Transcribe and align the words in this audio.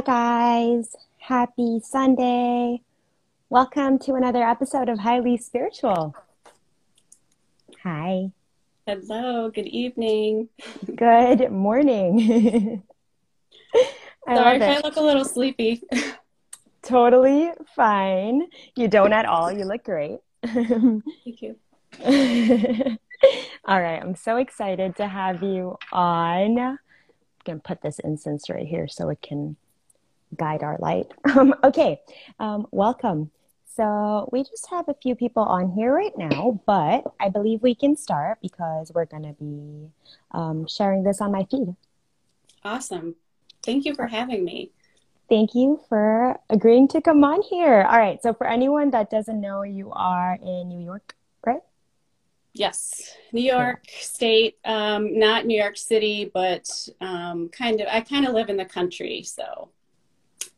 Hi, 0.00 0.62
guys. 0.72 0.96
Happy 1.18 1.78
Sunday. 1.84 2.80
Welcome 3.50 3.98
to 3.98 4.14
another 4.14 4.42
episode 4.42 4.88
of 4.88 5.00
Highly 5.00 5.36
Spiritual. 5.36 6.14
Hi. 7.82 8.30
Hello, 8.86 9.50
good 9.50 9.66
evening. 9.66 10.48
Good 10.96 11.52
morning. 11.52 12.82
I 14.26 14.36
Sorry 14.36 14.56
if 14.56 14.62
it. 14.62 14.68
I 14.68 14.80
look 14.80 14.96
a 14.96 15.02
little 15.02 15.26
sleepy. 15.26 15.82
Totally 16.82 17.50
fine. 17.76 18.46
You 18.76 18.88
don't 18.88 19.12
at 19.12 19.26
all. 19.26 19.52
You 19.52 19.66
look 19.66 19.84
great. 19.84 20.20
Thank 20.46 21.42
you. 21.42 21.56
all 23.66 23.82
right. 23.82 24.00
I'm 24.00 24.14
so 24.14 24.38
excited 24.38 24.96
to 24.96 25.06
have 25.06 25.42
you 25.42 25.76
on. 25.92 26.58
I'm 26.58 26.78
going 27.44 27.58
to 27.58 27.62
put 27.62 27.82
this 27.82 27.98
incense 27.98 28.48
right 28.48 28.66
here 28.66 28.88
so 28.88 29.10
it 29.10 29.20
can 29.20 29.56
guide 30.36 30.62
our 30.62 30.76
light. 30.80 31.06
Um, 31.36 31.54
okay. 31.62 32.00
Um, 32.38 32.66
welcome. 32.72 33.30
So 33.76 34.28
we 34.32 34.42
just 34.42 34.68
have 34.70 34.88
a 34.88 34.94
few 34.94 35.14
people 35.14 35.44
on 35.44 35.70
here 35.70 35.94
right 35.94 36.16
now, 36.16 36.60
but 36.66 37.04
I 37.20 37.28
believe 37.28 37.62
we 37.62 37.74
can 37.74 37.96
start 37.96 38.38
because 38.42 38.90
we're 38.92 39.06
going 39.06 39.22
to 39.22 39.32
be 39.32 39.88
um, 40.32 40.66
sharing 40.66 41.04
this 41.04 41.20
on 41.20 41.30
my 41.32 41.44
feed. 41.44 41.76
Awesome. 42.64 43.14
Thank 43.62 43.84
you 43.84 43.94
for 43.94 44.06
having 44.06 44.44
me. 44.44 44.72
Thank 45.28 45.54
you 45.54 45.80
for 45.88 46.38
agreeing 46.50 46.88
to 46.88 47.00
come 47.00 47.22
on 47.22 47.42
here. 47.42 47.82
All 47.82 47.98
right. 47.98 48.20
So, 48.20 48.34
for 48.34 48.48
anyone 48.48 48.90
that 48.90 49.10
doesn't 49.10 49.40
know, 49.40 49.62
you 49.62 49.92
are 49.92 50.36
in 50.42 50.68
New 50.68 50.84
York, 50.84 51.14
right? 51.46 51.62
Yes, 52.52 53.14
New 53.32 53.42
York 53.42 53.84
State, 53.88 54.58
um, 54.64 55.16
not 55.16 55.46
New 55.46 55.56
York 55.56 55.76
City, 55.76 56.28
but 56.34 56.68
um, 57.00 57.48
kind 57.50 57.80
of. 57.80 57.86
I 57.88 58.00
kind 58.00 58.26
of 58.26 58.34
live 58.34 58.48
in 58.48 58.56
the 58.56 58.64
country, 58.64 59.22
so 59.22 59.68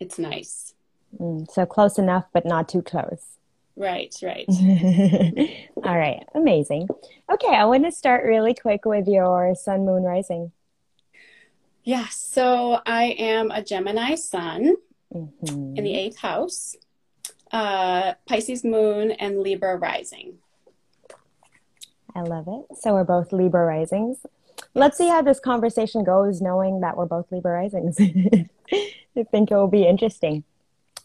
it's 0.03 0.19
nice. 0.19 0.75
Mm, 1.19 1.51
so 1.51 1.65
close 1.65 1.99
enough, 1.99 2.27
but 2.33 2.45
not 2.45 2.69
too 2.69 2.83
close. 2.83 3.39
Right, 3.77 4.15
right. 4.23 4.45
All 5.85 5.97
right, 5.97 6.23
amazing. 6.35 6.89
Okay, 7.33 7.55
I 7.55 7.65
want 7.65 7.85
to 7.85 7.93
start 7.93 8.25
really 8.25 8.53
quick 8.53 8.85
with 8.85 9.07
your 9.07 9.55
sun, 9.55 9.87
moon, 9.87 10.03
rising. 10.03 10.53
Yes. 11.85 12.17
So 12.17 12.81
I 12.85 13.17
am 13.19 13.51
a 13.51 13.63
Gemini 13.63 14.17
sun 14.17 14.77
mm-hmm. 15.15 15.77
in 15.77 15.85
the 15.85 15.95
eighth 15.95 16.19
house, 16.19 16.77
uh, 17.51 18.15
Pisces 18.27 18.63
moon, 18.65 19.13
and 19.13 19.41
Libra 19.41 19.77
rising. 19.77 20.35
I 22.15 22.23
love 22.23 22.47
it. 22.49 22.77
So 22.79 22.93
we're 22.93 23.05
both 23.05 23.33
Libra 23.33 23.65
risings. 23.65 24.19
Let's 24.75 24.97
see 24.97 25.09
how 25.09 25.23
this 25.23 25.39
conversation 25.39 26.05
goes, 26.05 26.41
knowing 26.41 26.81
that 26.81 26.97
we're 26.97 27.07
both 27.07 27.31
Libra 27.31 27.53
risings. 27.53 27.97
I 29.17 29.25
think 29.31 29.51
it 29.51 29.55
will 29.55 29.69
be 29.69 29.87
interesting. 29.87 30.45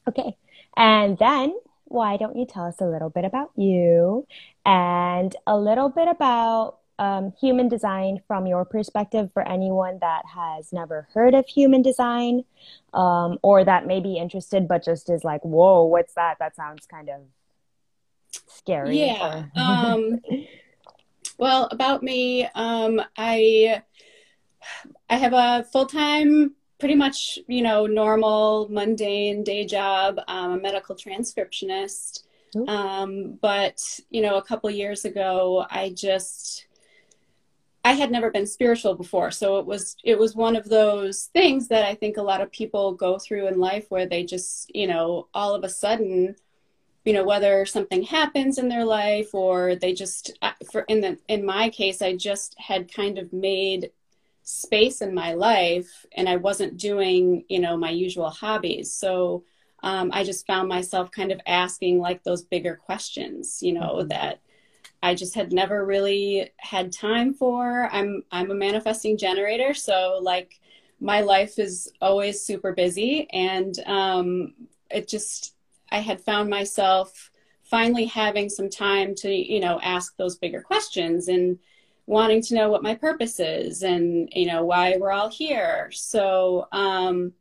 Okay. 0.08 0.38
And 0.78 1.18
then 1.18 1.58
why 1.86 2.18
don't 2.18 2.38
you 2.38 2.46
tell 2.46 2.66
us 2.66 2.80
a 2.80 2.86
little 2.86 3.10
bit 3.10 3.26
about 3.26 3.52
you 3.56 4.28
and 4.66 5.36
a 5.46 5.58
little 5.58 5.90
bit 5.90 6.08
about 6.08 6.78
um, 7.00 7.34
human 7.40 7.68
design 7.68 8.22
from 8.28 8.48
your 8.48 8.66
perspective 8.66 9.30
for 9.34 9.48
anyone 9.48 10.00
that 10.00 10.24
has 10.34 10.74
never 10.74 11.08
heard 11.14 11.34
of 11.34 11.46
human 11.48 11.82
design 11.82 12.44
um, 12.94 13.38
or 13.44 13.64
that 13.64 13.86
may 13.86 14.00
be 14.00 14.18
interested 14.18 14.68
but 14.68 14.84
just 14.84 15.10
is 15.10 15.24
like, 15.24 15.42
whoa, 15.44 15.84
what's 15.84 16.14
that? 16.16 16.38
That 16.40 16.56
sounds 16.56 16.86
kind 16.88 17.10
of 17.10 17.22
scary. 18.48 19.00
Yeah. 19.00 19.46
um, 19.56 20.22
well, 21.38 21.68
about 21.72 22.04
me, 22.04 22.48
um, 22.56 23.02
I 23.18 23.84
I 25.10 25.18
have 25.18 25.34
a 25.34 25.66
full 25.72 25.86
time, 25.86 26.56
pretty 26.80 26.96
much 26.96 27.40
you 27.48 27.62
know 27.62 27.86
normal 27.86 28.68
mundane 28.70 29.44
day 29.44 29.66
job. 29.66 30.20
I'm 30.28 30.52
a 30.52 30.58
medical 30.58 30.96
transcriptionist. 30.96 32.24
Um, 32.68 33.38
but 33.42 33.82
you 34.10 34.22
know, 34.22 34.38
a 34.38 34.42
couple 34.44 34.70
years 34.70 35.06
ago, 35.06 35.66
I 35.70 35.90
just 35.90 36.68
I 37.84 37.94
had 37.94 38.12
never 38.12 38.32
been 38.32 38.48
spiritual 38.48 38.96
before, 38.96 39.32
so 39.32 39.60
it 39.60 39.66
was 39.66 39.96
it 40.04 40.18
was 40.18 40.36
one 40.36 40.56
of 40.56 40.68
those 40.70 41.26
things 41.34 41.68
that 41.70 41.86
I 41.86 41.96
think 41.96 42.18
a 42.18 42.22
lot 42.22 42.42
of 42.42 42.52
people 42.52 42.94
go 42.94 43.18
through 43.18 43.48
in 43.48 43.60
life 43.60 43.86
where 43.90 44.06
they 44.08 44.24
just, 44.24 44.74
you 44.76 44.88
know, 44.88 45.28
all 45.34 45.54
of 45.56 45.64
a 45.64 45.70
sudden, 45.70 46.36
you 47.08 47.14
know, 47.14 47.24
whether 47.24 47.66
something 47.66 48.04
happens 48.04 48.58
in 48.58 48.68
their 48.68 48.84
life 48.84 49.34
or 49.34 49.78
they 49.78 49.94
just 49.94 50.38
for 50.70 50.82
in 50.90 51.00
the 51.00 51.18
in 51.30 51.46
my 51.46 51.70
case, 51.70 52.02
I 52.02 52.18
just 52.18 52.54
had 52.60 52.94
kind 52.94 53.18
of 53.18 53.32
made 53.32 53.92
space 54.44 55.02
in 55.02 55.16
my 55.16 55.34
life 55.34 56.06
and 56.18 56.28
I 56.28 56.36
wasn't 56.36 56.76
doing, 56.76 57.46
you 57.48 57.60
know, 57.60 57.78
my 57.78 57.92
usual 57.92 58.30
hobbies. 58.30 58.92
So 58.92 59.46
um, 59.84 60.10
I 60.12 60.26
just 60.26 60.46
found 60.46 60.68
myself 60.68 61.10
kind 61.10 61.32
of 61.32 61.40
asking 61.48 62.00
like 62.00 62.24
those 62.24 62.44
bigger 62.44 62.76
questions, 62.76 63.60
you 63.62 63.72
know, 63.72 64.00
mm-hmm. 64.00 64.10
that 64.10 64.42
I 65.02 65.16
just 65.16 65.34
had 65.34 65.54
never 65.54 65.86
really 65.86 66.52
had 66.58 66.92
time 66.92 67.34
for. 67.34 67.88
I'm 67.90 68.24
I'm 68.34 68.52
a 68.52 68.56
manifesting 68.56 69.18
generator, 69.18 69.74
so 69.74 70.20
like 70.22 70.60
my 71.00 71.22
life 71.22 71.58
is 71.58 71.90
always 72.02 72.42
super 72.42 72.74
busy, 72.74 73.30
and 73.32 73.80
um, 73.86 74.56
it 74.92 75.08
just 75.08 75.54
I 75.92 76.00
had 76.00 76.22
found 76.22 76.50
myself 76.50 77.32
finally 77.64 78.06
having 78.06 78.50
some 78.50 78.70
time 78.70 79.14
to 79.16 79.30
you 79.30 79.60
know 79.60 79.80
ask 79.82 80.16
those 80.18 80.38
bigger 80.38 80.62
questions 80.62 81.28
and 81.28 81.60
wanting 82.06 82.42
to 82.42 82.56
know 82.56 82.70
what 82.70 82.84
my 82.84 82.96
purpose 82.96 83.40
is 83.40 83.84
and 83.84 84.30
you 84.34 84.48
know 84.48 84.64
why 84.64 84.96
we're 84.98 85.12
all 85.12 85.30
here. 85.30 85.90
So 85.92 86.68
um, 86.72 87.34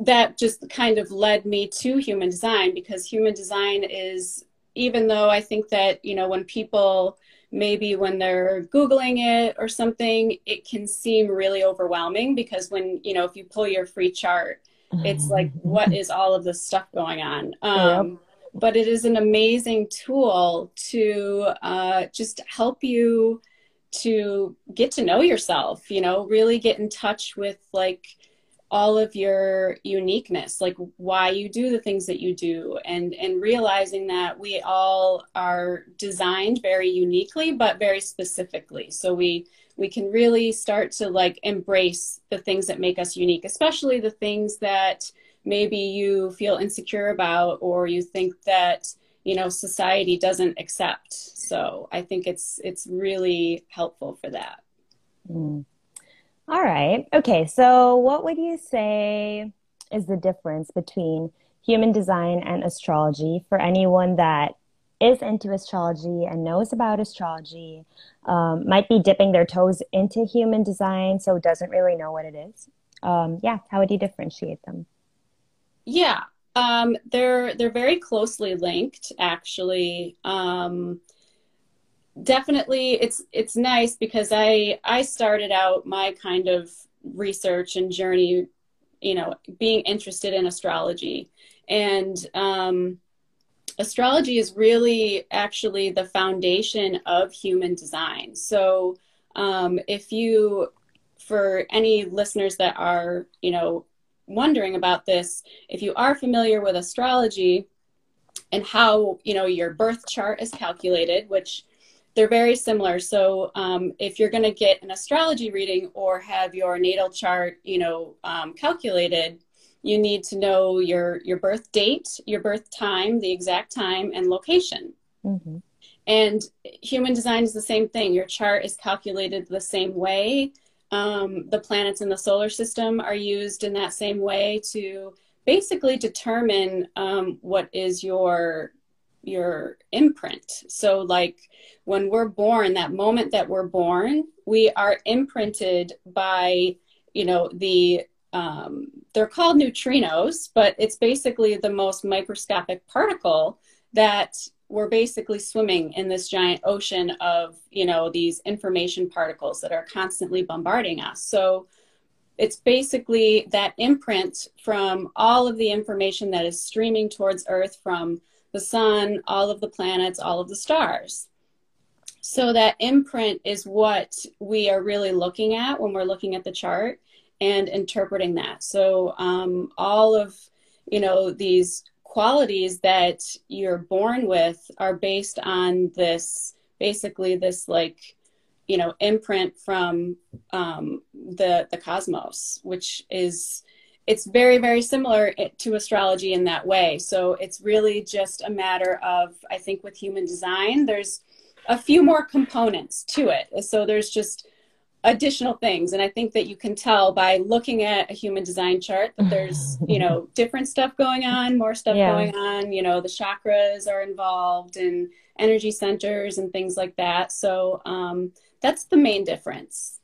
that 0.00 0.36
just 0.36 0.68
kind 0.68 0.98
of 0.98 1.10
led 1.10 1.46
me 1.46 1.66
to 1.66 1.96
human 1.96 2.28
design 2.28 2.74
because 2.74 3.06
human 3.06 3.34
design 3.34 3.84
is 3.84 4.44
even 4.74 5.08
though 5.08 5.28
I 5.28 5.40
think 5.40 5.68
that, 5.70 6.04
you 6.04 6.14
know, 6.14 6.28
when 6.28 6.44
people 6.44 7.18
maybe 7.52 7.96
when 7.96 8.18
they're 8.18 8.62
Googling 8.72 9.18
it 9.18 9.56
or 9.58 9.66
something, 9.66 10.36
it 10.46 10.68
can 10.68 10.86
seem 10.86 11.26
really 11.26 11.64
overwhelming 11.64 12.34
because 12.34 12.70
when, 12.70 13.00
you 13.02 13.12
know, 13.12 13.24
if 13.24 13.34
you 13.34 13.44
pull 13.44 13.66
your 13.66 13.86
free 13.86 14.10
chart, 14.10 14.62
it's 14.92 15.28
like, 15.28 15.52
what 15.62 15.92
is 16.00 16.10
all 16.10 16.34
of 16.34 16.44
this 16.44 16.64
stuff 16.64 16.86
going 16.94 17.20
on? 17.20 17.54
Um, 17.62 18.08
yep. 18.08 18.18
But 18.54 18.76
it 18.76 18.88
is 18.88 19.04
an 19.04 19.16
amazing 19.16 19.88
tool 19.90 20.72
to 20.90 21.52
uh, 21.62 22.06
just 22.12 22.40
help 22.48 22.82
you 22.82 23.40
to 24.02 24.56
get 24.74 24.92
to 24.92 25.04
know 25.04 25.20
yourself, 25.20 25.90
you 25.90 26.00
know, 26.00 26.26
really 26.26 26.58
get 26.58 26.78
in 26.78 26.88
touch 26.88 27.36
with 27.36 27.58
like, 27.72 28.06
all 28.70 28.96
of 28.96 29.16
your 29.16 29.76
uniqueness 29.82 30.60
like 30.60 30.76
why 30.96 31.28
you 31.28 31.48
do 31.48 31.70
the 31.70 31.80
things 31.80 32.06
that 32.06 32.20
you 32.20 32.34
do 32.34 32.78
and 32.84 33.14
and 33.14 33.42
realizing 33.42 34.06
that 34.06 34.38
we 34.38 34.60
all 34.60 35.24
are 35.34 35.86
designed 35.98 36.60
very 36.62 36.88
uniquely 36.88 37.52
but 37.52 37.78
very 37.78 38.00
specifically 38.00 38.90
so 38.90 39.12
we 39.12 39.46
we 39.76 39.88
can 39.88 40.10
really 40.10 40.52
start 40.52 40.92
to 40.92 41.08
like 41.08 41.38
embrace 41.42 42.20
the 42.30 42.38
things 42.38 42.66
that 42.66 42.80
make 42.80 42.98
us 42.98 43.16
unique 43.16 43.44
especially 43.44 44.00
the 44.00 44.10
things 44.10 44.58
that 44.58 45.10
maybe 45.44 45.78
you 45.78 46.30
feel 46.32 46.56
insecure 46.56 47.08
about 47.08 47.58
or 47.60 47.86
you 47.86 48.02
think 48.02 48.34
that 48.42 48.86
you 49.24 49.34
know 49.34 49.48
society 49.48 50.18
doesn't 50.18 50.58
accept 50.58 51.12
so 51.12 51.88
i 51.92 52.00
think 52.02 52.26
it's 52.26 52.60
it's 52.64 52.86
really 52.90 53.64
helpful 53.68 54.18
for 54.20 54.30
that 54.30 54.60
mm. 55.30 55.64
All 56.50 56.60
right. 56.60 57.06
Okay. 57.12 57.46
So, 57.46 57.94
what 57.96 58.24
would 58.24 58.36
you 58.36 58.58
say 58.58 59.52
is 59.92 60.06
the 60.06 60.16
difference 60.16 60.68
between 60.72 61.30
human 61.64 61.92
design 61.92 62.40
and 62.40 62.64
astrology 62.64 63.44
for 63.48 63.60
anyone 63.60 64.16
that 64.16 64.56
is 65.00 65.22
into 65.22 65.52
astrology 65.52 66.24
and 66.24 66.44
knows 66.44 66.72
about 66.72 67.00
astrology, 67.00 67.84
um, 68.26 68.68
might 68.68 68.88
be 68.88 68.98
dipping 68.98 69.32
their 69.32 69.46
toes 69.46 69.82
into 69.92 70.24
human 70.24 70.62
design, 70.62 71.18
so 71.18 71.38
doesn't 71.38 71.70
really 71.70 71.96
know 71.96 72.12
what 72.12 72.24
it 72.24 72.34
is? 72.34 72.68
Um, 73.02 73.38
yeah. 73.42 73.58
How 73.70 73.78
would 73.78 73.90
you 73.90 73.98
differentiate 73.98 74.62
them? 74.62 74.86
Yeah. 75.84 76.20
Um, 76.56 76.96
they're 77.10 77.54
they're 77.54 77.70
very 77.70 77.98
closely 77.98 78.54
linked, 78.54 79.12
actually. 79.18 80.16
Um, 80.24 81.00
definitely 82.22 83.00
it's 83.00 83.22
it's 83.32 83.56
nice 83.56 83.96
because 83.96 84.30
i 84.32 84.78
i 84.84 85.00
started 85.00 85.50
out 85.52 85.86
my 85.86 86.14
kind 86.20 86.48
of 86.48 86.68
research 87.14 87.76
and 87.76 87.90
journey 87.90 88.46
you 89.00 89.14
know 89.14 89.32
being 89.58 89.80
interested 89.82 90.34
in 90.34 90.46
astrology 90.46 91.30
and 91.68 92.26
um, 92.34 92.98
astrology 93.80 94.38
is 94.38 94.56
really 94.56 95.24
actually 95.30 95.90
the 95.90 96.04
foundation 96.04 97.00
of 97.06 97.32
human 97.32 97.74
design 97.74 98.34
so 98.34 98.96
um, 99.36 99.78
if 99.88 100.12
you 100.12 100.72
for 101.18 101.64
any 101.70 102.04
listeners 102.04 102.56
that 102.56 102.76
are 102.76 103.26
you 103.42 103.50
know 103.50 103.84
wondering 104.26 104.76
about 104.76 105.06
this 105.06 105.42
if 105.68 105.82
you 105.82 105.92
are 105.94 106.14
familiar 106.14 106.60
with 106.60 106.76
astrology 106.76 107.66
and 108.52 108.64
how 108.64 109.18
you 109.24 109.34
know 109.34 109.46
your 109.46 109.70
birth 109.74 110.06
chart 110.08 110.40
is 110.40 110.50
calculated 110.50 111.28
which 111.28 111.64
they're 112.14 112.28
very 112.28 112.56
similar. 112.56 112.98
So 112.98 113.50
um, 113.54 113.92
if 113.98 114.18
you're 114.18 114.30
going 114.30 114.42
to 114.42 114.52
get 114.52 114.82
an 114.82 114.90
astrology 114.90 115.50
reading 115.50 115.90
or 115.94 116.18
have 116.20 116.54
your 116.54 116.78
natal 116.78 117.10
chart, 117.10 117.58
you 117.62 117.78
know, 117.78 118.16
um, 118.24 118.52
calculated, 118.54 119.42
you 119.82 119.98
need 119.98 120.24
to 120.24 120.38
know 120.38 120.78
your 120.78 121.20
your 121.24 121.38
birth 121.38 121.70
date, 121.72 122.20
your 122.26 122.40
birth 122.40 122.70
time, 122.70 123.20
the 123.20 123.32
exact 123.32 123.74
time, 123.74 124.12
and 124.14 124.26
location. 124.26 124.92
Mm-hmm. 125.24 125.58
And 126.06 126.42
human 126.62 127.14
design 127.14 127.44
is 127.44 127.52
the 127.52 127.62
same 127.62 127.88
thing. 127.88 128.12
Your 128.12 128.26
chart 128.26 128.64
is 128.64 128.76
calculated 128.76 129.46
the 129.46 129.60
same 129.60 129.94
way. 129.94 130.52
Um, 130.90 131.48
the 131.50 131.60
planets 131.60 132.00
in 132.00 132.08
the 132.08 132.16
solar 132.16 132.48
system 132.50 133.00
are 133.00 133.14
used 133.14 133.62
in 133.62 133.72
that 133.74 133.92
same 133.92 134.18
way 134.18 134.60
to 134.72 135.14
basically 135.46 135.96
determine 135.96 136.88
um, 136.96 137.38
what 137.42 137.68
is 137.72 138.02
your 138.02 138.72
your 139.22 139.76
imprint. 139.92 140.50
So 140.68 141.00
like 141.02 141.38
when 141.84 142.08
we're 142.10 142.28
born, 142.28 142.74
that 142.74 142.92
moment 142.92 143.32
that 143.32 143.48
we're 143.48 143.66
born, 143.68 144.24
we 144.46 144.70
are 144.70 144.98
imprinted 145.04 145.92
by, 146.06 146.76
you 147.12 147.24
know, 147.24 147.50
the 147.52 148.02
um, 148.32 148.88
they're 149.12 149.26
called 149.26 149.56
neutrinos, 149.56 150.50
but 150.54 150.74
it's 150.78 150.96
basically 150.96 151.56
the 151.56 151.70
most 151.70 152.04
microscopic 152.04 152.86
particle 152.86 153.58
that 153.92 154.36
we're 154.68 154.88
basically 154.88 155.40
swimming 155.40 155.92
in 155.94 156.08
this 156.08 156.28
giant 156.28 156.60
ocean 156.62 157.10
of, 157.20 157.56
you 157.70 157.84
know, 157.84 158.08
these 158.08 158.40
information 158.44 159.10
particles 159.10 159.60
that 159.60 159.72
are 159.72 159.84
constantly 159.92 160.42
bombarding 160.42 161.00
us. 161.00 161.22
So 161.22 161.66
it's 162.38 162.56
basically 162.56 163.48
that 163.50 163.74
imprint 163.78 164.48
from 164.62 165.10
all 165.16 165.48
of 165.48 165.58
the 165.58 165.70
information 165.70 166.30
that 166.30 166.46
is 166.46 166.64
streaming 166.64 167.08
towards 167.08 167.44
Earth 167.48 167.78
from 167.82 168.20
the 168.52 168.60
sun, 168.60 169.20
all 169.26 169.50
of 169.50 169.60
the 169.60 169.68
planets, 169.68 170.20
all 170.20 170.40
of 170.40 170.48
the 170.48 170.56
stars. 170.56 171.28
So 172.20 172.52
that 172.52 172.76
imprint 172.78 173.40
is 173.44 173.66
what 173.66 174.14
we 174.38 174.70
are 174.70 174.82
really 174.82 175.12
looking 175.12 175.54
at 175.54 175.80
when 175.80 175.92
we're 175.92 176.04
looking 176.04 176.34
at 176.34 176.44
the 176.44 176.52
chart 176.52 177.00
and 177.40 177.68
interpreting 177.68 178.34
that. 178.34 178.62
So 178.62 179.14
um, 179.18 179.70
all 179.78 180.14
of 180.14 180.34
you 180.90 181.00
know 181.00 181.30
these 181.30 181.84
qualities 182.02 182.80
that 182.80 183.22
you're 183.48 183.78
born 183.78 184.26
with 184.26 184.70
are 184.78 184.94
based 184.94 185.38
on 185.42 185.92
this 185.94 186.54
basically 186.78 187.36
this 187.36 187.68
like 187.68 188.16
you 188.66 188.76
know 188.76 188.94
imprint 189.00 189.56
from 189.56 190.16
um, 190.52 191.02
the 191.14 191.68
the 191.70 191.76
cosmos, 191.76 192.60
which 192.62 193.04
is 193.10 193.62
it's 194.06 194.26
very 194.26 194.58
very 194.58 194.82
similar 194.82 195.32
to 195.58 195.74
astrology 195.74 196.32
in 196.32 196.42
that 196.44 196.66
way 196.66 196.98
so 196.98 197.34
it's 197.34 197.60
really 197.60 198.02
just 198.02 198.42
a 198.42 198.50
matter 198.50 198.98
of 199.04 199.36
i 199.50 199.58
think 199.58 199.84
with 199.84 199.96
human 199.96 200.24
design 200.24 200.84
there's 200.86 201.20
a 201.68 201.78
few 201.78 202.02
more 202.02 202.24
components 202.24 203.04
to 203.04 203.28
it 203.28 203.64
so 203.64 203.86
there's 203.86 204.10
just 204.10 204.48
additional 205.04 205.54
things 205.54 205.92
and 205.92 206.02
i 206.02 206.08
think 206.08 206.32
that 206.32 206.46
you 206.46 206.56
can 206.56 206.74
tell 206.74 207.12
by 207.12 207.38
looking 207.38 207.82
at 207.82 208.10
a 208.10 208.14
human 208.14 208.44
design 208.44 208.80
chart 208.80 209.12
that 209.16 209.30
there's 209.30 209.78
you 209.88 209.98
know 209.98 210.28
different 210.34 210.68
stuff 210.68 210.94
going 210.96 211.24
on 211.24 211.56
more 211.56 211.74
stuff 211.74 211.96
yeah. 211.96 212.12
going 212.12 212.34
on 212.34 212.72
you 212.72 212.82
know 212.82 213.00
the 213.00 213.08
chakras 213.08 213.88
are 213.88 214.02
involved 214.02 214.76
and 214.76 215.08
energy 215.38 215.70
centers 215.70 216.36
and 216.36 216.52
things 216.52 216.76
like 216.76 216.94
that 216.96 217.32
so 217.32 217.80
um, 217.86 218.30
that's 218.60 218.84
the 218.84 218.96
main 218.96 219.24
difference 219.24 220.00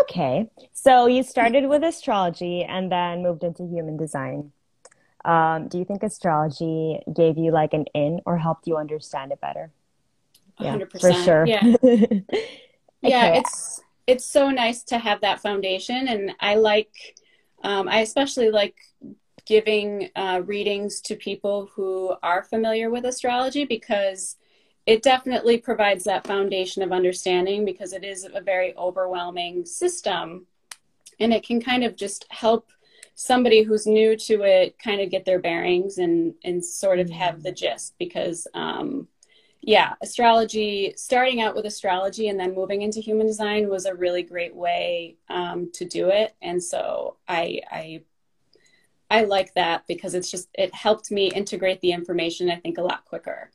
Okay. 0.00 0.48
So 0.72 1.06
you 1.06 1.22
started 1.22 1.66
with 1.68 1.82
astrology 1.82 2.62
and 2.64 2.90
then 2.90 3.22
moved 3.22 3.42
into 3.42 3.66
human 3.66 3.96
design. 3.96 4.52
Um, 5.24 5.68
do 5.68 5.78
you 5.78 5.84
think 5.84 6.02
astrology 6.02 7.00
gave 7.12 7.36
you 7.36 7.50
like 7.50 7.74
an 7.74 7.86
in 7.94 8.20
or 8.24 8.38
helped 8.38 8.66
you 8.66 8.76
understand 8.76 9.32
it 9.32 9.40
better? 9.40 9.72
Yeah, 10.60 10.76
100%. 10.76 11.00
For 11.00 11.12
sure. 11.12 11.46
Yeah. 11.46 11.74
Yeah, 13.02 13.34
it's 13.34 13.80
it's 14.06 14.24
so 14.24 14.50
nice 14.50 14.82
to 14.84 14.98
have 14.98 15.20
that 15.20 15.40
foundation 15.40 16.08
and 16.08 16.32
I 16.40 16.56
like 16.56 17.16
um, 17.62 17.88
I 17.88 18.00
especially 18.00 18.50
like 18.50 18.76
giving 19.46 20.10
uh, 20.16 20.42
readings 20.44 21.00
to 21.00 21.16
people 21.16 21.70
who 21.74 22.14
are 22.22 22.42
familiar 22.42 22.90
with 22.90 23.04
astrology 23.04 23.64
because 23.64 24.36
it 24.86 25.02
definitely 25.02 25.58
provides 25.58 26.04
that 26.04 26.26
foundation 26.26 26.82
of 26.82 26.92
understanding 26.92 27.64
because 27.64 27.92
it 27.92 28.04
is 28.04 28.26
a 28.32 28.40
very 28.40 28.76
overwhelming 28.76 29.64
system 29.64 30.46
and 31.20 31.32
it 31.32 31.44
can 31.46 31.60
kind 31.60 31.84
of 31.84 31.96
just 31.96 32.26
help 32.30 32.70
somebody 33.14 33.62
who's 33.62 33.86
new 33.86 34.16
to 34.16 34.42
it 34.42 34.78
kind 34.78 35.00
of 35.00 35.10
get 35.10 35.24
their 35.24 35.40
bearings 35.40 35.98
and 35.98 36.34
and 36.44 36.64
sort 36.64 37.00
of 37.00 37.10
have 37.10 37.42
the 37.42 37.52
gist 37.52 37.94
because 37.98 38.46
um, 38.54 39.08
yeah 39.68 39.92
astrology 40.00 40.94
starting 40.96 41.42
out 41.42 41.54
with 41.54 41.66
astrology 41.66 42.28
and 42.28 42.40
then 42.40 42.54
moving 42.54 42.80
into 42.80 43.00
human 43.00 43.26
design 43.26 43.68
was 43.68 43.84
a 43.84 43.94
really 43.94 44.22
great 44.22 44.54
way 44.54 45.16
um, 45.28 45.70
to 45.72 45.84
do 45.84 46.08
it 46.08 46.34
and 46.40 46.62
so 46.62 47.16
i 47.28 47.60
i 47.70 48.00
i 49.10 49.24
like 49.24 49.52
that 49.52 49.86
because 49.86 50.14
it's 50.14 50.30
just 50.30 50.48
it 50.54 50.74
helped 50.74 51.10
me 51.10 51.30
integrate 51.32 51.80
the 51.82 51.92
information 51.92 52.50
i 52.50 52.56
think 52.56 52.78
a 52.78 52.82
lot 52.82 53.04
quicker 53.04 53.50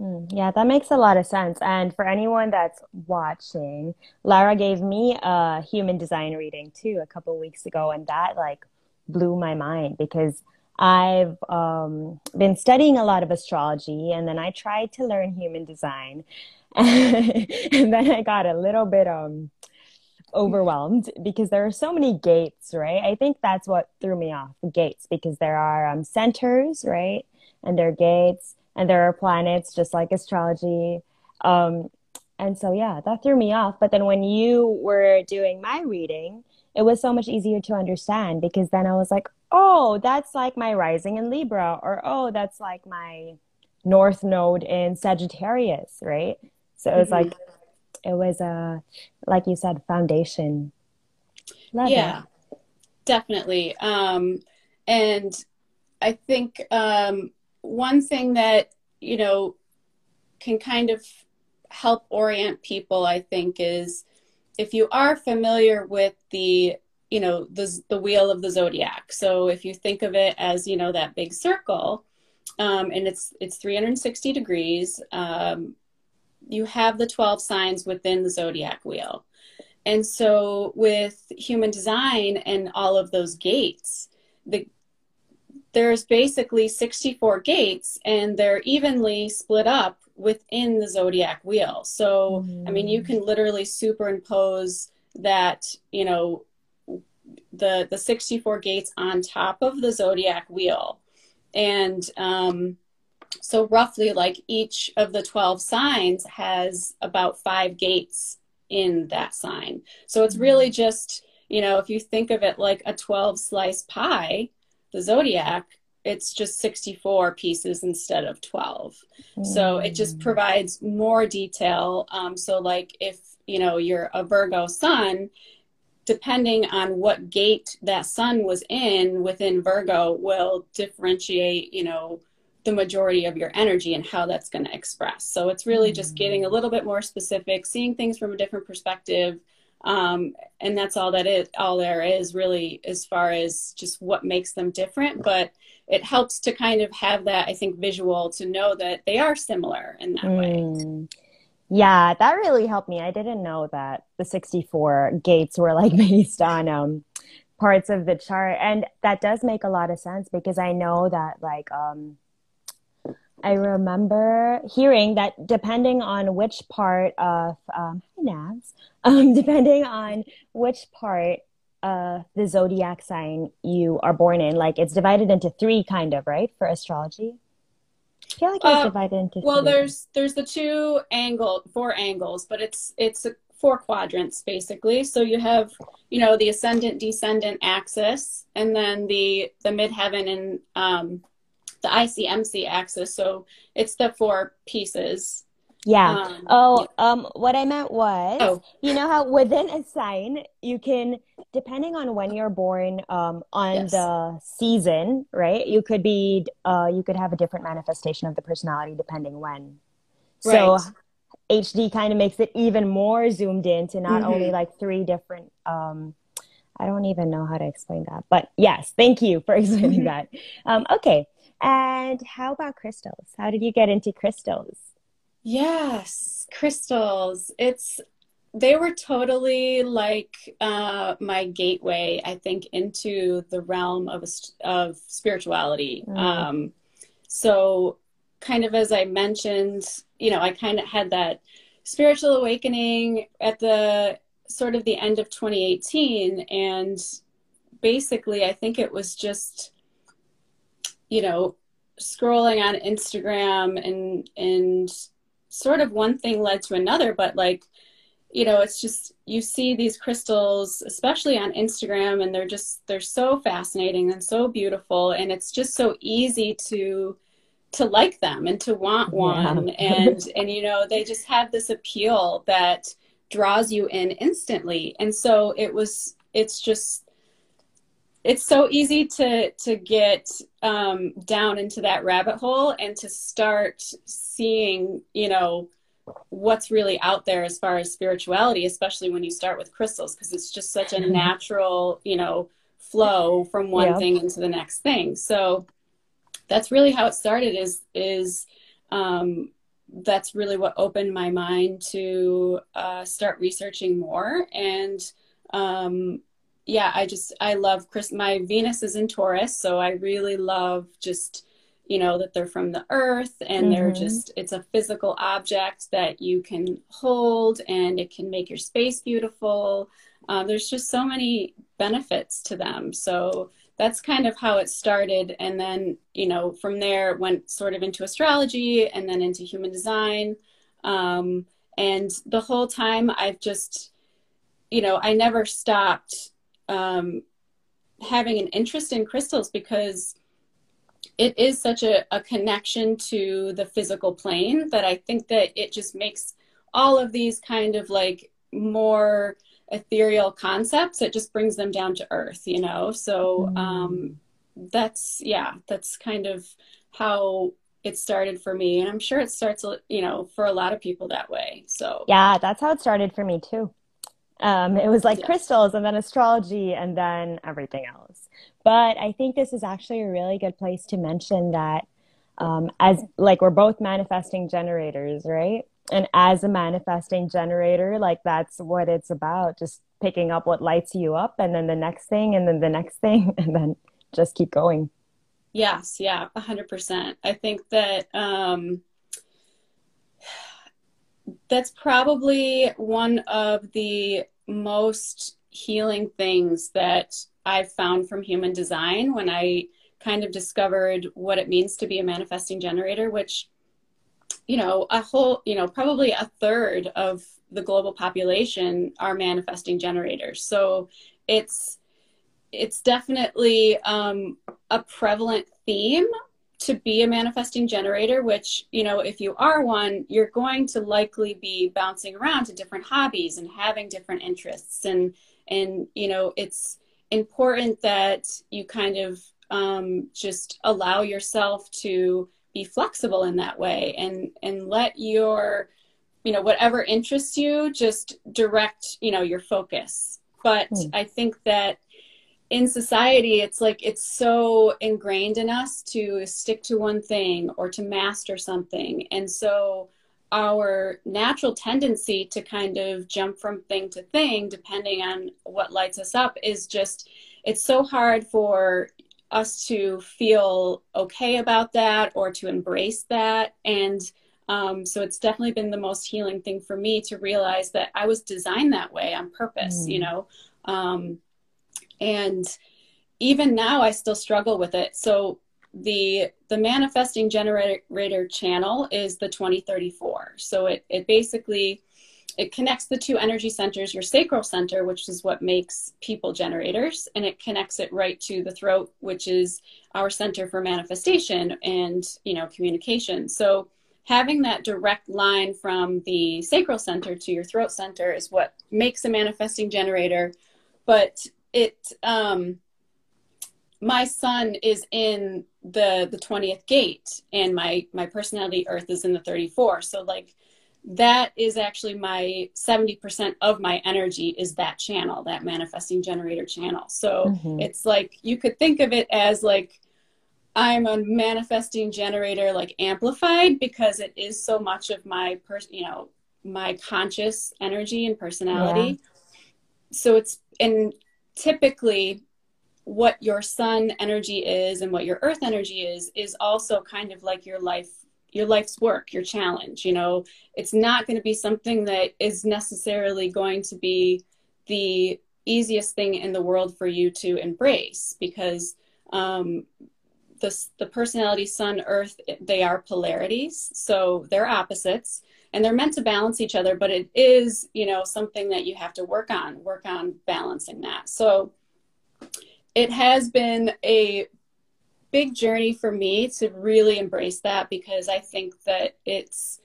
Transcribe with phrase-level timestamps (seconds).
[0.00, 1.58] Mm, yeah, that makes a lot of sense.
[1.60, 7.36] And for anyone that's watching, Lara gave me a human design reading too a couple
[7.36, 8.64] weeks ago, and that like
[9.08, 10.44] blew my mind because
[10.78, 15.64] I've um, been studying a lot of astrology, and then I tried to learn human
[15.64, 16.24] design,
[16.76, 19.50] and then I got a little bit um
[20.34, 23.02] overwhelmed because there are so many gates, right?
[23.02, 27.24] I think that's what threw me off the gates because there are um, centers, right,
[27.64, 31.00] and there are gates and there are planets just like astrology.
[31.40, 31.90] Um,
[32.38, 33.80] and so, yeah, that threw me off.
[33.80, 36.44] But then when you were doing my reading,
[36.74, 40.56] it was so much easier to understand because then I was like, oh, that's like
[40.56, 43.34] my rising in Libra, or oh, that's like my
[43.84, 46.36] North Node in Sagittarius, right?
[46.76, 47.28] So it was mm-hmm.
[47.28, 47.38] like,
[48.04, 48.82] it was a,
[49.26, 50.72] like you said, foundation.
[51.72, 52.22] Love yeah,
[52.52, 52.58] it.
[53.04, 53.76] definitely.
[53.78, 54.38] Um,
[54.86, 55.32] and
[56.00, 57.32] I think um,
[57.62, 58.70] one thing that
[59.00, 59.56] you know
[60.40, 61.04] can kind of
[61.70, 64.04] help orient people i think is
[64.58, 66.76] if you are familiar with the
[67.10, 69.12] you know the the wheel of the zodiac.
[69.12, 72.04] So if you think of it as you know that big circle
[72.58, 75.74] um, and it's it's 360 degrees um,
[76.48, 79.24] you have the 12 signs within the zodiac wheel.
[79.86, 84.08] And so with human design and all of those gates
[84.44, 84.66] the
[85.72, 91.84] there's basically 64 gates and they're evenly split up within the zodiac wheel.
[91.84, 92.68] So, mm-hmm.
[92.68, 96.44] I mean, you can literally superimpose that, you know,
[97.52, 101.00] the the 64 gates on top of the zodiac wheel.
[101.54, 102.76] And um,
[103.40, 109.82] so roughly like each of the 12 signs has about 5 gates in that sign.
[110.06, 110.72] So it's really mm-hmm.
[110.72, 114.50] just, you know, if you think of it like a 12 slice pie,
[114.92, 118.96] the zodiac it's just 64 pieces instead of 12
[119.36, 119.46] mm.
[119.46, 120.22] so it just mm.
[120.22, 125.30] provides more detail um, so like if you know you're a virgo sun
[126.04, 132.20] depending on what gate that sun was in within virgo will differentiate you know
[132.68, 135.24] the majority of your energy and how that's going to express.
[135.24, 138.66] So it's really just getting a little bit more specific, seeing things from a different
[138.66, 139.40] perspective.
[139.84, 144.24] Um, and that's all that is all there is really as far as just what
[144.24, 145.22] makes them different.
[145.22, 145.52] But
[145.88, 149.34] it helps to kind of have that i think visual to know that they are
[149.34, 150.38] similar in that mm.
[150.38, 151.08] way
[151.70, 153.00] yeah that really helped me.
[153.00, 157.04] I didn't know that the 64 gates were like based on um
[157.60, 158.56] parts of the chart.
[158.60, 162.16] And that does make a lot of sense because i know that like um
[163.42, 168.72] I remember hearing that depending on which part of um, hi Navs,
[169.04, 171.40] um, depending on which part
[171.82, 176.26] of the zodiac sign you are born in, like it's divided into three, kind of
[176.26, 177.36] right for astrology.
[178.30, 179.40] I feel like it's uh, divided into.
[179.42, 179.72] Well, three.
[179.72, 183.26] there's there's the two angle, four angles, but it's it's
[183.58, 185.04] four quadrants basically.
[185.04, 185.72] So you have
[186.10, 191.24] you know the ascendant descendant axis, and then the the midheaven and um,
[191.88, 193.14] the ICMC axis.
[193.14, 195.44] So it's the four pieces.
[195.84, 196.10] Yeah.
[196.10, 196.86] Um, oh, yeah.
[197.10, 198.62] um, what I meant was, oh.
[198.82, 201.16] you know how within a sign you can,
[201.52, 203.92] depending on when you're born, um, on yes.
[203.92, 205.66] the season, right?
[205.66, 209.78] You could be, uh, you could have a different manifestation of the personality depending when.
[210.44, 210.54] Right.
[210.54, 210.78] So
[211.48, 214.32] HD kind of makes it even more zoomed in to not mm-hmm.
[214.32, 216.14] only like three different, um,
[216.78, 220.28] I don't even know how to explain that, but yes, thank you for explaining that.
[220.66, 221.26] Um, okay.
[221.60, 223.26] And how about crystals?
[223.36, 224.76] How did you get into crystals?
[225.42, 227.50] Yes, crystals.
[227.58, 228.00] It's
[228.54, 234.24] they were totally like uh, my gateway, I think, into the realm of
[234.62, 236.04] of spirituality.
[236.06, 236.18] Mm.
[236.18, 236.72] Um,
[237.28, 237.98] so,
[238.40, 239.84] kind of as I mentioned,
[240.18, 241.40] you know, I kind of had that
[241.84, 246.98] spiritual awakening at the sort of the end of 2018, and
[247.80, 249.72] basically, I think it was just
[251.08, 251.56] you know,
[252.00, 254.90] scrolling on Instagram and and
[255.48, 257.64] sort of one thing led to another, but like,
[258.30, 263.00] you know, it's just you see these crystals, especially on Instagram, and they're just they're
[263.00, 267.16] so fascinating and so beautiful, and it's just so easy to
[267.72, 269.74] to like them and to want one, yeah.
[269.78, 272.94] and and you know, they just have this appeal that
[273.30, 277.07] draws you in instantly, and so it was it's just
[278.28, 280.30] it's so easy to to get
[280.62, 285.68] um, down into that rabbit hole and to start seeing you know
[286.28, 290.32] what's really out there as far as spirituality especially when you start with crystals because
[290.32, 291.12] it's just such a mm-hmm.
[291.12, 293.98] natural you know flow from one yeah.
[293.98, 295.66] thing into the next thing so
[296.48, 298.46] that's really how it started is is
[298.90, 299.50] um,
[300.02, 305.12] that's really what opened my mind to uh, start researching more and
[305.52, 306.20] um,
[306.68, 308.12] yeah, I just I love Chris.
[308.12, 311.46] My Venus is in Taurus, so I really love just
[311.86, 313.72] you know that they're from the earth and mm-hmm.
[313.72, 318.58] they're just it's a physical object that you can hold and it can make your
[318.58, 319.88] space beautiful.
[320.28, 322.92] Uh, there's just so many benefits to them.
[322.92, 327.72] So that's kind of how it started, and then you know from there went sort
[327.72, 330.36] of into astrology and then into human design.
[330.84, 331.46] Um,
[331.78, 333.90] and the whole time I've just
[334.70, 336.32] you know I never stopped
[336.68, 337.22] um,
[338.08, 340.14] having an interest in crystals because
[341.16, 345.72] it is such a, a connection to the physical plane that I think that it
[345.72, 346.34] just makes
[346.72, 349.36] all of these kind of like more
[349.70, 352.90] ethereal concepts it just brings them down to earth you know?
[352.90, 353.58] So mm.
[353.58, 354.20] um
[354.72, 356.46] that's yeah that's kind of
[356.92, 357.52] how
[357.84, 360.80] it started for me and i'm sure it starts you know for a lot of
[360.80, 362.04] people that way so.
[362.08, 363.72] Yeah that's how it started for me too
[364.40, 368.28] um, it was like crystals and then astrology and then everything else.
[368.64, 371.86] But I think this is actually a really good place to mention that
[372.38, 375.62] um, as like we're both manifesting generators, right?
[375.90, 380.94] And as a manifesting generator, like that's what it's about just picking up what lights
[380.94, 383.76] you up and then the next thing and then the next thing and then
[384.14, 384.90] just keep going.
[385.52, 387.16] Yes, yeah, 100%.
[387.24, 388.82] I think that um,
[391.48, 399.28] that's probably one of the most healing things that I've found from human design when
[399.30, 399.66] I
[400.00, 403.48] kind of discovered what it means to be a manifesting generator, which,
[404.46, 409.78] you know, a whole, you know, probably a third of the global population are manifesting
[409.78, 410.44] generators.
[410.44, 410.88] So
[411.26, 411.78] it's,
[412.52, 414.36] it's definitely um,
[414.70, 416.06] a prevalent theme
[416.60, 420.80] to be a manifesting generator, which, you know, if you are one, you're going to
[420.80, 424.84] likely be bouncing around to different hobbies and having different interests.
[424.84, 425.14] And,
[425.48, 426.78] and, you know, it's
[427.10, 433.94] important that you kind of um, just allow yourself to be flexible in that way
[433.96, 435.68] and and let your
[436.24, 440.90] you know whatever interests you just direct you know your focus but mm.
[440.92, 441.78] i think that
[442.50, 447.68] in society it's like it's so ingrained in us to stick to one thing or
[447.68, 449.06] to master something.
[449.10, 449.90] And so
[450.32, 455.98] our natural tendency to kind of jump from thing to thing depending on what lights
[455.98, 457.08] us up is just
[457.44, 458.88] it's so hard for
[459.30, 463.54] us to feel okay about that or to embrace that.
[463.64, 464.00] And
[464.48, 468.06] um, so it's definitely been the most healing thing for me to realize that i
[468.06, 469.92] was designed that way on purpose mm.
[469.92, 470.26] you know?
[470.64, 471.18] Um,
[472.00, 472.58] and
[473.20, 474.96] even now i still struggle with it.
[474.96, 475.38] So
[475.74, 481.82] the the manifesting generator channel is the 2034 so it, it basically
[482.38, 487.06] it connects the two energy centers your sacral center which is what makes people generators
[487.14, 489.60] and it connects it right to the throat which is
[489.94, 493.28] our center for manifestation and you know communication.
[493.28, 493.68] So
[494.04, 499.04] having that direct line from the sacral center to your throat center is what makes
[499.04, 500.32] a manifesting generator.
[500.86, 501.26] But
[501.58, 502.58] it um
[503.80, 509.12] my sun is in the the 20th gate and my my personality earth is in
[509.12, 510.34] the 34 so like
[510.84, 516.84] that is actually my 70% of my energy is that channel that manifesting generator channel
[516.88, 517.60] so mm-hmm.
[517.60, 519.80] it's like you could think of it as like
[520.56, 525.82] i'm a manifesting generator like amplified because it is so much of my person you
[525.82, 526.08] know
[526.44, 529.08] my conscious energy and personality yeah.
[529.90, 530.94] so it's and
[531.38, 532.22] typically
[532.84, 537.22] what your sun energy is and what your earth energy is is also kind of
[537.22, 537.88] like your life
[538.30, 540.24] your life's work your challenge you know?
[540.54, 544.24] It's not going to be something that is necessarily going to be
[544.66, 548.76] the easiest thing in the world for you to embrace because
[549.12, 549.64] um,
[550.40, 556.02] the, the personality sun earth they are polarities so they're opposites and they're meant to
[556.02, 559.62] balance each other but it is you know something that you have to work on
[559.62, 561.52] work on balancing that so
[562.74, 564.26] it has been a
[565.10, 569.60] big journey for me to really embrace that because I think that it's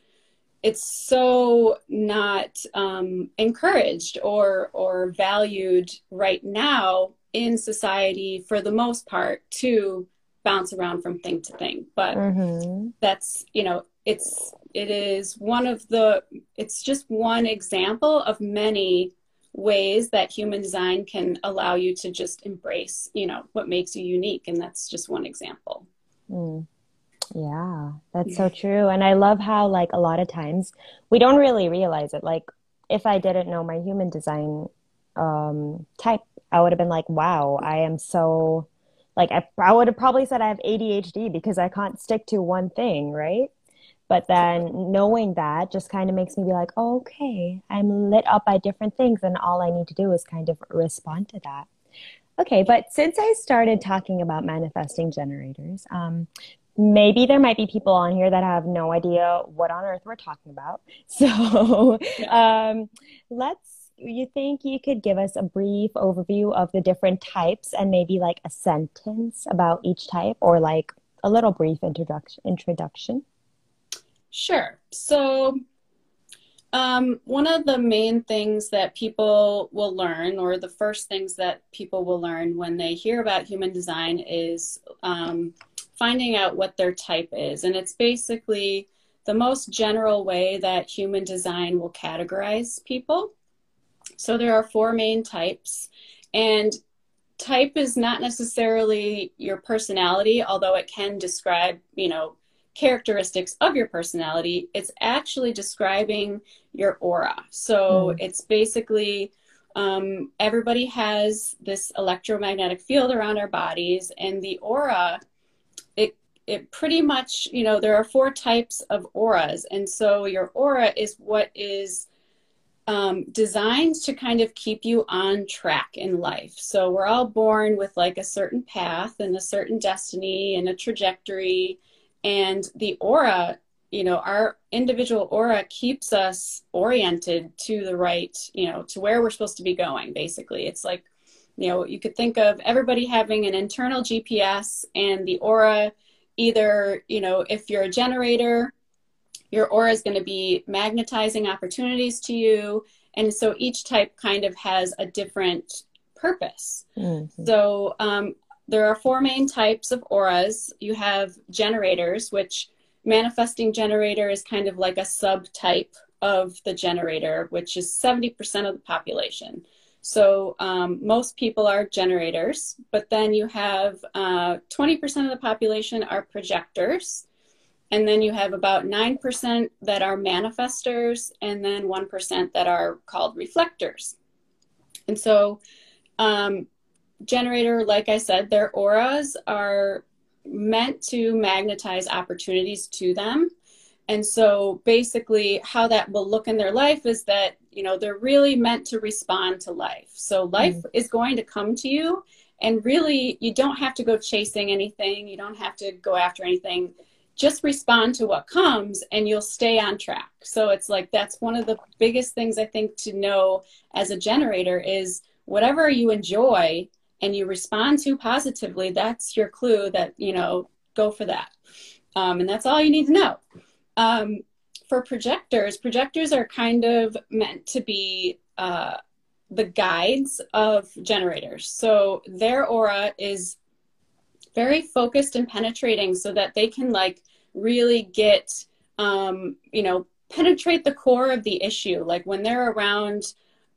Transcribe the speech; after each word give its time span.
it's 0.61 1.05
so 1.05 1.79
not 1.89 2.57
um, 2.73 3.29
encouraged 3.37 4.17
or 4.23 4.69
or 4.73 5.11
valued 5.11 5.89
right 6.09 6.43
now 6.43 7.11
in 7.33 7.57
society 7.57 8.45
for 8.47 8.61
the 8.61 8.71
most 8.71 9.05
part 9.05 9.43
to 9.49 10.07
bounce 10.43 10.73
around 10.73 11.01
from 11.01 11.19
thing 11.19 11.41
to 11.41 11.57
thing 11.57 11.85
but 11.95 12.17
mm-hmm. 12.17 12.89
that's 12.99 13.45
you 13.53 13.63
know 13.63 13.85
it's 14.05 14.53
it 14.73 14.89
is 14.89 15.35
one 15.37 15.67
of 15.67 15.87
the 15.87 16.23
it's 16.57 16.81
just 16.81 17.05
one 17.07 17.45
example 17.45 18.21
of 18.21 18.39
many 18.41 19.11
ways 19.53 20.09
that 20.09 20.31
human 20.31 20.61
design 20.61 21.05
can 21.05 21.37
allow 21.43 21.75
you 21.75 21.95
to 21.95 22.11
just 22.11 22.45
embrace 22.45 23.09
you 23.13 23.27
know 23.27 23.43
what 23.53 23.69
makes 23.69 23.95
you 23.95 24.03
unique 24.03 24.47
and 24.47 24.59
that's 24.59 24.89
just 24.89 25.09
one 25.09 25.25
example. 25.25 25.85
Mm. 26.31 26.65
yeah 27.35 27.91
that's 28.13 28.35
so 28.35 28.49
true 28.49 28.87
and 28.87 29.03
i 29.03 29.13
love 29.13 29.39
how 29.39 29.67
like 29.67 29.89
a 29.91 29.99
lot 29.99 30.19
of 30.19 30.27
times 30.27 30.71
we 31.09 31.19
don't 31.19 31.35
really 31.35 31.69
realize 31.69 32.13
it 32.13 32.23
like 32.23 32.43
if 32.89 33.05
i 33.05 33.19
didn't 33.19 33.49
know 33.49 33.63
my 33.63 33.79
human 33.79 34.09
design 34.09 34.67
um, 35.15 35.85
type 35.97 36.21
i 36.51 36.61
would 36.61 36.71
have 36.71 36.79
been 36.79 36.89
like 36.89 37.07
wow 37.09 37.59
i 37.61 37.79
am 37.79 37.97
so 37.99 38.67
like 39.15 39.31
I, 39.31 39.47
I 39.59 39.73
would 39.73 39.87
have 39.87 39.97
probably 39.97 40.25
said 40.25 40.41
i 40.41 40.47
have 40.47 40.59
adhd 40.65 41.31
because 41.31 41.57
i 41.57 41.67
can't 41.67 41.99
stick 41.99 42.25
to 42.27 42.41
one 42.41 42.69
thing 42.69 43.11
right 43.11 43.49
but 44.07 44.27
then 44.27 44.91
knowing 44.91 45.33
that 45.35 45.71
just 45.71 45.89
kind 45.89 46.09
of 46.09 46.15
makes 46.15 46.37
me 46.37 46.45
be 46.45 46.51
like, 46.51 46.71
oh, 46.77 46.97
okay, 46.97 47.61
I'm 47.69 48.09
lit 48.09 48.25
up 48.27 48.45
by 48.45 48.57
different 48.57 48.95
things, 48.95 49.21
and 49.23 49.37
all 49.37 49.61
I 49.61 49.69
need 49.69 49.87
to 49.87 49.93
do 49.93 50.11
is 50.11 50.23
kind 50.23 50.49
of 50.49 50.57
respond 50.69 51.29
to 51.29 51.39
that. 51.43 51.67
Okay, 52.39 52.63
but 52.63 52.91
since 52.91 53.17
I 53.19 53.33
started 53.37 53.79
talking 53.79 54.21
about 54.21 54.43
manifesting 54.43 55.11
generators, 55.11 55.85
um, 55.91 56.27
maybe 56.77 57.25
there 57.25 57.39
might 57.39 57.57
be 57.57 57.67
people 57.67 57.93
on 57.93 58.15
here 58.15 58.29
that 58.29 58.43
have 58.43 58.65
no 58.65 58.91
idea 58.91 59.41
what 59.45 59.69
on 59.69 59.83
earth 59.83 60.01
we're 60.03 60.15
talking 60.15 60.51
about. 60.51 60.81
So 61.07 61.99
um, 62.29 62.89
let's. 63.29 63.79
You 63.95 64.25
think 64.33 64.61
you 64.65 64.79
could 64.83 65.03
give 65.03 65.19
us 65.19 65.35
a 65.35 65.43
brief 65.43 65.91
overview 65.93 66.51
of 66.53 66.71
the 66.71 66.81
different 66.81 67.21
types 67.21 67.73
and 67.77 67.91
maybe 67.91 68.17
like 68.17 68.41
a 68.43 68.49
sentence 68.49 69.45
about 69.49 69.81
each 69.83 70.09
type, 70.09 70.35
or 70.41 70.59
like 70.59 70.91
a 71.23 71.29
little 71.29 71.51
brief 71.51 71.77
introduction? 71.83 72.41
Introduction. 72.45 73.23
Sure. 74.35 74.79
So, 74.91 75.59
um, 76.73 77.19
one 77.25 77.45
of 77.45 77.67
the 77.67 77.77
main 77.77 78.23
things 78.23 78.69
that 78.69 78.95
people 78.95 79.69
will 79.71 79.95
learn, 79.95 80.39
or 80.39 80.57
the 80.57 80.69
first 80.69 81.07
things 81.07 81.35
that 81.35 81.61
people 81.71 82.03
will 82.03 82.19
learn 82.19 82.57
when 82.57 82.75
they 82.75 82.95
hear 82.95 83.21
about 83.21 83.43
human 83.43 83.71
design, 83.71 84.17
is 84.17 84.79
um, 85.03 85.53
finding 85.99 86.35
out 86.35 86.57
what 86.57 86.75
their 86.77 86.91
type 86.95 87.29
is. 87.31 87.63
And 87.63 87.75
it's 87.75 87.93
basically 87.93 88.89
the 89.25 89.35
most 89.35 89.67
general 89.67 90.25
way 90.25 90.57
that 90.57 90.89
human 90.89 91.23
design 91.23 91.79
will 91.79 91.91
categorize 91.91 92.83
people. 92.85 93.33
So, 94.17 94.35
there 94.35 94.55
are 94.55 94.63
four 94.63 94.93
main 94.93 95.21
types. 95.21 95.89
And 96.33 96.73
type 97.37 97.73
is 97.75 97.95
not 97.95 98.19
necessarily 98.19 99.31
your 99.37 99.57
personality, 99.57 100.43
although 100.43 100.73
it 100.73 100.91
can 100.91 101.19
describe, 101.19 101.77
you 101.93 102.09
know, 102.09 102.35
characteristics 102.73 103.55
of 103.61 103.75
your 103.75 103.87
personality, 103.87 104.69
it's 104.73 104.91
actually 104.99 105.53
describing 105.53 106.41
your 106.73 106.97
aura. 106.99 107.43
So 107.49 108.13
mm. 108.13 108.15
it's 108.19 108.41
basically 108.41 109.31
um, 109.75 110.31
everybody 110.39 110.85
has 110.85 111.55
this 111.61 111.91
electromagnetic 111.97 112.81
field 112.81 113.11
around 113.11 113.37
our 113.37 113.47
bodies, 113.47 114.11
and 114.17 114.41
the 114.41 114.57
aura, 114.59 115.19
it 115.95 116.15
it 116.45 116.71
pretty 116.71 117.01
much, 117.01 117.47
you 117.51 117.63
know, 117.63 117.79
there 117.79 117.95
are 117.95 118.03
four 118.03 118.31
types 118.31 118.81
of 118.89 119.07
auras, 119.13 119.65
and 119.71 119.87
so 119.87 120.25
your 120.25 120.51
aura 120.53 120.93
is 120.95 121.15
what 121.17 121.49
is 121.55 122.07
um, 122.85 123.23
designed 123.31 123.95
to 123.95 124.13
kind 124.13 124.41
of 124.41 124.53
keep 124.53 124.83
you 124.83 125.05
on 125.07 125.47
track 125.47 125.89
in 125.93 126.19
life. 126.19 126.53
So 126.57 126.91
we're 126.91 127.07
all 127.07 127.25
born 127.25 127.77
with 127.77 127.95
like 127.95 128.17
a 128.17 128.23
certain 128.23 128.61
path 128.63 129.19
and 129.19 129.35
a 129.35 129.41
certain 129.41 129.79
destiny 129.79 130.55
and 130.55 130.67
a 130.67 130.75
trajectory 130.75 131.79
and 132.23 132.69
the 132.75 132.97
aura 132.99 133.57
you 133.91 134.03
know 134.03 134.17
our 134.17 134.57
individual 134.71 135.27
aura 135.31 135.63
keeps 135.65 136.13
us 136.13 136.63
oriented 136.71 137.51
to 137.57 137.85
the 137.85 137.95
right 137.95 138.37
you 138.53 138.69
know 138.69 138.83
to 138.83 138.99
where 138.99 139.21
we're 139.21 139.29
supposed 139.29 139.57
to 139.57 139.63
be 139.63 139.75
going 139.75 140.13
basically. 140.13 140.67
It's 140.67 140.83
like 140.83 141.03
you 141.57 141.67
know 141.67 141.85
you 141.85 141.99
could 141.99 142.15
think 142.15 142.37
of 142.37 142.59
everybody 142.61 143.05
having 143.05 143.45
an 143.45 143.53
internal 143.53 144.01
gps 144.01 144.85
and 144.95 145.27
the 145.27 145.37
aura 145.37 145.91
either 146.35 147.03
you 147.07 147.21
know 147.21 147.45
if 147.47 147.69
you're 147.69 147.83
a 147.83 147.89
generator 147.89 148.73
your 149.53 149.67
aura 149.67 149.91
is 149.91 150.01
going 150.01 150.17
to 150.17 150.23
be 150.23 150.63
magnetizing 150.65 151.47
opportunities 151.47 152.19
to 152.21 152.33
you. 152.33 152.83
And 153.15 153.31
so 153.31 153.53
each 153.57 153.83
type 153.83 154.17
kind 154.17 154.45
of 154.45 154.55
has 154.55 154.95
a 154.97 155.05
different 155.05 155.83
purpose. 156.15 156.85
Mm-hmm. 156.97 157.45
so 157.45 157.95
um, 157.99 158.33
there 158.67 158.85
are 158.85 158.95
four 158.95 159.21
main 159.21 159.47
types 159.47 159.91
of 159.91 160.03
auras. 160.09 160.73
You 160.79 160.95
have 160.95 161.33
generators, 161.49 162.31
which 162.31 162.69
manifesting 163.05 163.73
generator 163.73 164.29
is 164.29 164.41
kind 164.41 164.67
of 164.67 164.77
like 164.77 164.97
a 164.97 165.01
subtype 165.01 165.95
of 166.21 166.61
the 166.63 166.73
generator, 166.73 167.47
which 167.49 167.75
is 167.75 167.91
70% 167.91 168.67
of 168.67 168.75
the 168.75 168.81
population. 168.85 169.65
So 170.01 170.55
um, 170.59 170.99
most 171.05 171.37
people 171.37 171.67
are 171.67 171.85
generators, 171.85 172.75
but 172.91 173.09
then 173.09 173.33
you 173.33 173.47
have 173.47 174.03
uh, 174.13 174.57
20% 174.69 175.01
of 175.23 175.29
the 175.29 175.37
population 175.41 176.03
are 176.03 176.21
projectors. 176.21 177.27
And 177.91 178.07
then 178.07 178.21
you 178.21 178.33
have 178.33 178.53
about 178.53 178.85
9% 178.85 179.69
that 179.83 180.01
are 180.01 180.17
manifestors, 180.17 181.31
and 181.41 181.63
then 181.63 181.83
1% 181.83 182.53
that 182.53 182.67
are 182.67 182.99
called 183.05 183.37
reflectors. 183.37 184.15
And 185.07 185.19
so, 185.19 185.59
um, 186.17 186.67
generator, 187.25 187.85
like 187.85 188.09
I 188.09 188.17
said, 188.17 188.49
their 188.49 188.71
auras 188.71 189.37
are 189.47 190.03
meant 190.45 191.01
to 191.01 191.35
magnetize 191.35 192.07
opportunities 192.07 192.87
to 192.87 193.13
them. 193.13 193.49
And 194.09 194.25
so 194.25 194.81
basically 194.83 195.61
how 195.63 195.87
that 195.87 196.11
will 196.11 196.29
look 196.29 196.47
in 196.47 196.57
their 196.57 196.73
life 196.73 197.05
is 197.05 197.23
that, 197.23 197.57
you 197.71 197.83
know, 197.83 197.97
they're 197.97 198.17
really 198.17 198.55
meant 198.55 198.85
to 198.87 198.99
respond 198.99 199.61
to 199.61 199.71
life. 199.71 200.09
So 200.13 200.45
life 200.45 200.75
mm. 200.75 200.85
is 200.93 201.07
going 201.07 201.37
to 201.37 201.43
come 201.43 201.75
to 201.75 201.87
you 201.87 202.23
and 202.61 202.83
really 202.83 203.37
you 203.39 203.53
don't 203.53 203.77
have 203.77 203.93
to 203.95 204.03
go 204.03 204.17
chasing 204.17 204.71
anything. 204.71 205.27
You 205.27 205.37
don't 205.37 205.57
have 205.57 205.75
to 205.77 205.93
go 205.93 206.15
after 206.15 206.43
anything. 206.43 206.93
Just 207.35 207.63
respond 207.63 208.15
to 208.15 208.27
what 208.27 208.47
comes 208.47 209.03
and 209.11 209.27
you'll 209.27 209.41
stay 209.41 209.79
on 209.79 209.97
track. 209.97 210.31
So 210.41 210.69
it's 210.69 210.89
like 210.89 211.09
that's 211.11 211.39
one 211.39 211.55
of 211.55 211.65
the 211.65 211.77
biggest 211.97 212.35
things 212.35 212.57
I 212.57 212.65
think 212.65 212.97
to 212.97 213.13
know 213.13 213.63
as 213.95 214.11
a 214.11 214.17
generator 214.17 214.79
is 214.79 215.21
whatever 215.45 215.89
you 215.89 216.11
enjoy 216.11 216.89
and 217.23 217.33
you 217.33 217.45
respond 217.45 217.99
to 217.99 218.17
positively, 218.17 218.91
that's 218.91 219.37
your 219.37 219.47
clue 219.47 219.89
that, 219.91 220.13
you 220.17 220.33
know, 220.33 220.69
go 220.93 221.09
for 221.09 221.23
that. 221.25 221.49
Um, 222.17 222.41
and 222.41 222.49
that's 222.49 222.65
all 222.65 222.81
you 222.81 222.91
need 222.91 223.07
to 223.07 223.13
know. 223.13 223.37
Um, 223.95 224.39
for 224.89 225.01
projectors, 225.01 225.77
projectors 225.77 226.33
are 226.33 226.45
kind 226.45 226.83
of 226.83 227.15
meant 227.29 227.65
to 227.67 227.79
be 227.81 228.39
uh, 228.57 228.97
the 229.49 229.63
guides 229.63 230.41
of 230.53 230.89
generators. 231.01 231.69
So 231.69 232.21
their 232.27 232.67
aura 232.67 233.13
is 233.17 233.55
very 234.53 234.81
focused 234.81 235.37
and 235.37 235.47
penetrating 235.47 236.13
so 236.13 236.33
that 236.33 236.53
they 236.53 236.67
can 236.67 236.91
like 236.91 237.23
really 237.53 238.03
get, 238.03 238.65
um, 238.97 239.55
you 239.71 239.83
know, 239.83 240.07
penetrate 240.29 240.83
the 240.83 240.93
core 240.93 241.31
of 241.31 241.43
the 241.43 241.63
issue. 241.63 242.03
Like 242.03 242.25
when 242.25 242.43
they're 242.43 242.71
around 242.71 243.23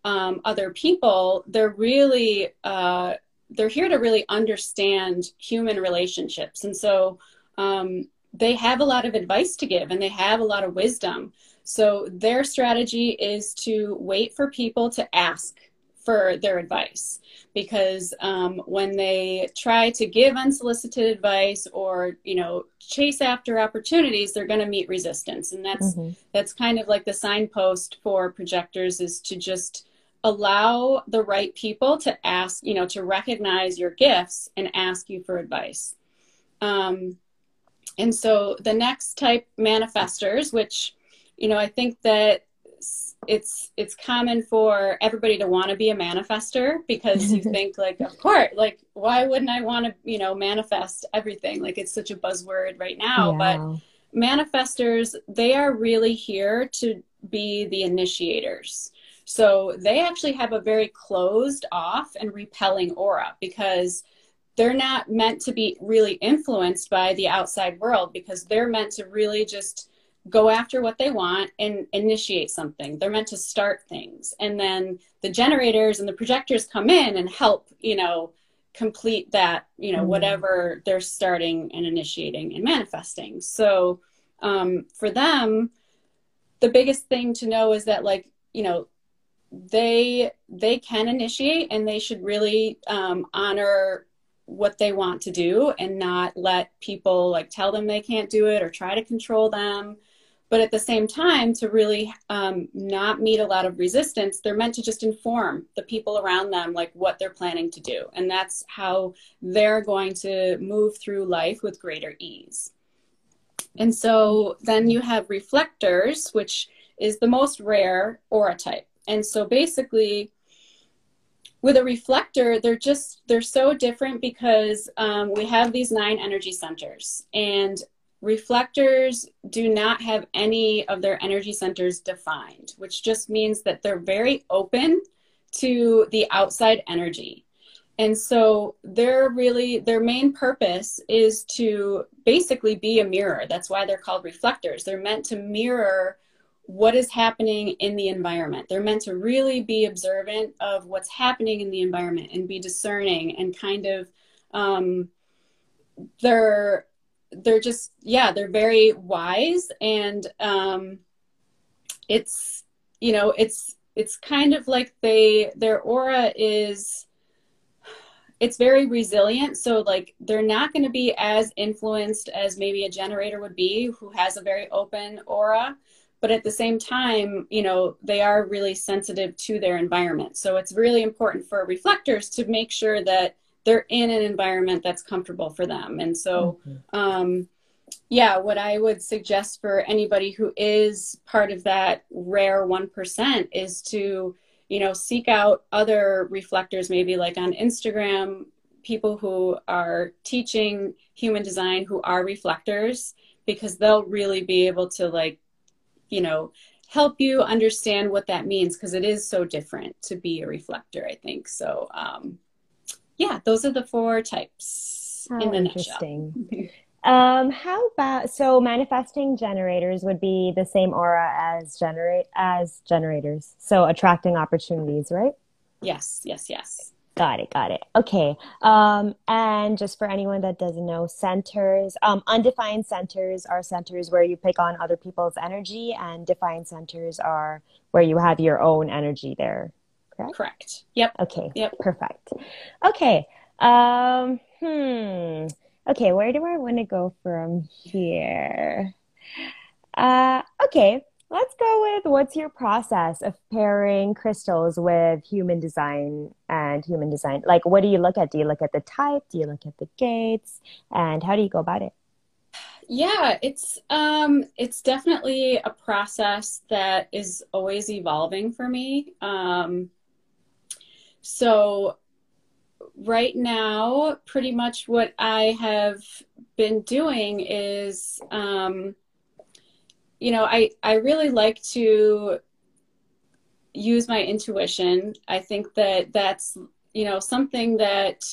um, 0.05 0.41
other 0.45 0.73
people, 0.73 1.45
they're 1.47 1.71
really, 1.71 2.49
uh, 2.65 3.15
they're 3.51 3.69
here 3.69 3.89
to 3.89 3.97
really 3.97 4.25
understand 4.29 5.31
human 5.39 5.79
relationships. 5.79 6.65
And 6.65 6.77
so, 6.77 7.19
um, 7.59 8.09
they 8.39 8.55
have 8.55 8.81
a 8.81 8.85
lot 8.85 9.05
of 9.05 9.15
advice 9.15 9.57
to 9.57 9.67
give 9.67 9.91
and 9.91 10.01
they 10.01 10.09
have 10.09 10.41
a 10.41 10.45
lot 10.45 10.65
of 10.65 10.75
wisdom. 10.75 11.33
So 11.65 12.07
their 12.11 12.45
strategy 12.45 13.11
is 13.11 13.55
to 13.55 13.97
wait 13.99 14.35
for 14.35 14.51
people 14.51 14.91
to 14.91 15.15
ask 15.15 15.57
for 16.05 16.37
their 16.37 16.59
advice 16.59 17.19
because 17.53 18.15
um, 18.21 18.63
when 18.67 18.97
they 18.97 19.49
try 19.59 19.91
to 19.91 20.07
give 20.07 20.37
unsolicited 20.37 21.05
advice 21.11 21.67
or 21.73 22.17
you 22.23 22.37
know 22.37 22.65
chase 22.79 23.21
after 23.21 23.59
opportunities 23.59 24.33
they're 24.33 24.47
going 24.47 24.61
to 24.61 24.67
meet 24.67 24.89
resistance 24.89 25.53
and 25.53 25.65
that's 25.65 25.95
mm-hmm. 25.95 26.13
that's 26.33 26.53
kind 26.53 26.79
of 26.79 26.87
like 26.87 27.05
the 27.05 27.13
signpost 27.13 27.99
for 28.05 28.31
projectors 28.31 29.01
is 29.01 29.21
to 29.21 29.35
just 29.35 29.86
allow 30.27 31.05
the 31.07 31.23
right 31.23 31.55
people 31.55 31.97
to 31.99 32.27
ask 32.27 32.62
you 32.62 32.75
know 32.75 32.87
to 32.87 33.05
recognize 33.05 33.79
your 33.79 33.91
gifts 33.91 34.51
and 34.57 34.71
ask 34.75 35.09
you 35.09 35.23
for 35.23 35.39
advice. 35.39 35.95
Um, 36.61 37.19
and 37.99 38.15
so 38.15 38.57
the 38.61 38.75
next 38.75 39.17
type 39.17 39.47
manifestors, 39.59 40.53
which, 40.53 40.95
you 41.37 41.49
know, 41.49 41.59
I 41.59 41.67
think 41.67 42.01
that 42.03 42.45
it's 43.27 43.73
it's 43.77 43.95
common 43.95 44.43
for 44.43 44.99
everybody 45.01 45.39
to 45.39 45.47
want 45.47 45.71
to 45.71 45.77
be 45.77 45.91
a 45.91 45.97
manifester 45.97 46.79
because 46.87 47.33
you 47.33 47.43
think 47.57 47.79
like 47.79 47.99
of 48.01 48.17
course 48.19 48.51
like 48.55 48.79
why 48.93 49.27
wouldn't 49.27 49.51
i 49.51 49.62
want 49.62 49.87
to 49.87 49.95
you 50.05 50.19
know 50.19 50.35
manifest 50.35 51.07
everything? 51.15 51.62
Like 51.62 51.79
it's 51.79 51.93
such 51.93 52.11
a 52.11 52.17
buzzword 52.17 52.79
right 52.79 52.99
now 52.99 53.33
yeah. 53.33 53.57
but 53.57 53.81
manifestors 54.15 55.17
they 55.27 55.55
are 55.55 55.75
really 55.75 56.15
here 56.15 56.69
to 56.75 57.03
be 57.29 57.65
the 57.67 57.83
initiators 57.83 58.93
so 59.27 59.75
they 59.77 60.01
actually 60.01 60.33
have 60.33 60.53
a 60.53 60.61
very 60.61 60.87
closed 60.87 61.67
off 61.73 62.12
and 62.19 62.33
repelling 62.33 62.93
aura 62.93 63.37
because 63.41 64.05
they're 64.57 64.73
not 64.73 65.11
meant 65.11 65.41
to 65.43 65.53
be 65.53 65.77
really 65.81 66.15
influenced 66.15 66.89
by 66.91 67.12
the 67.15 67.27
outside 67.27 67.79
world 67.81 68.12
because 68.12 68.45
they're 68.45 68.69
meant 68.69 68.93
to 68.93 69.05
really 69.07 69.45
just 69.45 69.91
go 70.31 70.49
after 70.49 70.81
what 70.81 70.97
they 70.97 71.11
want 71.11 71.51
and 71.59 71.89
initiate 71.93 72.53
something. 72.53 72.99
They're 72.99 73.11
meant 73.11 73.27
to 73.29 73.37
start 73.37 73.83
things. 73.89 74.33
And 74.39 74.59
then 74.59 75.01
the 75.23 75.31
generators 75.31 75.99
and 75.99 76.09
the 76.09 76.12
projectors 76.12 76.65
come 76.65 76.89
in 76.89 77.17
and 77.17 77.29
help, 77.29 77.69
you 77.81 77.97
know, 77.97 78.33
complete 78.75 79.33
that, 79.33 79.67
you 79.77 79.93
know, 79.93 80.01
mm-hmm. 80.01 80.09
whatever 80.09 80.83
they're 80.87 81.01
starting 81.01 81.73
and 81.75 81.85
initiating 81.85 82.55
and 82.55 82.62
manifesting. 82.62 83.41
So 83.41 84.01
um, 84.41 84.87
for 84.95 85.11
them, 85.11 85.71
the 86.61 86.69
biggest 86.69 87.09
thing 87.09 87.35
to 87.35 87.49
know 87.49 87.73
is 87.73 87.87
that, 87.87 88.05
like, 88.05 88.31
you 88.53 88.62
know, 88.62 88.87
they 89.71 90.31
they 90.49 90.79
can 90.79 91.09
initiate 91.09 91.69
and 91.71 91.87
they 91.87 91.99
should 91.99 92.23
really 92.23 92.79
um, 92.87 93.27
honor 93.33 94.07
what 94.47 94.79
they 94.79 94.92
want 94.92 95.21
to 95.23 95.31
do 95.31 95.73
and 95.79 95.99
not 95.99 96.37
let 96.37 96.71
people 96.81 97.31
like 97.31 97.51
tell 97.51 97.73
them 97.73 97.87
they 97.87 98.01
can't 98.01 98.31
do 98.31 98.47
it 98.47 98.62
or 98.62 98.71
try 98.71 98.95
to 98.95 99.05
control 99.05 99.51
them. 99.51 99.97
But 100.49 100.61
at 100.61 100.71
the 100.71 100.79
same 100.79 101.09
time 101.09 101.53
to 101.55 101.69
really 101.69 102.14
um, 102.31 102.69
not 102.73 103.21
meet 103.21 103.40
a 103.40 103.47
lot 103.47 103.64
of 103.64 103.81
resistance 103.81 104.38
they're 104.38 104.57
meant 104.57 104.77
to 104.77 104.83
just 104.83 105.03
inform 105.03 105.66
the 105.75 105.83
people 105.83 106.19
around 106.19 106.53
them 106.53 106.73
like 106.73 106.92
what 106.95 107.19
they're 107.19 107.31
planning 107.31 107.71
to 107.73 107.81
do. 107.81 108.07
And 108.12 108.31
that's 108.31 108.64
how 108.69 109.14
they're 109.42 109.81
going 109.81 110.14
to 110.14 110.59
move 110.59 110.99
through 110.99 111.25
life 111.25 111.64
with 111.64 111.81
greater 111.81 112.14
ease. 112.21 112.73
And 113.79 113.92
so 113.92 114.57
then 114.61 114.88
you 114.88 115.01
have 115.01 115.29
reflectors 115.29 116.31
which 116.31 116.69
is 116.99 117.19
the 117.19 117.27
most 117.27 117.59
rare 117.59 118.21
aura 118.31 118.55
type 118.55 118.87
and 119.07 119.25
so 119.25 119.45
basically 119.45 120.31
with 121.62 121.77
a 121.77 121.85
reflector 121.85 122.61
they're 122.61 122.77
just 122.77 123.23
they're 123.27 123.40
so 123.40 123.75
different 123.75 124.21
because 124.21 124.88
um, 124.97 125.33
we 125.35 125.47
have 125.47 125.73
these 125.73 125.90
nine 125.90 126.19
energy 126.19 126.53
centers. 126.53 127.25
And 127.35 127.79
reflectors 128.23 129.29
do 129.51 129.69
not 129.69 130.01
have 130.01 130.27
any 130.33 130.87
of 130.88 131.03
their 131.03 131.23
energy 131.23 131.53
centers 131.53 132.01
defined 132.01 132.73
which 132.79 133.03
just 133.03 133.29
means 133.29 133.62
that 133.62 133.83
they're 133.83 133.99
very 133.99 134.45
open 134.49 135.03
to 135.53 136.07
the 136.11 136.27
outside 136.31 136.83
energy. 136.88 137.45
And 137.99 138.16
so 138.16 138.75
they're 138.85 139.31
really 139.31 139.79
their 139.79 140.01
main 140.01 140.33
purpose 140.33 141.01
is 141.09 141.45
to 141.57 142.05
basically 142.25 142.77
be 142.77 143.01
a 143.01 143.05
mirror. 143.05 143.45
That's 143.49 143.71
why 143.71 143.87
they're 143.87 143.97
called 143.97 144.25
reflectors. 144.25 144.85
They're 144.85 145.01
meant 145.01 145.25
to 145.27 145.37
mirror 145.37 146.19
what 146.67 146.95
is 146.95 147.11
happening 147.11 147.69
in 147.79 147.97
the 147.97 148.09
environment. 148.09 148.69
They're 148.69 148.83
meant 148.83 149.03
to 149.03 149.17
really 149.17 149.63
be 149.63 149.87
observant 149.87 150.55
of 150.61 150.87
what's 150.87 151.11
happening 151.11 151.61
in 151.61 151.71
the 151.71 151.81
environment 151.81 152.31
and 152.33 152.49
be 152.49 152.59
discerning 152.59 153.37
and 153.39 153.57
kind 153.57 153.87
of 153.87 154.09
um, 154.53 155.09
they're 156.21 156.87
they're 157.33 157.61
just 157.61 157.93
yeah 158.03 158.33
they're 158.33 158.51
very 158.51 158.93
wise 158.93 159.69
and 159.81 160.27
um, 160.41 160.99
it's 162.09 162.65
you 163.01 163.13
know 163.13 163.33
it's 163.37 163.77
it's 163.95 164.17
kind 164.17 164.55
of 164.55 164.69
like 164.69 164.95
they 165.01 165.53
their 165.57 165.81
aura 165.81 166.33
is 166.37 167.07
it's 168.39 168.59
very 168.59 168.87
resilient 168.87 169.57
so 169.57 169.81
like 169.81 170.15
they're 170.21 170.43
not 170.43 170.73
going 170.73 170.85
to 170.85 170.91
be 170.91 171.15
as 171.17 171.53
influenced 171.57 172.29
as 172.29 172.59
maybe 172.59 172.85
a 172.85 172.91
generator 172.91 173.41
would 173.41 173.57
be 173.57 173.91
who 173.99 174.11
has 174.11 174.37
a 174.37 174.43
very 174.43 174.69
open 174.71 175.21
aura 175.27 175.77
but 176.21 176.31
at 176.31 176.45
the 176.45 176.51
same 176.51 176.79
time 176.79 177.47
you 177.51 177.63
know 177.63 177.97
they 178.03 178.21
are 178.21 178.47
really 178.47 178.75
sensitive 178.75 179.37
to 179.37 179.59
their 179.59 179.77
environment. 179.77 180.37
So 180.37 180.57
it's 180.57 180.75
really 180.75 181.03
important 181.03 181.45
for 181.45 181.65
reflectors 181.65 182.29
to 182.31 182.47
make 182.47 182.71
sure 182.71 183.03
that 183.05 183.37
they're 183.65 183.87
in 183.89 184.11
an 184.11 184.23
environment 184.23 184.83
that's 184.85 185.03
comfortable 185.03 185.51
for 185.51 185.67
them. 185.67 185.99
And 185.99 186.17
so 186.17 186.59
um, 186.93 187.49
yeah 188.09 188.37
what 188.37 188.59
i 188.59 188.79
would 188.79 189.03
suggest 189.03 189.61
for 189.61 189.81
anybody 189.81 190.31
who 190.31 190.53
is 190.57 191.21
part 191.27 191.51
of 191.51 191.65
that 191.65 192.05
rare 192.11 192.67
1% 192.67 193.49
is 193.53 193.83
to 193.83 194.35
you 194.69 194.81
know 194.81 194.93
seek 194.93 195.29
out 195.29 195.65
other 195.73 196.27
reflectors 196.31 196.91
maybe 196.91 197.17
like 197.17 197.37
on 197.37 197.53
instagram 197.53 198.45
people 198.83 199.17
who 199.17 199.57
are 199.67 200.13
teaching 200.23 200.95
human 201.15 201.43
design 201.43 201.85
who 201.85 202.01
are 202.03 202.25
reflectors 202.25 203.15
because 203.47 203.77
they'll 203.77 204.05
really 204.05 204.43
be 204.43 204.67
able 204.67 204.89
to 204.89 205.09
like 205.09 205.39
you 206.09 206.21
know, 206.21 206.53
help 206.88 207.21
you 207.21 207.42
understand 207.42 208.11
what 208.11 208.27
that 208.27 208.47
means 208.47 208.77
because 208.77 208.95
it 208.95 209.05
is 209.05 209.29
so 209.29 209.45
different 209.45 209.97
to 210.03 210.16
be 210.16 210.40
a 210.40 210.47
reflector, 210.47 211.07
I 211.09 211.14
think. 211.14 211.49
So, 211.49 211.88
um, 211.92 212.38
yeah, 213.16 213.40
those 213.45 213.64
are 213.64 213.73
the 213.73 213.85
four 213.85 214.23
types 214.23 215.27
How 215.31 215.40
in 215.40 215.55
a 215.55 215.69
interesting. 215.69 216.71
Um, 217.05 217.53
how 217.53 217.87
about 217.90 218.31
so 218.31 218.61
manifesting 218.61 219.37
generators 219.37 220.03
would 220.03 220.19
be 220.19 220.53
the 220.57 220.66
same 220.66 220.92
aura 220.92 221.33
as 221.38 221.79
generate 221.79 222.27
as 222.35 222.83
generators. 222.85 223.55
So 223.59 223.85
attracting 223.85 224.37
opportunities, 224.37 225.12
right? 225.12 225.35
Yes, 225.81 226.23
yes, 226.25 226.51
yes. 226.51 226.92
Got 227.17 227.41
it, 227.41 227.51
got 227.51 227.71
it. 227.71 227.83
Okay. 227.95 228.37
Um, 228.61 229.15
and 229.27 229.79
just 229.79 229.99
for 229.99 230.09
anyone 230.09 230.43
that 230.43 230.59
doesn't 230.59 230.85
know, 230.85 231.07
centers, 231.07 231.97
um, 232.03 232.23
undefined 232.27 232.85
centers 232.85 233.47
are 233.47 233.63
centers 233.63 234.11
where 234.11 234.23
you 234.23 234.37
pick 234.37 234.59
on 234.59 234.77
other 234.81 234.99
people's 234.99 235.35
energy, 235.43 235.97
and 235.99 236.27
defined 236.27 236.69
centers 236.69 237.19
are 237.19 237.63
where 237.93 238.03
you 238.03 238.19
have 238.19 238.39
your 238.39 238.61
own 238.61 238.91
energy 238.91 239.35
there. 239.39 239.73
Correct? 240.15 240.37
Correct. 240.37 240.85
Yep. 240.95 241.13
Okay. 241.21 241.51
Yep. 241.55 241.79
Perfect. 241.81 242.33
Okay. 242.85 243.27
Um, 243.61 244.39
hmm. 244.61 245.47
Okay, 245.89 246.13
where 246.13 246.33
do 246.33 246.45
I 246.45 246.59
want 246.59 246.79
to 246.79 246.85
go 246.85 247.15
from 247.23 247.69
here? 247.85 248.93
Uh, 249.97 250.43
okay. 250.65 251.05
Let's 251.29 251.55
go 251.59 251.83
with 251.83 252.11
what's 252.11 252.37
your 252.37 252.49
process 252.49 253.21
of 253.21 253.35
pairing 253.53 254.15
crystals 254.15 254.79
with 254.79 255.25
human 255.25 255.59
design 255.59 256.33
and 256.49 256.85
human 256.85 257.11
design? 257.11 257.43
Like, 257.45 257.67
what 257.67 257.83
do 257.83 257.89
you 257.89 257.99
look 257.99 258.17
at? 258.17 258.31
Do 258.31 258.39
you 258.39 258.45
look 258.45 258.62
at 258.62 258.73
the 258.73 258.81
type? 258.81 259.25
Do 259.31 259.39
you 259.39 259.47
look 259.47 259.67
at 259.67 259.77
the 259.79 259.89
gates? 259.97 260.61
And 260.93 261.23
how 261.23 261.35
do 261.35 261.43
you 261.43 261.49
go 261.49 261.59
about 261.59 261.83
it? 261.83 261.93
Yeah, 262.89 263.39
it's 263.43 263.81
um, 263.91 264.45
it's 264.57 264.81
definitely 264.81 265.57
a 265.57 265.71
process 265.71 266.62
that 266.71 267.09
is 267.11 267.43
always 267.51 267.91
evolving 267.91 268.53
for 268.53 268.69
me. 268.69 269.15
Um, 269.21 269.91
so 271.23 271.97
right 272.97 273.35
now, 273.35 274.19
pretty 274.27 274.53
much 274.53 274.87
what 274.87 275.12
I 275.19 275.57
have 275.61 276.01
been 276.57 276.83
doing 276.83 277.41
is 277.41 278.21
um, 278.31 278.95
you 280.21 280.31
know, 280.31 280.45
I, 280.45 280.71
I 280.83 280.95
really 280.95 281.31
like 281.31 281.63
to 281.73 282.39
use 283.75 284.09
my 284.09 284.23
intuition. 284.23 285.15
I 285.29 285.41
think 285.41 285.75
that 285.75 286.13
that's, 286.13 286.57
you 286.95 287.05
know, 287.05 287.21
something 287.21 287.77
that 287.77 288.25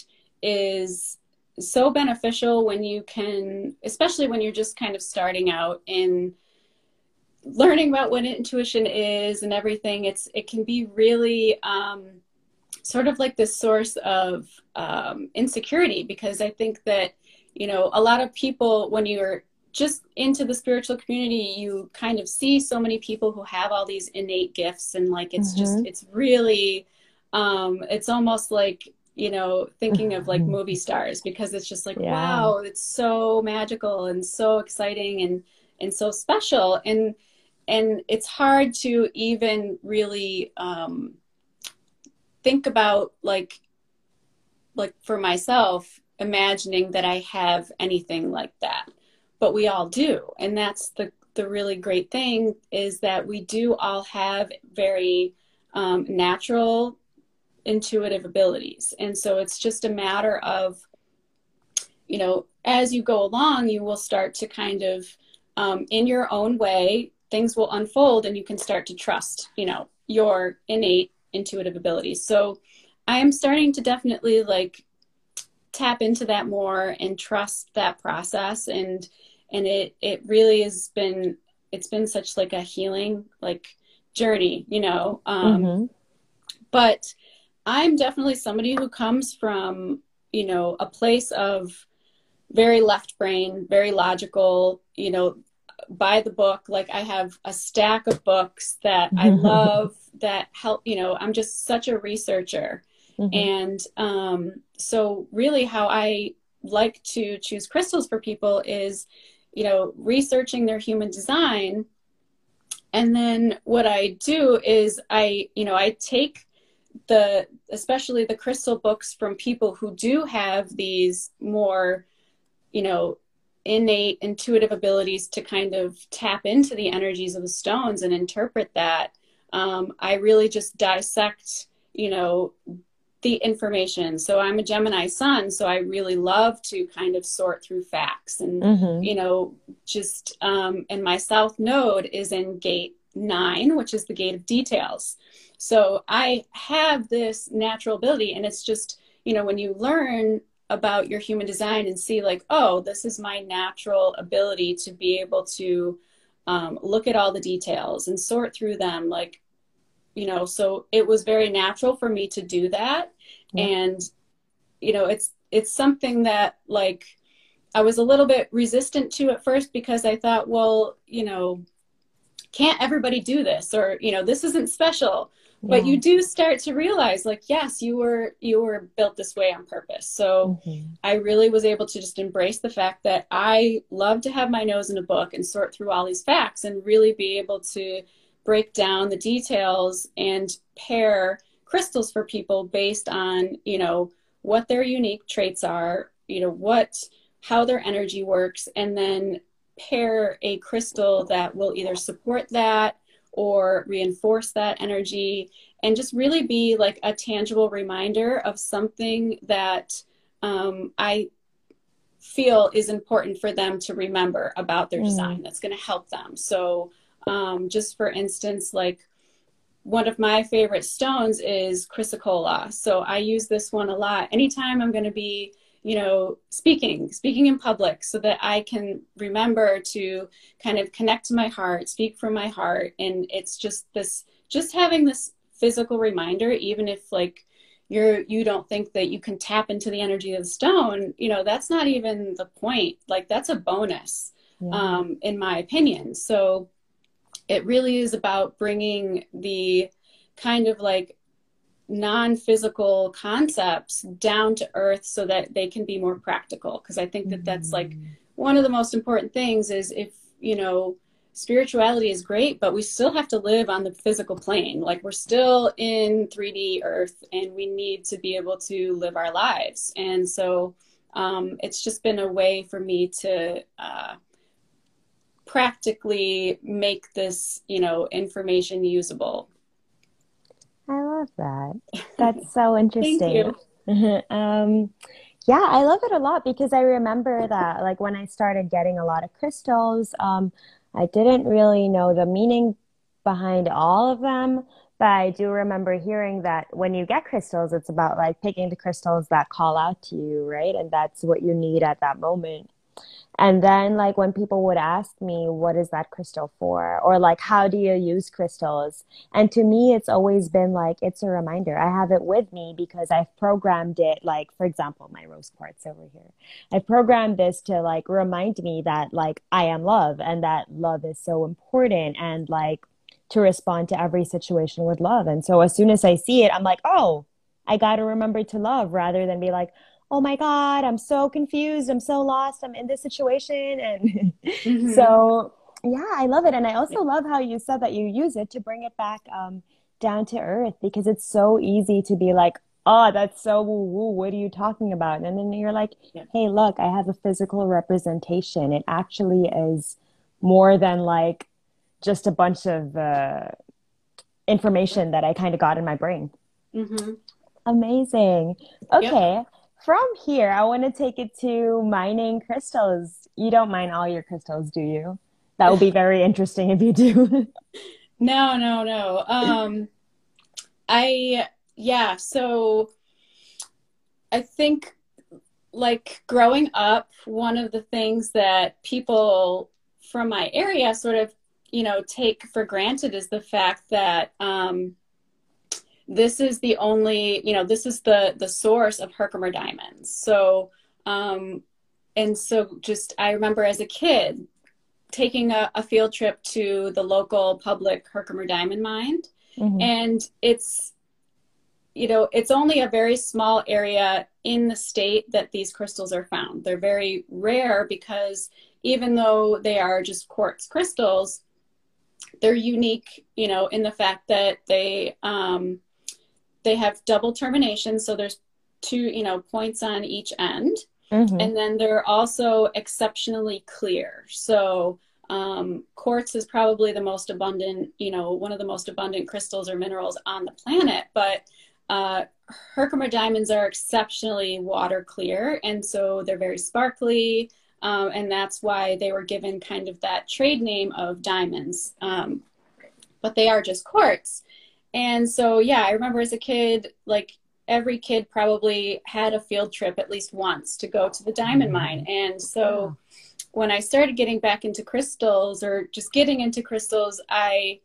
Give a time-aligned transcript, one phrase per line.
[0.41, 1.17] is
[1.60, 6.34] so beneficial when you can, especially when you're just kind of starting out in
[7.43, 10.06] learning about what intuition is and everything.
[10.06, 12.22] It's, it can be really, um,
[12.82, 17.13] sort of like the source of um, insecurity because I think that,
[17.54, 22.19] you know, a lot of people, when you're just into the spiritual community you kind
[22.19, 25.59] of see so many people who have all these innate gifts and like it's mm-hmm.
[25.59, 26.86] just it's really
[27.33, 30.51] um it's almost like you know thinking of like mm-hmm.
[30.51, 32.12] movie stars because it's just like yeah.
[32.12, 35.43] wow it's so magical and so exciting and
[35.81, 37.15] and so special and
[37.67, 41.15] and it's hard to even really um
[42.43, 43.59] think about like
[44.75, 48.88] like for myself imagining that i have anything like that
[49.43, 50.29] but we all do.
[50.39, 55.34] And that's the the really great thing is that we do all have very
[55.73, 56.97] um, natural
[57.65, 58.93] intuitive abilities.
[58.99, 60.79] And so it's just a matter of
[62.08, 65.06] you know as you go along you will start to kind of
[65.58, 69.65] um, in your own way things will unfold and you can start to trust you
[69.65, 72.25] know your innate intuitive abilities.
[72.25, 72.60] So
[73.10, 74.86] i am starting to definitely like
[75.73, 79.10] tap into that more and trust that process and
[79.53, 81.37] and it it really has been
[81.71, 83.67] it's been such like a healing like
[84.13, 85.85] journey you know um mm-hmm.
[86.71, 87.13] but
[87.65, 89.99] i'm definitely somebody who comes from
[90.31, 91.85] you know a place of
[92.51, 95.37] very left brain very logical you know
[95.89, 100.81] by the book like i have a stack of books that i love that help
[100.85, 102.83] you know i'm just such a researcher
[103.19, 103.33] mm-hmm.
[103.33, 106.31] and um so really how i
[106.63, 109.07] like to choose crystals for people is
[109.53, 111.85] you know, researching their human design.
[112.91, 116.45] And then what I do is I, you know, I take
[117.07, 122.05] the, especially the crystal books from people who do have these more,
[122.71, 123.17] you know,
[123.65, 128.69] innate intuitive abilities to kind of tap into the energies of the stones and interpret
[128.75, 129.15] that.
[129.53, 132.53] Um, I really just dissect, you know,
[133.23, 134.19] the information.
[134.19, 138.39] So I'm a Gemini sun, so I really love to kind of sort through facts
[138.39, 139.03] and mm-hmm.
[139.03, 139.55] you know
[139.86, 144.45] just um, and my south node is in gate nine, which is the gate of
[144.45, 145.17] details.
[145.57, 151.09] So I have this natural ability, and it's just you know when you learn about
[151.09, 155.43] your human design and see like oh this is my natural ability to be able
[155.43, 155.99] to
[156.47, 159.41] um, look at all the details and sort through them like
[160.15, 163.12] you know so it was very natural for me to do that
[163.53, 163.65] yeah.
[163.65, 164.09] and
[164.81, 167.05] you know it's it's something that like
[167.73, 171.63] i was a little bit resistant to at first because i thought well you know
[172.51, 175.69] can't everybody do this or you know this isn't special yeah.
[175.69, 179.53] but you do start to realize like yes you were you were built this way
[179.53, 180.85] on purpose so mm-hmm.
[181.03, 184.63] i really was able to just embrace the fact that i love to have my
[184.63, 188.01] nose in a book and sort through all these facts and really be able to
[188.43, 191.39] break down the details and pair
[191.73, 194.12] crystals for people based on you know
[194.43, 196.93] what their unique traits are you know what
[197.41, 199.39] how their energy works and then
[199.79, 202.97] pair a crystal that will either support that
[203.31, 205.49] or reinforce that energy
[205.81, 209.99] and just really be like a tangible reminder of something that
[210.43, 211.27] um, i
[212.19, 215.05] feel is important for them to remember about their mm.
[215.05, 216.91] design that's going to help them so
[217.27, 218.99] um, just for instance, like
[219.84, 222.72] one of my favorite stones is chrysocolla.
[222.72, 224.30] So I use this one a lot.
[224.32, 229.02] Anytime I'm going to be, you know, speaking, speaking in public so that I can
[229.17, 230.30] remember to
[230.63, 232.93] kind of connect to my heart, speak from my heart.
[232.98, 237.46] And it's just this, just having this physical reminder, even if like
[237.89, 241.28] you're, you don't think that you can tap into the energy of the stone, you
[241.28, 242.98] know, that's not even the point.
[243.10, 244.69] Like that's a bonus, yeah.
[244.72, 246.15] um, in my opinion.
[246.15, 246.69] So
[247.47, 249.89] it really is about bringing the
[250.38, 251.17] kind of like
[251.89, 256.79] non-physical concepts down to earth so that they can be more practical.
[256.79, 258.08] Because i think that that's like mm.
[258.36, 260.95] one of the most important things is if you know
[261.34, 264.79] spirituality is great but we still have to live on the physical plane.
[264.79, 269.34] Like we're still in 3d earth and we need to be able to live our
[269.34, 269.91] lives.
[269.95, 270.75] And so
[271.15, 274.15] um, it's just been a way for me to uh,
[275.53, 279.47] practically make this you know information usable
[280.89, 281.81] I love that.
[282.17, 283.53] That's so interesting.
[284.29, 284.89] um,
[285.47, 288.97] yeah, I love it a lot because I remember that, like, when I started getting
[288.99, 290.51] a lot of crystals, um,
[290.93, 292.75] I didn't really know the meaning
[293.23, 294.65] behind all of them.
[294.99, 298.75] But I do remember hearing that when you get crystals, it's about like picking the
[298.75, 300.75] crystals that call out to you, right?
[300.75, 302.69] And that's what you need at that moment.
[303.39, 307.00] And then, like, when people would ask me, what is that crystal for?
[307.00, 309.04] Or, like, how do you use crystals?
[309.34, 311.78] And to me, it's always been like, it's a reminder.
[311.78, 315.86] I have it with me because I've programmed it, like, for example, my rose quartz
[315.88, 316.32] over here.
[316.72, 321.04] I've programmed this to, like, remind me that, like, I am love and that love
[321.04, 322.86] is so important and, like,
[323.30, 325.26] to respond to every situation with love.
[325.26, 327.26] And so as soon as I see it, I'm like, oh,
[327.65, 329.69] I got to remember to love rather than be like,
[330.13, 334.93] oh my god i'm so confused i'm so lost i'm in this situation and mm-hmm.
[334.93, 335.52] so
[335.84, 338.52] yeah i love it and i also love how you said that you use it
[338.52, 339.63] to bring it back um,
[339.99, 344.12] down to earth because it's so easy to be like oh that's so woo woo
[344.12, 345.21] what are you talking about?
[345.21, 346.26] And then you're like yeah.
[346.34, 348.73] hey look i have a physical representation.
[348.73, 349.97] It actually is
[350.41, 351.47] more than like
[352.04, 353.47] just a bunch of uh,
[354.47, 356.30] information that i kind of got in my brain.
[356.76, 357.13] Mm-hmm.
[357.65, 358.56] amazing.
[358.91, 359.36] Okay.
[359.36, 359.47] yep
[359.84, 363.28] from here, I want to take it to mining crystals.
[363.36, 365.19] You don't mine all your crystals, do you?
[365.58, 367.48] That would be very interesting if you do.
[368.19, 369.24] no, no, no.
[369.28, 369.88] Um,
[370.88, 372.91] I, yeah, so
[374.32, 374.96] I think
[375.74, 379.69] like growing up, one of the things that people
[380.12, 381.34] from my area sort of,
[381.72, 384.96] you know, take for granted is the fact that, um,
[386.07, 390.13] this is the only you know this is the the source of herkimer diamonds.
[390.13, 390.71] So
[391.05, 391.63] um
[392.15, 394.47] and so just i remember as a kid
[395.11, 399.19] taking a, a field trip to the local public herkimer diamond mine.
[399.57, 399.81] Mm-hmm.
[399.81, 400.93] and it's
[401.93, 406.25] you know it's only a very small area in the state that these crystals are
[406.25, 406.63] found.
[406.63, 408.49] They're very rare because
[408.81, 411.41] even though they are just quartz crystals
[412.41, 415.79] they're unique you know in the fact that they um,
[416.63, 418.39] they have double termination, so there's
[418.82, 420.78] two, you know, points on each end.
[421.12, 421.39] Mm-hmm.
[421.39, 424.26] And then they're also exceptionally clear.
[424.30, 424.99] So
[425.30, 429.69] um, quartz is probably the most abundant, you know, one of the most abundant crystals
[429.69, 431.06] or minerals on the planet.
[431.13, 431.43] But
[431.89, 437.52] uh, Herkimer diamonds are exceptionally water clear, and so they're very sparkly.
[437.82, 441.93] Um, and that's why they were given kind of that trade name of diamonds.
[442.02, 442.41] Um,
[443.21, 444.43] but they are just quartz.
[444.94, 447.33] And so, yeah, I remember as a kid, like
[447.67, 451.71] every kid probably had a field trip at least once to go to the diamond
[451.71, 451.83] mm-hmm.
[451.83, 452.06] mine.
[452.08, 452.98] And so
[453.52, 457.79] when I started getting back into crystals or just getting into crystals, I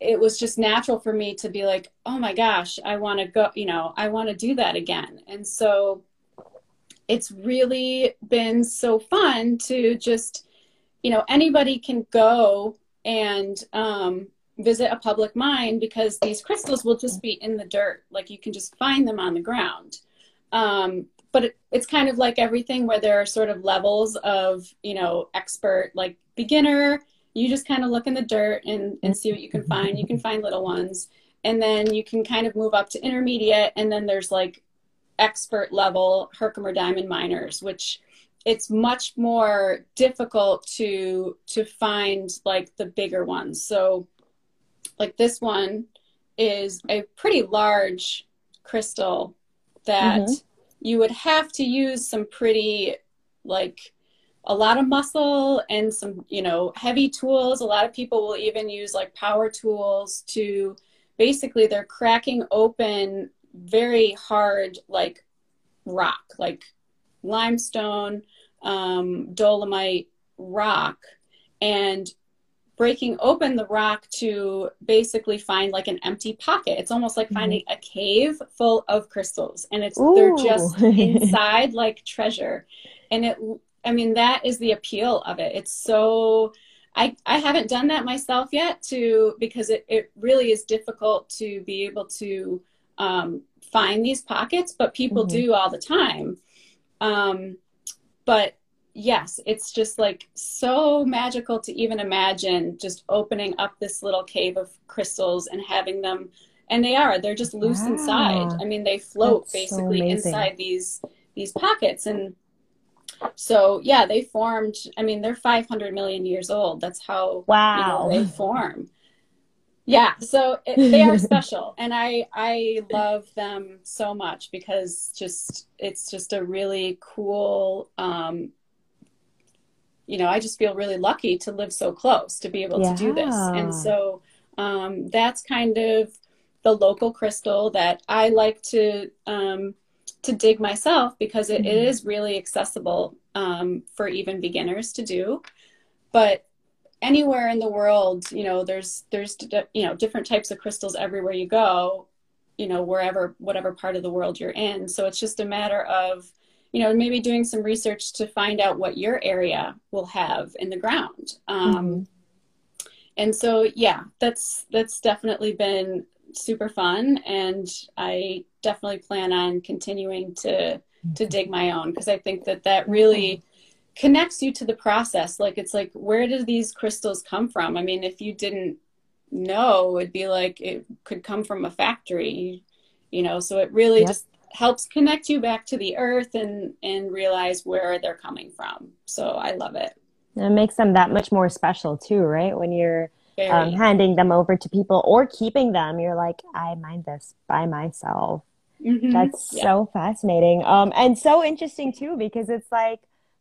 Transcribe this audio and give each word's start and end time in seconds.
it 0.00 0.18
was 0.18 0.38
just 0.38 0.58
natural 0.58 0.98
for 0.98 1.12
me 1.12 1.34
to 1.34 1.50
be 1.50 1.66
like, 1.66 1.90
"Oh 2.06 2.18
my 2.18 2.32
gosh, 2.32 2.78
I 2.84 2.96
want 2.96 3.20
to 3.20 3.26
go, 3.26 3.50
you 3.54 3.66
know, 3.66 3.92
I 3.96 4.08
want 4.08 4.28
to 4.30 4.34
do 4.34 4.54
that 4.54 4.74
again." 4.74 5.20
And 5.28 5.46
so 5.46 6.02
it's 7.08 7.30
really 7.30 8.14
been 8.28 8.64
so 8.64 8.98
fun 8.98 9.58
to 9.58 9.96
just 9.96 10.46
you 11.02 11.10
know, 11.10 11.24
anybody 11.28 11.78
can 11.78 12.06
go 12.10 12.76
and 13.04 13.64
um 13.72 14.28
visit 14.62 14.92
a 14.92 14.96
public 14.96 15.34
mine 15.36 15.78
because 15.78 16.18
these 16.18 16.42
crystals 16.42 16.84
will 16.84 16.96
just 16.96 17.22
be 17.22 17.32
in 17.32 17.56
the 17.56 17.64
dirt. 17.64 18.04
Like 18.10 18.30
you 18.30 18.38
can 18.38 18.52
just 18.52 18.76
find 18.76 19.06
them 19.06 19.20
on 19.20 19.34
the 19.34 19.40
ground. 19.40 19.98
Um, 20.52 21.06
but 21.32 21.44
it, 21.44 21.58
it's 21.70 21.86
kind 21.86 22.08
of 22.08 22.18
like 22.18 22.38
everything 22.38 22.86
where 22.86 23.00
there 23.00 23.20
are 23.20 23.26
sort 23.26 23.50
of 23.50 23.64
levels 23.64 24.16
of, 24.16 24.66
you 24.82 24.94
know, 24.94 25.28
expert, 25.34 25.92
like 25.94 26.16
beginner. 26.34 27.00
You 27.34 27.48
just 27.48 27.68
kind 27.68 27.84
of 27.84 27.90
look 27.90 28.06
in 28.06 28.14
the 28.14 28.22
dirt 28.22 28.64
and, 28.64 28.98
and 29.02 29.16
see 29.16 29.30
what 29.30 29.40
you 29.40 29.48
can 29.48 29.62
find. 29.64 29.98
You 29.98 30.06
can 30.06 30.18
find 30.26 30.42
little 30.42 30.64
ones. 30.64 31.08
And 31.44 31.62
then 31.62 31.94
you 31.94 32.04
can 32.04 32.24
kind 32.24 32.46
of 32.46 32.56
move 32.56 32.74
up 32.74 32.90
to 32.90 33.02
intermediate. 33.02 33.72
And 33.76 33.90
then 33.90 34.06
there's 34.06 34.30
like 34.30 34.62
expert 35.18 35.72
level 35.72 36.30
Herkimer 36.38 36.72
diamond 36.72 37.08
miners, 37.08 37.62
which 37.62 38.00
it's 38.44 38.70
much 38.70 39.12
more 39.16 39.84
difficult 39.94 40.66
to 40.66 41.36
to 41.46 41.64
find 41.64 42.30
like 42.44 42.74
the 42.76 42.86
bigger 42.86 43.24
ones. 43.24 43.62
So 43.62 44.08
like 44.98 45.16
this 45.16 45.40
one 45.40 45.84
is 46.38 46.80
a 46.88 47.02
pretty 47.16 47.42
large 47.42 48.26
crystal 48.62 49.34
that 49.86 50.20
mm-hmm. 50.20 50.32
you 50.80 50.98
would 50.98 51.10
have 51.10 51.50
to 51.52 51.64
use 51.64 52.06
some 52.06 52.26
pretty 52.30 52.96
like 53.44 53.92
a 54.44 54.54
lot 54.54 54.78
of 54.78 54.86
muscle 54.88 55.62
and 55.68 55.92
some 55.92 56.24
you 56.28 56.42
know 56.42 56.72
heavy 56.76 57.08
tools 57.08 57.60
a 57.60 57.64
lot 57.64 57.84
of 57.84 57.92
people 57.92 58.26
will 58.26 58.36
even 58.36 58.68
use 58.68 58.94
like 58.94 59.14
power 59.14 59.50
tools 59.50 60.22
to 60.26 60.74
basically 61.18 61.66
they're 61.66 61.84
cracking 61.84 62.42
open 62.50 63.30
very 63.54 64.12
hard 64.12 64.78
like 64.88 65.24
rock 65.84 66.22
like 66.38 66.64
limestone, 67.22 68.22
um, 68.62 69.34
dolomite 69.34 70.08
rock, 70.38 70.98
and 71.60 72.12
breaking 72.80 73.14
open 73.20 73.56
the 73.56 73.66
rock 73.66 74.08
to 74.08 74.70
basically 74.86 75.36
find 75.36 75.70
like 75.70 75.86
an 75.86 76.00
empty 76.02 76.32
pocket. 76.32 76.78
It's 76.78 76.90
almost 76.90 77.14
like 77.14 77.28
finding 77.28 77.60
mm-hmm. 77.60 77.74
a 77.74 77.76
cave 77.76 78.40
full 78.56 78.86
of 78.88 79.10
crystals, 79.10 79.66
and 79.70 79.84
it's 79.84 80.00
Ooh. 80.00 80.14
they're 80.16 80.34
just 80.34 80.80
inside 80.80 81.74
like 81.74 82.02
treasure. 82.06 82.66
And 83.10 83.26
it, 83.26 83.38
I 83.84 83.92
mean, 83.92 84.14
that 84.14 84.46
is 84.46 84.56
the 84.56 84.72
appeal 84.72 85.20
of 85.22 85.38
it. 85.38 85.54
It's 85.54 85.74
so. 85.74 86.54
I, 86.96 87.14
I 87.26 87.38
haven't 87.38 87.68
done 87.68 87.88
that 87.88 88.06
myself 88.06 88.48
yet 88.50 88.80
to 88.84 89.36
because 89.38 89.68
it, 89.68 89.84
it 89.86 90.10
really 90.18 90.50
is 90.50 90.64
difficult 90.64 91.28
to 91.38 91.60
be 91.66 91.84
able 91.84 92.06
to 92.06 92.62
um, 92.96 93.42
find 93.70 94.02
these 94.02 94.22
pockets, 94.22 94.72
but 94.72 94.94
people 94.94 95.26
mm-hmm. 95.26 95.36
do 95.36 95.52
all 95.52 95.68
the 95.68 95.78
time. 95.78 96.38
Um, 97.02 97.58
but 98.24 98.56
yes, 98.94 99.40
it's 99.46 99.72
just 99.72 99.98
like 99.98 100.28
so 100.34 101.04
magical 101.04 101.60
to 101.60 101.72
even 101.72 102.00
imagine 102.00 102.78
just 102.80 103.04
opening 103.08 103.54
up 103.58 103.78
this 103.78 104.02
little 104.02 104.24
cave 104.24 104.56
of 104.56 104.70
crystals 104.86 105.46
and 105.46 105.60
having 105.66 106.00
them 106.02 106.30
and 106.70 106.84
they 106.84 106.96
are 106.96 107.18
they're 107.18 107.34
just 107.34 107.52
loose 107.52 107.80
wow. 107.80 107.88
inside 107.88 108.62
i 108.62 108.64
mean 108.64 108.84
they 108.84 108.98
float 108.98 109.44
That's 109.44 109.52
basically 109.52 109.98
so 109.98 110.06
inside 110.06 110.56
these 110.56 111.02
these 111.34 111.52
pockets 111.52 112.06
and 112.06 112.34
so 113.34 113.80
yeah 113.82 114.06
they 114.06 114.22
formed 114.22 114.76
i 114.96 115.02
mean 115.02 115.20
they're 115.20 115.34
500 115.34 115.92
million 115.92 116.24
years 116.24 116.48
old. 116.48 116.80
That's 116.80 117.04
how 117.04 117.44
wow 117.46 117.76
you 117.76 117.86
know, 117.86 118.24
they 118.24 118.30
form. 118.30 118.88
Yeah 119.84 120.14
so 120.20 120.58
it, 120.64 120.76
they 120.76 121.02
are 121.02 121.18
special 121.30 121.74
and 121.76 121.92
i 121.92 122.26
i 122.32 122.80
love 122.92 123.26
them 123.34 123.80
so 123.82 124.14
much 124.14 124.50
because 124.52 125.12
just 125.16 125.66
it's 125.78 126.10
just 126.10 126.32
a 126.32 126.42
really 126.42 126.98
cool 127.00 127.90
um 127.98 128.50
you 130.10 130.18
know, 130.18 130.26
I 130.26 130.40
just 130.40 130.58
feel 130.58 130.74
really 130.74 130.96
lucky 130.96 131.38
to 131.38 131.52
live 131.52 131.72
so 131.72 131.92
close 131.92 132.40
to 132.40 132.48
be 132.48 132.64
able 132.64 132.82
yeah. 132.82 132.94
to 132.94 132.96
do 132.96 133.14
this. 133.14 133.34
And 133.34 133.72
so 133.72 134.22
um, 134.58 135.06
that's 135.08 135.40
kind 135.40 135.78
of 135.78 136.10
the 136.62 136.72
local 136.72 137.12
crystal 137.12 137.70
that 137.70 138.02
I 138.08 138.30
like 138.30 138.60
to 138.62 139.10
um, 139.26 139.74
to 140.22 140.32
dig 140.32 140.58
myself 140.58 141.16
because 141.18 141.48
it, 141.48 141.62
mm-hmm. 141.62 141.70
it 141.70 141.88
is 141.88 142.04
really 142.04 142.36
accessible 142.36 143.14
um, 143.36 143.84
for 143.94 144.08
even 144.08 144.40
beginners 144.40 144.92
to 144.94 145.04
do. 145.04 145.42
But 146.10 146.44
anywhere 147.00 147.48
in 147.48 147.60
the 147.60 147.70
world, 147.70 148.30
you 148.32 148.42
know, 148.42 148.64
there's 148.64 149.04
there's 149.10 149.36
you 149.72 149.84
know 149.84 149.94
different 149.94 150.26
types 150.26 150.50
of 150.50 150.58
crystals 150.58 150.96
everywhere 150.96 151.34
you 151.34 151.46
go, 151.46 152.08
you 152.58 152.66
know, 152.66 152.82
wherever 152.82 153.36
whatever 153.38 153.72
part 153.72 153.94
of 153.94 154.02
the 154.02 154.10
world 154.10 154.40
you're 154.40 154.50
in. 154.50 154.88
So 154.88 155.06
it's 155.06 155.20
just 155.20 155.38
a 155.38 155.44
matter 155.44 155.82
of 155.82 156.28
you 156.72 156.80
know, 156.82 156.94
maybe 156.94 157.20
doing 157.20 157.44
some 157.44 157.62
research 157.62 158.12
to 158.14 158.26
find 158.26 158.60
out 158.60 158.78
what 158.78 158.96
your 158.96 159.20
area 159.24 159.74
will 159.90 160.06
have 160.06 160.54
in 160.58 160.70
the 160.70 160.76
ground. 160.76 161.34
Um, 161.48 161.74
mm-hmm. 161.74 162.02
And 163.16 163.34
so, 163.34 163.68
yeah, 163.74 164.04
that's 164.18 164.66
that's 164.70 165.00
definitely 165.00 165.52
been 165.52 166.06
super 166.32 166.68
fun, 166.68 167.18
and 167.26 167.66
I 167.96 168.44
definitely 168.62 168.98
plan 168.98 169.32
on 169.32 169.60
continuing 169.60 170.34
to 170.36 170.80
to 171.16 171.26
dig 171.26 171.50
my 171.50 171.70
own 171.70 171.90
because 171.90 172.08
I 172.08 172.18
think 172.18 172.44
that 172.44 172.62
that 172.64 172.88
really 172.88 173.42
connects 173.96 174.42
you 174.42 174.52
to 174.52 174.64
the 174.64 174.74
process. 174.74 175.40
Like 175.40 175.58
it's 175.58 175.74
like, 175.74 175.90
where 175.94 176.26
did 176.26 176.46
these 176.46 176.72
crystals 176.72 177.22
come 177.22 177.48
from? 177.48 177.76
I 177.76 177.82
mean, 177.82 178.04
if 178.04 178.20
you 178.20 178.32
didn't 178.32 178.76
know, 179.30 179.98
it'd 179.98 180.12
be 180.12 180.28
like 180.28 180.60
it 180.60 180.84
could 181.04 181.22
come 181.22 181.44
from 181.44 181.64
a 181.64 181.70
factory, 181.70 182.62
you 183.10 183.22
know. 183.22 183.40
So 183.40 183.58
it 183.58 183.72
really 183.72 184.00
yep. 184.00 184.08
just 184.08 184.26
helps 184.52 184.86
connect 184.86 185.28
you 185.28 185.40
back 185.40 185.64
to 185.66 185.76
the 185.76 185.96
earth 185.96 186.34
and 186.34 186.74
and 186.82 187.12
realize 187.12 187.64
where 187.64 187.98
they're 188.00 188.16
coming 188.16 188.50
from. 188.50 188.88
So 189.06 189.30
i 189.30 189.52
love 189.52 189.74
it. 189.74 189.92
And 190.36 190.46
it 190.46 190.50
makes 190.50 190.76
them 190.76 190.92
that 190.94 191.10
much 191.10 191.32
more 191.32 191.48
special 191.48 191.96
too 191.96 192.20
right? 192.20 192.56
When 192.56 192.72
you're 192.72 193.10
um, 193.48 193.72
handing 193.72 194.16
them 194.16 194.32
over 194.32 194.54
to 194.54 194.68
people 194.68 195.02
or 195.06 195.26
keeping 195.26 195.72
them 195.72 195.98
you're 195.98 196.14
like 196.14 196.42
i 196.54 196.74
mined 196.74 197.06
this 197.06 197.34
by 197.48 197.64
myself. 197.66 198.42
Mm-hmm. 198.84 199.12
that's 199.12 199.50
yeah. 199.52 199.62
so 199.62 199.90
fascinating. 199.92 200.64
Um, 200.64 200.92
and 200.96 201.18
so 201.18 201.44
interesting 201.44 201.92
too 201.92 202.16
because 202.16 202.48
it's 202.48 202.70
like 202.72 203.00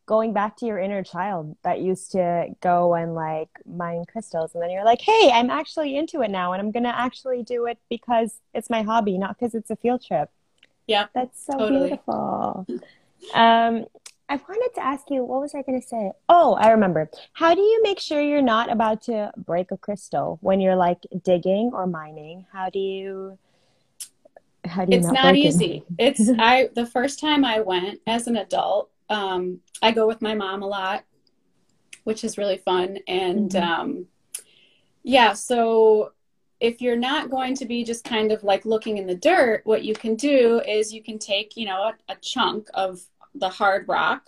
going 0.10 0.34
back 0.34 0.57
to 0.57 0.66
your 0.66 0.80
inner 0.80 1.03
child 1.03 1.55
that 1.64 1.82
used 1.82 2.12
to 2.14 2.47
go 2.62 2.95
and 2.95 3.14
like 3.14 3.49
mine 3.68 4.03
crystals 4.12 4.55
and 4.55 4.64
then 4.64 4.72
you're 4.72 4.84
like 4.84 5.01
hey 5.01 5.30
i'm 5.32 5.51
actually 5.51 5.95
into 5.95 6.22
it 6.24 6.32
now 6.32 6.51
and 6.51 6.60
i'm 6.60 6.72
gonna 6.72 6.91
actually 6.97 7.43
do 7.43 7.68
it 7.68 7.78
because 7.91 8.39
it's 8.55 8.72
my 8.72 8.82
hobby 8.82 9.20
not 9.20 9.38
because 9.38 9.53
it's 9.53 9.70
a 9.70 9.76
field 9.76 10.03
trip 10.03 10.32
yeah. 10.90 11.06
That's 11.14 11.46
so 11.46 11.54
totally. 11.54 11.90
beautiful. 11.90 12.66
Um, 13.34 13.86
I 14.28 14.36
wanted 14.36 14.72
to 14.76 14.84
ask 14.84 15.10
you, 15.10 15.24
what 15.24 15.42
was 15.42 15.54
I 15.54 15.62
going 15.62 15.80
to 15.80 15.88
say? 15.88 16.12
Oh, 16.28 16.54
I 16.54 16.72
remember. 16.72 17.10
How 17.34 17.54
do 17.54 17.62
you 17.62 17.82
make 17.84 18.00
sure 18.00 18.22
you're 18.22 18.42
not 18.42 18.72
about 18.72 19.04
to 19.04 19.32
break 19.38 19.72
a 19.72 19.78
crystal 19.78 20.40
when 20.42 20.60
you're 20.60 20.76
like 20.76 21.00
digging 21.24 21.72
or 21.74 21.86
mining? 21.88 22.46
How 22.52 22.70
do 22.70 22.80
you? 22.80 23.38
How 24.66 24.86
do 24.86 24.92
you? 24.92 24.98
It's 24.98 25.08
not, 25.08 25.14
not 25.14 25.36
easy. 25.36 25.84
It? 25.98 26.20
It's 26.20 26.30
I. 26.40 26.70
The 26.74 26.86
first 26.86 27.20
time 27.20 27.46
I 27.46 27.62
went 27.62 28.02
as 28.08 28.28
an 28.28 28.38
adult, 28.38 28.90
um, 29.10 29.62
I 29.82 29.92
go 29.92 30.08
with 30.08 30.22
my 30.22 30.34
mom 30.34 30.64
a 30.64 30.68
lot, 30.68 31.04
which 32.04 32.24
is 32.24 32.38
really 32.38 32.58
fun, 32.58 32.98
and 33.08 33.52
mm-hmm. 33.52 33.82
um, 33.82 34.06
yeah. 35.04 35.34
So 35.34 36.14
if 36.60 36.82
you're 36.82 36.95
not 36.95 37.30
going 37.30 37.55
to 37.55 37.66
be 37.66 37.84
just 37.84 38.03
kind 38.03 38.32
of 38.32 38.43
like 38.43 38.66
looking 38.66 38.97
in 38.97 39.07
the 39.07 39.16
dirt, 39.16 39.62
what 39.66 39.84
you 39.84 39.93
can 39.93 40.16
do 40.16 40.62
is 40.68 40.93
you 40.93 41.01
can 41.01 41.18
take, 41.18 41.55
you 41.55 41.66
know, 41.66 41.84
a, 41.84 41.95
a, 42.10 42.16
chunk 42.18 42.68
of 42.74 43.01
the 43.36 43.47
hard 43.47 43.88
rock 43.88 44.26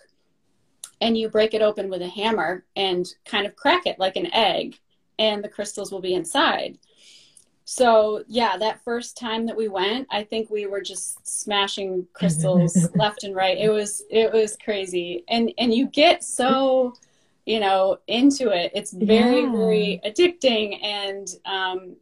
and 1.02 1.18
you 1.18 1.28
break 1.28 1.54
it 1.54 1.62
open 1.62 1.90
with 1.90 2.02
a 2.02 2.08
hammer 2.08 2.64
and 2.76 3.14
kind 3.26 3.46
of 3.46 3.56
crack 3.56 3.86
it 3.86 4.00
like 4.00 4.16
an 4.16 4.34
egg 4.34 4.80
and 5.20 5.44
the 5.44 5.50
crystals 5.50 5.92
will 5.92 6.00
be 6.00 6.14
inside. 6.14 6.78
So, 7.66 8.24
yeah, 8.28 8.58
that 8.58 8.84
first 8.84 9.18
time 9.18 9.46
that 9.46 9.56
we 9.56 9.68
went, 9.68 10.08
I 10.10 10.24
think 10.24 10.50
we 10.50 10.66
were 10.66 10.82
just 10.82 11.26
smashing 11.28 12.08
crystals 12.14 12.90
left 12.96 13.24
and 13.24 13.36
right. 13.36 13.58
It 13.58 13.70
was 13.70 14.04
it 14.10 14.32
was 14.32 14.58
crazy. 14.64 15.24
And 15.28 15.54
and 15.58 15.74
you 15.74 15.88
get 15.88 16.24
so 16.24 16.94
you 17.46 17.60
know 17.60 17.98
into 18.08 18.52
it 18.52 18.72
it's 18.76 18.92
very 18.92 19.42
yeah. 19.42 19.52
very 19.52 20.02
addicting 20.06 20.84
and 20.84 21.28
um, 21.46 21.96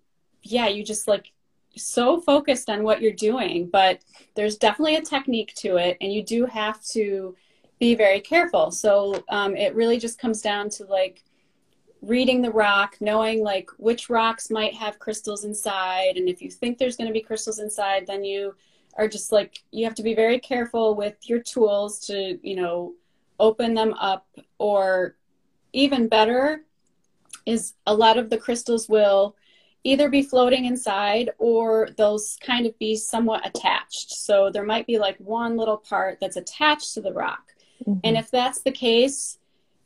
yeah, 0.43 0.67
you 0.67 0.83
just 0.83 1.07
like 1.07 1.31
so 1.75 2.19
focused 2.19 2.69
on 2.69 2.83
what 2.83 3.01
you're 3.01 3.13
doing, 3.13 3.67
but 3.67 4.01
there's 4.35 4.57
definitely 4.57 4.95
a 4.95 5.01
technique 5.01 5.53
to 5.55 5.77
it, 5.77 5.97
and 6.01 6.11
you 6.11 6.23
do 6.23 6.45
have 6.45 6.83
to 6.85 7.35
be 7.79 7.95
very 7.95 8.19
careful. 8.19 8.71
So 8.71 9.23
um, 9.29 9.55
it 9.55 9.75
really 9.75 9.97
just 9.97 10.19
comes 10.19 10.41
down 10.41 10.69
to 10.71 10.85
like 10.85 11.23
reading 12.01 12.41
the 12.41 12.51
rock, 12.51 12.95
knowing 12.99 13.43
like 13.43 13.69
which 13.77 14.09
rocks 14.09 14.49
might 14.49 14.73
have 14.73 14.99
crystals 14.99 15.43
inside, 15.43 16.17
and 16.17 16.29
if 16.29 16.41
you 16.41 16.49
think 16.49 16.77
there's 16.77 16.97
going 16.97 17.07
to 17.07 17.13
be 17.13 17.21
crystals 17.21 17.59
inside, 17.59 18.07
then 18.07 18.23
you 18.23 18.55
are 18.97 19.07
just 19.07 19.31
like 19.31 19.63
you 19.71 19.85
have 19.85 19.95
to 19.95 20.03
be 20.03 20.15
very 20.15 20.39
careful 20.39 20.95
with 20.95 21.15
your 21.29 21.39
tools 21.39 21.99
to 22.07 22.39
you 22.41 22.55
know 22.55 22.93
open 23.39 23.73
them 23.73 23.93
up, 23.93 24.27
or 24.57 25.15
even 25.71 26.07
better 26.07 26.63
is 27.45 27.73
a 27.87 27.93
lot 27.93 28.17
of 28.17 28.29
the 28.29 28.37
crystals 28.37 28.89
will 28.89 29.35
either 29.84 30.09
be 30.09 30.21
floating 30.21 30.65
inside 30.65 31.30
or 31.38 31.89
those 31.97 32.38
kind 32.41 32.65
of 32.65 32.77
be 32.80 32.95
somewhat 32.95 33.47
attached. 33.47 34.11
So 34.11 34.49
there 34.51 34.65
might 34.65 34.86
be 34.86 34.99
like 34.99 35.17
one 35.17 35.57
little 35.57 35.77
part 35.77 36.19
that's 36.19 36.38
attached 36.38 36.93
to 36.95 37.01
the 37.01 37.13
rock. 37.13 37.53
Mm-hmm. 37.86 37.99
And 38.03 38.17
if 38.17 38.30
that's 38.30 38.61
the 38.61 38.71
case, 38.71 39.38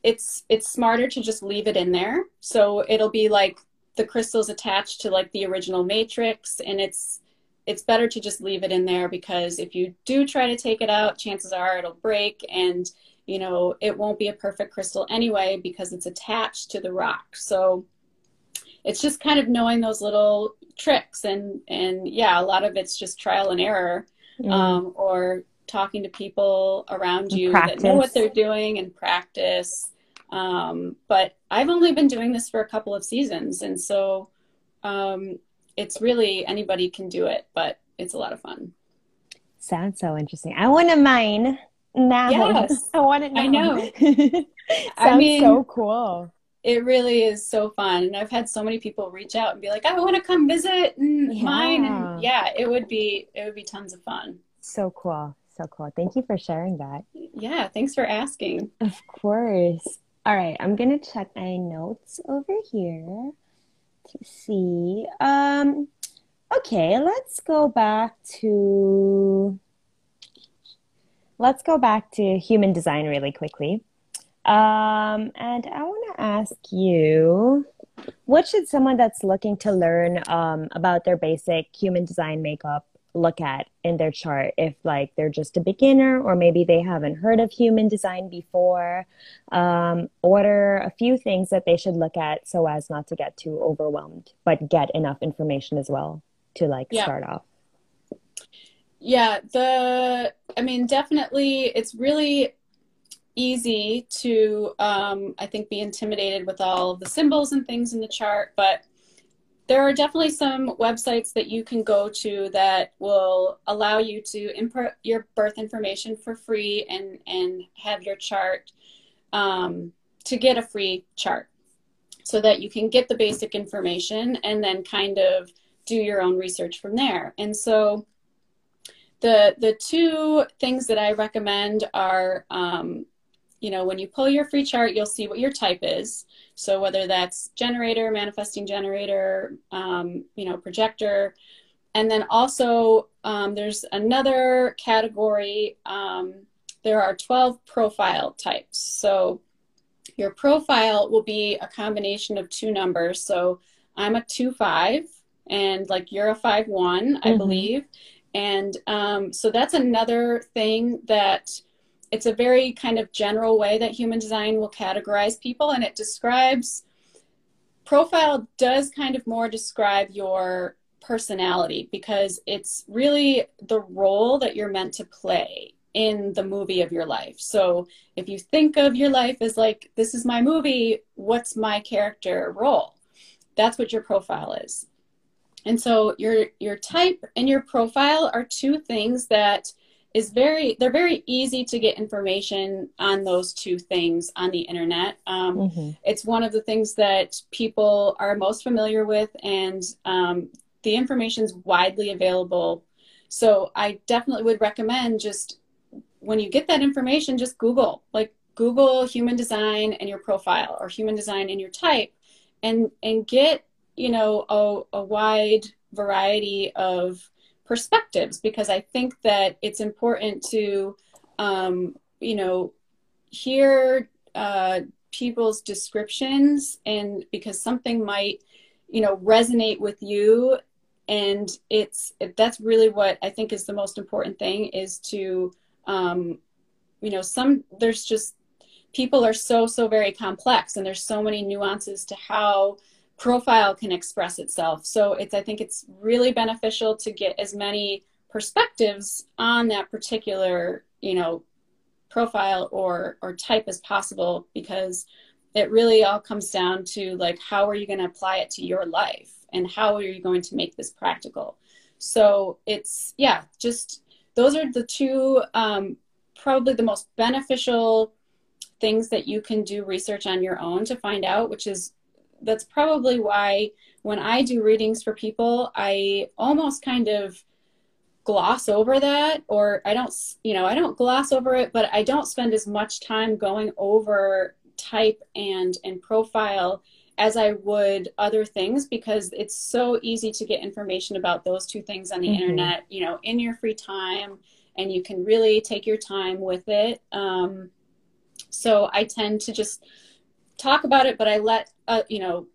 it's 0.01 0.43
it's 0.49 0.71
smarter 0.71 1.07
to 1.07 1.21
just 1.21 1.43
leave 1.43 1.67
it 1.67 1.77
in 1.77 1.91
there. 1.91 2.25
So 2.39 2.83
it'll 2.87 3.11
be 3.11 3.29
like 3.29 3.57
the 3.95 4.05
crystals 4.05 4.49
attached 4.49 5.01
to 5.01 5.11
like 5.11 5.31
the 5.31 5.45
original 5.45 5.83
matrix 5.83 6.59
and 6.59 6.81
it's 6.81 7.21
it's 7.65 7.83
better 7.83 8.09
to 8.09 8.19
just 8.19 8.41
leave 8.41 8.63
it 8.63 8.73
in 8.73 8.83
there 8.83 9.07
because 9.07 9.57
if 9.57 9.73
you 9.73 9.93
do 10.03 10.27
try 10.27 10.47
to 10.47 10.57
take 10.57 10.81
it 10.81 10.89
out, 10.89 11.17
chances 11.17 11.53
are 11.53 11.77
it'll 11.77 11.93
break 11.93 12.43
and 12.49 12.91
you 13.25 13.39
know, 13.39 13.75
it 13.79 13.97
won't 13.97 14.19
be 14.19 14.27
a 14.27 14.33
perfect 14.33 14.73
crystal 14.73 15.07
anyway 15.09 15.57
because 15.61 15.93
it's 15.93 16.05
attached 16.05 16.71
to 16.71 16.81
the 16.81 16.91
rock. 16.91 17.35
So 17.35 17.85
it's 18.83 19.01
just 19.01 19.19
kind 19.19 19.39
of 19.39 19.47
knowing 19.47 19.81
those 19.81 20.01
little 20.01 20.55
tricks 20.77 21.23
and 21.23 21.61
and 21.67 22.07
yeah 22.07 22.39
a 22.39 22.43
lot 22.43 22.63
of 22.63 22.75
it's 22.75 22.97
just 22.97 23.19
trial 23.19 23.51
and 23.51 23.61
error 23.61 24.05
mm. 24.39 24.51
um, 24.51 24.91
or 24.95 25.43
talking 25.67 26.03
to 26.03 26.09
people 26.09 26.85
around 26.89 27.31
you 27.31 27.51
that 27.51 27.81
know 27.81 27.95
what 27.95 28.13
they're 28.13 28.29
doing 28.29 28.79
and 28.79 28.95
practice. 28.95 29.89
Um, 30.31 30.95
but 31.07 31.37
i've 31.51 31.69
only 31.69 31.91
been 31.91 32.07
doing 32.07 32.31
this 32.31 32.49
for 32.49 32.61
a 32.61 32.67
couple 32.67 32.95
of 32.95 33.03
seasons 33.03 33.61
and 33.61 33.79
so 33.79 34.29
um, 34.81 35.37
it's 35.77 36.01
really 36.01 36.45
anybody 36.45 36.89
can 36.89 37.07
do 37.07 37.27
it 37.27 37.47
but 37.53 37.79
it's 37.99 38.13
a 38.13 38.17
lot 38.17 38.33
of 38.33 38.41
fun. 38.41 38.73
Sounds 39.59 39.99
so 39.99 40.17
interesting. 40.17 40.55
I 40.57 40.67
want 40.67 40.89
to 40.89 40.95
mine 40.97 41.57
now. 41.95 42.31
Yes. 42.31 42.89
i 42.93 42.99
want 42.99 43.23
it. 43.23 43.31
know. 43.31 43.39
i 43.39 43.47
know 43.47 43.91
sounds 43.99 44.45
I 44.97 45.15
mean, 45.15 45.41
so 45.41 45.63
cool 45.65 46.32
it 46.63 46.83
really 46.85 47.23
is 47.23 47.45
so 47.45 47.69
fun 47.71 48.03
and 48.03 48.15
i've 48.15 48.29
had 48.29 48.47
so 48.47 48.63
many 48.63 48.79
people 48.79 49.11
reach 49.11 49.35
out 49.35 49.51
and 49.53 49.61
be 49.61 49.69
like 49.69 49.85
i 49.85 49.97
want 49.99 50.15
to 50.15 50.21
come 50.21 50.47
visit 50.47 50.95
and 50.97 51.33
yeah. 51.33 51.43
mine 51.43 51.85
and 51.85 52.23
yeah 52.23 52.49
it 52.57 52.69
would 52.69 52.87
be 52.87 53.27
it 53.33 53.43
would 53.45 53.55
be 53.55 53.63
tons 53.63 53.93
of 53.93 54.01
fun 54.03 54.39
so 54.61 54.89
cool 54.91 55.35
So 55.57 55.65
cool. 55.67 55.91
Thank 55.95 56.15
you 56.15 56.23
for 56.23 56.37
sharing 56.37 56.77
that. 56.77 57.03
Yeah, 57.13 57.67
thanks 57.67 57.93
for 57.93 58.05
asking. 58.05 58.71
Of 58.81 58.99
course. 59.07 59.99
All 60.25 60.35
right, 60.35 60.57
I'm 60.59 60.75
gonna 60.75 60.97
check 60.97 61.29
my 61.35 61.57
notes 61.57 62.19
over 62.27 62.53
here 62.71 63.31
to 64.09 64.17
see. 64.23 65.05
Um, 65.19 65.89
okay, 66.57 66.99
let's 66.99 67.39
go 67.39 67.67
back 67.67 68.15
to 68.39 69.59
let's 71.37 71.61
go 71.61 71.77
back 71.77 72.09
to 72.13 72.39
human 72.39 72.73
design 72.73 73.05
really 73.05 73.31
quickly. 73.31 73.83
Um, 74.45 75.31
and 75.35 75.65
I 75.67 75.83
want 75.83 76.15
to 76.15 76.21
ask 76.21 76.53
you, 76.71 77.65
what 78.25 78.47
should 78.47 78.67
someone 78.67 78.97
that's 78.97 79.23
looking 79.23 79.57
to 79.57 79.71
learn 79.71 80.21
um, 80.27 80.67
about 80.71 81.05
their 81.05 81.17
basic 81.17 81.67
human 81.75 82.05
design 82.05 82.41
makeup 82.41 82.85
look 83.13 83.39
at 83.39 83.67
in 83.83 83.97
their 83.97 84.11
chart 84.11 84.53
if 84.57 84.73
like 84.83 85.11
they're 85.15 85.29
just 85.29 85.55
a 85.55 85.61
beginner 85.61 86.19
or 86.19 86.35
maybe 86.35 86.63
they 86.63 86.81
haven't 86.81 87.15
heard 87.15 87.39
of 87.39 87.51
human 87.51 87.87
design 87.87 88.27
before 88.27 89.05
um, 89.51 90.09
what 90.21 90.45
are 90.45 90.77
a 90.79 90.91
few 90.97 91.17
things 91.17 91.49
that 91.49 91.63
they 91.65 91.77
should 91.77 91.95
look 91.95 92.17
at 92.17 92.47
so 92.47 92.67
as 92.67 92.89
not 92.89 93.05
to 93.07 93.15
get 93.15 93.37
too 93.37 93.59
overwhelmed 93.61 94.31
but 94.43 94.67
get 94.67 94.89
enough 94.95 95.17
information 95.21 95.77
as 95.77 95.89
well 95.89 96.23
to 96.55 96.65
like 96.65 96.87
yeah. 96.89 97.03
start 97.03 97.23
off 97.23 97.43
yeah 98.99 99.39
the 99.51 100.33
i 100.57 100.61
mean 100.61 100.87
definitely 100.87 101.65
it's 101.75 101.93
really 101.93 102.53
easy 103.35 104.05
to 104.09 104.73
um, 104.79 105.33
i 105.39 105.45
think 105.45 105.69
be 105.69 105.79
intimidated 105.79 106.45
with 106.45 106.61
all 106.61 106.91
of 106.91 106.99
the 106.99 107.09
symbols 107.09 107.51
and 107.51 107.65
things 107.65 107.93
in 107.93 107.99
the 107.99 108.07
chart 108.07 108.53
but 108.55 108.83
there 109.67 109.81
are 109.81 109.93
definitely 109.93 110.29
some 110.29 110.75
websites 110.77 111.31
that 111.33 111.47
you 111.47 111.63
can 111.63 111.83
go 111.83 112.09
to 112.09 112.49
that 112.49 112.93
will 112.99 113.59
allow 113.67 113.97
you 113.97 114.21
to 114.21 114.55
input 114.57 114.91
your 115.03 115.25
birth 115.35 115.57
information 115.57 116.15
for 116.15 116.35
free 116.35 116.85
and 116.89 117.17
and 117.27 117.63
have 117.75 118.03
your 118.03 118.17
chart 118.17 118.71
um, 119.31 119.91
to 120.25 120.37
get 120.37 120.57
a 120.57 120.61
free 120.61 121.05
chart 121.15 121.47
so 122.23 122.39
that 122.41 122.61
you 122.61 122.69
can 122.69 122.89
get 122.89 123.07
the 123.07 123.15
basic 123.15 123.53
information 123.53 124.37
and 124.43 124.63
then 124.63 124.83
kind 124.83 125.17
of 125.17 125.51
do 125.85 125.95
your 125.95 126.21
own 126.21 126.37
research 126.37 126.79
from 126.79 126.95
there. 126.95 127.33
And 127.37 127.55
so 127.55 128.05
the 129.19 129.55
the 129.57 129.73
two 129.73 130.45
things 130.59 130.85
that 130.87 130.97
i 130.97 131.13
recommend 131.13 131.85
are 131.93 132.45
um, 132.49 133.05
you 133.63 133.71
know, 133.71 133.85
when 133.85 133.97
you 133.97 134.09
pull 134.09 134.27
your 134.27 134.43
free 134.43 134.65
chart, 134.65 134.93
you'll 134.93 135.05
see 135.05 135.29
what 135.29 135.39
your 135.39 135.51
type 135.51 135.79
is. 135.81 136.25
So 136.53 136.81
whether 136.81 137.07
that's 137.07 137.47
generator, 137.55 138.11
manifesting 138.11 138.67
generator, 138.67 139.55
um, 139.71 140.25
you 140.35 140.49
know, 140.49 140.57
projector, 140.57 141.33
and 141.95 142.11
then 142.11 142.25
also 142.29 143.07
um, 143.23 143.55
there's 143.55 143.85
another 143.93 144.75
category. 144.77 145.77
Um, 145.85 146.33
there 146.83 147.01
are 147.01 147.15
12 147.15 147.65
profile 147.65 148.31
types. 148.31 148.79
So 148.79 149.39
your 150.17 150.31
profile 150.31 151.09
will 151.09 151.23
be 151.23 151.57
a 151.61 151.67
combination 151.67 152.37
of 152.37 152.49
two 152.49 152.73
numbers. 152.73 153.21
So 153.23 153.61
I'm 153.95 154.17
a 154.17 154.25
two 154.25 154.51
five, 154.51 155.05
and 155.49 155.89
like 155.89 156.11
you're 156.11 156.29
a 156.31 156.35
five 156.35 156.67
one, 156.67 157.21
I 157.23 157.29
mm-hmm. 157.29 157.37
believe. 157.37 157.85
And 158.33 158.75
um, 158.87 159.31
so 159.31 159.51
that's 159.51 159.73
another 159.73 160.43
thing 160.53 160.99
that 161.05 161.61
it's 162.13 162.27
a 162.27 162.33
very 162.33 162.73
kind 162.73 162.99
of 162.99 163.11
general 163.11 163.57
way 163.57 163.79
that 163.79 163.89
human 163.89 164.19
design 164.19 164.57
will 164.57 164.69
categorize 164.69 165.41
people 165.41 165.71
and 165.71 165.83
it 165.83 165.95
describes 165.95 166.83
profile 167.85 168.47
does 168.57 168.91
kind 168.91 169.15
of 169.15 169.25
more 169.25 169.49
describe 169.49 170.11
your 170.11 170.75
personality 171.01 171.89
because 171.91 172.39
it's 172.45 172.85
really 172.87 173.45
the 173.63 173.79
role 173.79 174.37
that 174.37 174.55
you're 174.55 174.69
meant 174.69 174.93
to 174.93 175.03
play 175.05 175.73
in 175.95 176.33
the 176.33 176.43
movie 176.43 176.81
of 176.81 176.91
your 176.91 177.05
life. 177.05 177.39
So 177.39 177.87
if 178.15 178.29
you 178.29 178.37
think 178.37 178.77
of 178.77 178.95
your 178.95 179.09
life 179.09 179.37
as 179.41 179.57
like, 179.57 179.89
this 179.95 180.13
is 180.13 180.23
my 180.23 180.39
movie, 180.39 180.99
what's 181.15 181.55
my 181.55 181.79
character 181.79 182.53
role? 182.55 182.93
That's 183.57 183.79
what 183.79 183.91
your 183.91 184.03
profile 184.03 184.53
is. 184.53 184.85
And 185.65 185.81
so 185.81 186.13
your 186.19 186.47
your 186.59 186.77
type 186.77 187.23
and 187.35 187.49
your 187.49 187.61
profile 187.61 188.29
are 188.33 188.43
two 188.43 188.79
things 188.79 189.27
that 189.27 189.71
is 190.13 190.29
very 190.29 190.77
they're 190.79 190.91
very 190.91 191.23
easy 191.25 191.65
to 191.65 191.79
get 191.79 191.97
information 191.97 192.89
on 192.99 193.23
those 193.23 193.53
two 193.53 193.79
things 193.79 194.31
on 194.35 194.51
the 194.51 194.61
internet 194.61 195.17
um, 195.27 195.57
mm-hmm. 195.57 195.89
it's 196.03 196.25
one 196.25 196.43
of 196.43 196.51
the 196.51 196.61
things 196.61 196.93
that 196.93 197.41
people 197.51 198.15
are 198.19 198.35
most 198.35 198.63
familiar 198.63 199.05
with 199.05 199.29
and 199.43 199.83
um, 200.05 200.49
the 200.83 200.95
information 200.95 201.43
is 201.43 201.53
widely 201.63 202.11
available 202.11 202.83
so 203.27 203.71
i 203.75 203.99
definitely 204.05 204.43
would 204.43 204.61
recommend 204.61 205.19
just 205.19 205.59
when 206.19 206.39
you 206.39 206.49
get 206.49 206.67
that 206.67 206.81
information 206.81 207.37
just 207.37 207.57
google 207.57 208.03
like 208.13 208.33
google 208.55 209.05
human 209.05 209.35
design 209.35 209.93
and 209.93 210.07
your 210.07 210.19
profile 210.19 210.77
or 210.79 210.87
human 210.87 211.15
design 211.15 211.49
and 211.49 211.59
your 211.59 211.71
type 211.71 212.13
and 212.61 212.91
and 213.01 213.27
get 213.27 213.65
you 213.95 214.09
know 214.09 214.45
a, 214.49 214.97
a 214.97 215.03
wide 215.03 215.65
variety 215.91 216.71
of 216.75 217.29
perspectives 217.65 218.39
because 218.39 218.69
I 218.69 218.81
think 218.81 219.19
that 219.21 219.57
it's 219.61 219.79
important 219.79 220.43
to, 220.49 220.95
um, 221.39 221.95
you 222.19 222.35
know, 222.35 222.73
hear 223.29 224.09
uh, 224.35 224.81
people's 225.11 225.61
descriptions 225.61 226.79
and 226.85 227.25
because 227.31 227.61
something 227.61 228.03
might, 228.03 228.43
you 228.89 229.01
know, 229.01 229.17
resonate 229.17 229.79
with 229.79 230.01
you. 230.01 230.57
And 231.07 231.49
it's 231.69 232.13
that's 232.37 232.61
really 232.61 232.89
what 232.89 233.17
I 233.21 233.29
think 233.29 233.51
is 233.51 233.65
the 233.65 233.73
most 233.73 233.97
important 233.97 234.39
thing 234.39 234.67
is 234.67 234.99
to, 234.99 235.53
um, 235.85 236.39
you 237.01 237.09
know, 237.09 237.21
some 237.21 237.63
there's 237.79 238.05
just 238.05 238.35
people 238.93 239.25
are 239.25 239.33
so 239.33 239.67
so 239.67 239.87
very 239.87 240.11
complex 240.11 240.77
and 240.77 240.85
there's 240.85 241.03
so 241.03 241.21
many 241.21 241.43
nuances 241.43 242.05
to 242.05 242.15
how 242.15 242.77
profile 243.23 243.73
can 243.73 243.93
express 243.93 244.37
itself. 244.37 244.85
So 244.85 245.13
it's 245.13 245.33
I 245.33 245.41
think 245.41 245.61
it's 245.61 245.85
really 246.01 246.33
beneficial 246.33 246.97
to 246.97 247.11
get 247.13 247.39
as 247.39 247.55
many 247.55 248.03
perspectives 248.29 249.27
on 249.37 249.69
that 249.69 249.89
particular, 249.89 250.83
you 250.99 251.15
know, 251.15 251.43
profile 252.09 252.67
or 252.73 253.17
or 253.21 253.33
type 253.33 253.63
as 253.67 253.79
possible 253.79 254.47
because 254.53 255.05
it 255.55 255.71
really 255.71 256.03
all 256.03 256.19
comes 256.19 256.51
down 256.51 256.83
to 256.83 257.15
like 257.15 257.39
how 257.39 257.65
are 257.69 257.75
you 257.75 257.87
going 257.87 257.99
to 257.99 258.11
apply 258.11 258.37
it 258.39 258.49
to 258.49 258.65
your 258.65 258.85
life 258.85 259.31
and 259.53 259.71
how 259.71 259.95
are 259.95 260.01
you 260.01 260.21
going 260.21 260.41
to 260.41 260.57
make 260.57 260.75
this 260.75 260.91
practical. 260.91 261.57
So 261.99 262.57
it's 262.65 263.13
yeah, 263.17 263.43
just 263.57 264.03
those 264.35 264.53
are 264.53 264.69
the 264.69 264.83
two 264.85 265.41
um, 265.53 265.95
probably 266.35 266.73
the 266.73 266.83
most 266.83 267.07
beneficial 267.15 268.11
things 268.81 269.07
that 269.07 269.29
you 269.29 269.39
can 269.39 269.63
do 269.63 269.85
research 269.85 270.27
on 270.27 270.43
your 270.43 270.59
own 270.59 270.83
to 270.83 270.97
find 270.97 271.23
out, 271.23 271.49
which 271.49 271.67
is 271.67 271.93
that's 272.43 272.63
probably 272.63 273.19
why 273.19 273.71
when 274.01 274.19
I 274.19 274.41
do 274.41 274.63
readings 274.63 275.03
for 275.03 275.13
people, 275.13 275.71
I 275.75 276.29
almost 276.37 276.83
kind 276.83 277.07
of 277.07 277.43
gloss 278.23 278.69
over 278.69 278.99
that 278.99 279.43
or 279.47 279.81
I 279.85 279.93
don't 279.93 280.13
you 280.43 280.53
know, 280.53 280.65
I 280.65 280.75
don't 280.75 280.97
gloss 280.97 281.31
over 281.31 281.55
it, 281.55 281.73
but 281.73 281.89
I 281.91 282.03
don't 282.03 282.27
spend 282.27 282.53
as 282.53 282.67
much 282.67 283.01
time 283.01 283.37
going 283.37 283.71
over 283.77 284.55
type 284.77 285.21
and 285.35 285.77
and 285.83 286.01
profile 286.01 286.83
as 287.17 287.37
I 287.37 287.53
would 287.53 288.09
other 288.17 288.43
things 288.43 288.87
because 288.87 289.31
it's 289.33 289.55
so 289.55 289.99
easy 290.01 290.31
to 290.31 290.45
get 290.45 290.61
information 290.61 291.15
about 291.15 291.45
those 291.45 291.65
two 291.65 291.81
things 291.81 292.11
on 292.11 292.21
the 292.21 292.27
mm-hmm. 292.27 292.41
internet, 292.41 292.85
you 292.89 293.01
know, 293.01 293.19
in 293.23 293.39
your 293.39 293.55
free 293.55 293.75
time 293.75 294.39
and 294.77 294.91
you 294.91 295.03
can 295.03 295.23
really 295.23 295.61
take 295.61 295.85
your 295.85 295.97
time 295.97 296.39
with 296.39 296.67
it. 296.67 297.01
Um, 297.11 297.69
so 298.49 298.89
I 298.93 299.03
tend 299.03 299.41
to 299.41 299.53
just 299.53 299.85
talk 300.57 300.83
about 300.83 301.05
it, 301.05 301.17
but 301.17 301.27
I 301.27 301.37
let 301.37 301.71
uh, 301.87 302.03
you 302.09 302.19
know 302.19 302.47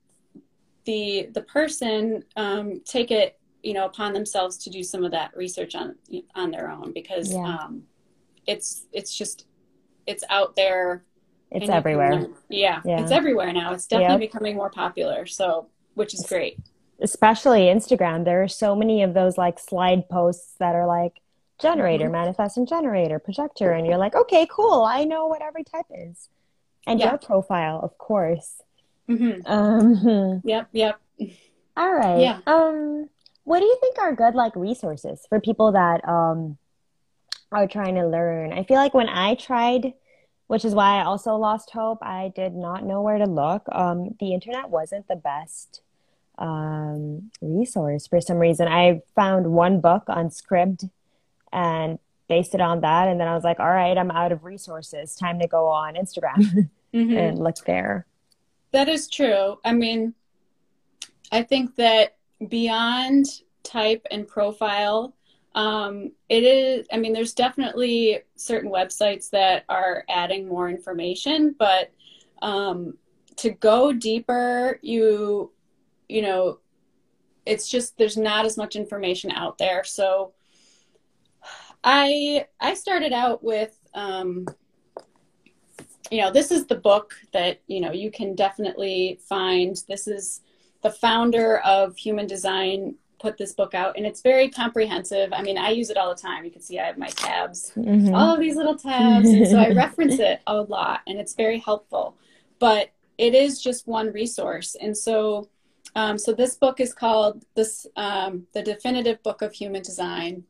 the 0.84 1.28
the 1.32 1.42
person 1.42 2.24
um, 2.36 2.80
take 2.84 3.10
it 3.10 3.38
you 3.62 3.74
know 3.74 3.84
upon 3.86 4.12
themselves 4.12 4.56
to 4.56 4.70
do 4.70 4.82
some 4.82 5.04
of 5.04 5.10
that 5.12 5.36
research 5.36 5.74
on 5.74 5.96
on 6.34 6.50
their 6.50 6.70
own 6.70 6.92
because 6.92 7.32
yeah. 7.32 7.56
um, 7.56 7.82
it's 8.46 8.86
it's 8.92 9.16
just 9.16 9.46
it's 10.06 10.24
out 10.30 10.56
there. 10.56 11.04
It's 11.50 11.68
everywhere. 11.68 12.26
yeah, 12.48 12.82
yeah, 12.84 13.02
it's 13.02 13.10
everywhere 13.10 13.52
now. 13.52 13.72
It's 13.72 13.86
definitely 13.86 14.24
yep. 14.24 14.32
becoming 14.32 14.56
more 14.56 14.70
popular. 14.70 15.24
So, 15.26 15.68
which 15.94 16.12
is 16.12 16.24
great. 16.28 16.58
Especially 17.00 17.60
Instagram. 17.62 18.24
There 18.24 18.42
are 18.42 18.48
so 18.48 18.74
many 18.74 19.02
of 19.02 19.14
those 19.14 19.38
like 19.38 19.58
slide 19.58 20.08
posts 20.10 20.54
that 20.58 20.74
are 20.74 20.86
like 20.86 21.20
generator, 21.58 22.04
mm-hmm. 22.04 22.12
manifesting 22.12 22.66
generator, 22.66 23.18
projector, 23.18 23.72
and 23.72 23.86
you're 23.86 23.96
like, 23.96 24.14
okay, 24.14 24.46
cool. 24.50 24.82
I 24.82 25.04
know 25.04 25.26
what 25.26 25.42
every 25.42 25.64
type 25.64 25.86
is 25.90 26.28
and 26.88 27.00
your 27.00 27.18
profile, 27.18 27.80
of 27.82 27.96
course. 27.98 28.62
Mm-hmm. 29.08 29.40
Um, 29.46 30.40
yep, 30.44 30.68
yep. 30.72 31.00
All 31.76 31.94
right. 31.94 32.20
Yeah. 32.20 32.40
Um, 32.46 33.08
what 33.44 33.60
do 33.60 33.64
you 33.64 33.76
think 33.80 33.98
are 33.98 34.14
good 34.14 34.34
like 34.34 34.54
resources 34.56 35.24
for 35.28 35.40
people 35.40 35.72
that 35.72 36.06
um 36.08 36.58
are 37.50 37.66
trying 37.66 37.94
to 37.94 38.06
learn? 38.06 38.52
I 38.52 38.64
feel 38.64 38.76
like 38.76 38.94
when 38.94 39.08
I 39.08 39.34
tried, 39.34 39.94
which 40.48 40.64
is 40.64 40.74
why 40.74 41.00
I 41.00 41.04
also 41.04 41.36
lost 41.36 41.70
hope, 41.70 41.98
I 42.02 42.32
did 42.34 42.54
not 42.54 42.84
know 42.84 43.02
where 43.02 43.18
to 43.18 43.24
look. 43.24 43.62
Um, 43.72 44.16
the 44.20 44.34
internet 44.34 44.70
wasn't 44.70 45.08
the 45.08 45.16
best 45.16 45.82
um 46.36 47.30
resource 47.40 48.06
for 48.06 48.20
some 48.20 48.38
reason. 48.38 48.68
I 48.68 49.02
found 49.14 49.46
one 49.46 49.80
book 49.80 50.04
on 50.08 50.28
Scribd 50.28 50.88
and 51.52 51.98
based 52.28 52.54
it 52.54 52.60
on 52.60 52.82
that. 52.82 53.08
And 53.08 53.18
then 53.18 53.26
I 53.26 53.34
was 53.34 53.44
like, 53.44 53.58
all 53.58 53.70
right, 53.70 53.96
I'm 53.96 54.10
out 54.10 54.32
of 54.32 54.44
resources. 54.44 55.16
Time 55.16 55.40
to 55.40 55.46
go 55.46 55.68
on 55.68 55.94
Instagram 55.94 56.68
mm-hmm. 56.94 57.16
and 57.16 57.38
look 57.38 57.64
there. 57.64 58.06
That 58.72 58.88
is 58.88 59.08
true. 59.08 59.58
I 59.64 59.72
mean, 59.72 60.14
I 61.32 61.42
think 61.42 61.76
that 61.76 62.16
beyond 62.48 63.26
type 63.62 64.06
and 64.10 64.26
profile, 64.26 65.14
um, 65.54 66.12
it 66.28 66.44
is, 66.44 66.86
I 66.92 66.98
mean, 66.98 67.12
there's 67.12 67.34
definitely 67.34 68.20
certain 68.36 68.70
websites 68.70 69.30
that 69.30 69.64
are 69.68 70.04
adding 70.08 70.46
more 70.46 70.68
information, 70.68 71.54
but 71.58 71.90
um, 72.42 72.96
to 73.36 73.50
go 73.50 73.92
deeper, 73.92 74.78
you, 74.82 75.52
you 76.08 76.22
know, 76.22 76.58
it's 77.48 77.68
just 77.68 77.96
there's 77.96 78.16
not 78.16 78.44
as 78.44 78.56
much 78.56 78.76
information 78.76 79.30
out 79.30 79.58
there. 79.58 79.82
So 79.82 80.34
I 81.82 82.44
I 82.60 82.74
started 82.74 83.12
out 83.12 83.42
with 83.42 83.76
um, 83.94 84.46
you 86.10 86.20
know 86.20 86.30
this 86.30 86.50
is 86.50 86.66
the 86.66 86.76
book 86.76 87.14
that 87.32 87.60
you 87.66 87.80
know 87.80 87.92
you 87.92 88.10
can 88.10 88.34
definitely 88.34 89.18
find. 89.28 89.82
This 89.88 90.06
is 90.06 90.40
the 90.82 90.90
founder 90.90 91.58
of 91.58 91.96
Human 91.96 92.26
Design 92.26 92.94
put 93.18 93.36
this 93.36 93.52
book 93.52 93.74
out 93.74 93.96
and 93.96 94.06
it's 94.06 94.20
very 94.20 94.48
comprehensive. 94.48 95.32
I 95.32 95.42
mean, 95.42 95.58
I 95.58 95.70
use 95.70 95.90
it 95.90 95.96
all 95.96 96.14
the 96.14 96.20
time. 96.20 96.44
You 96.44 96.50
can 96.50 96.62
see 96.62 96.78
I 96.78 96.86
have 96.86 96.98
my 96.98 97.08
tabs, 97.08 97.72
mm-hmm. 97.76 98.14
all 98.14 98.34
of 98.34 98.40
these 98.40 98.56
little 98.56 98.76
tabs. 98.76 99.28
and 99.28 99.46
so 99.46 99.58
I 99.58 99.70
reference 99.74 100.18
it 100.18 100.40
a 100.46 100.62
lot 100.62 101.00
and 101.06 101.18
it's 101.18 101.34
very 101.34 101.58
helpful. 101.58 102.16
But 102.58 102.92
it 103.16 103.34
is 103.34 103.60
just 103.60 103.86
one 103.86 104.12
resource. 104.12 104.76
And 104.80 104.96
so 104.96 105.48
um, 105.96 106.18
so 106.18 106.32
this 106.32 106.54
book 106.54 106.80
is 106.80 106.92
called 106.92 107.44
this 107.54 107.86
um, 107.96 108.46
the 108.52 108.62
definitive 108.62 109.22
book 109.22 109.42
of 109.42 109.52
human 109.52 109.82
design 109.82 110.44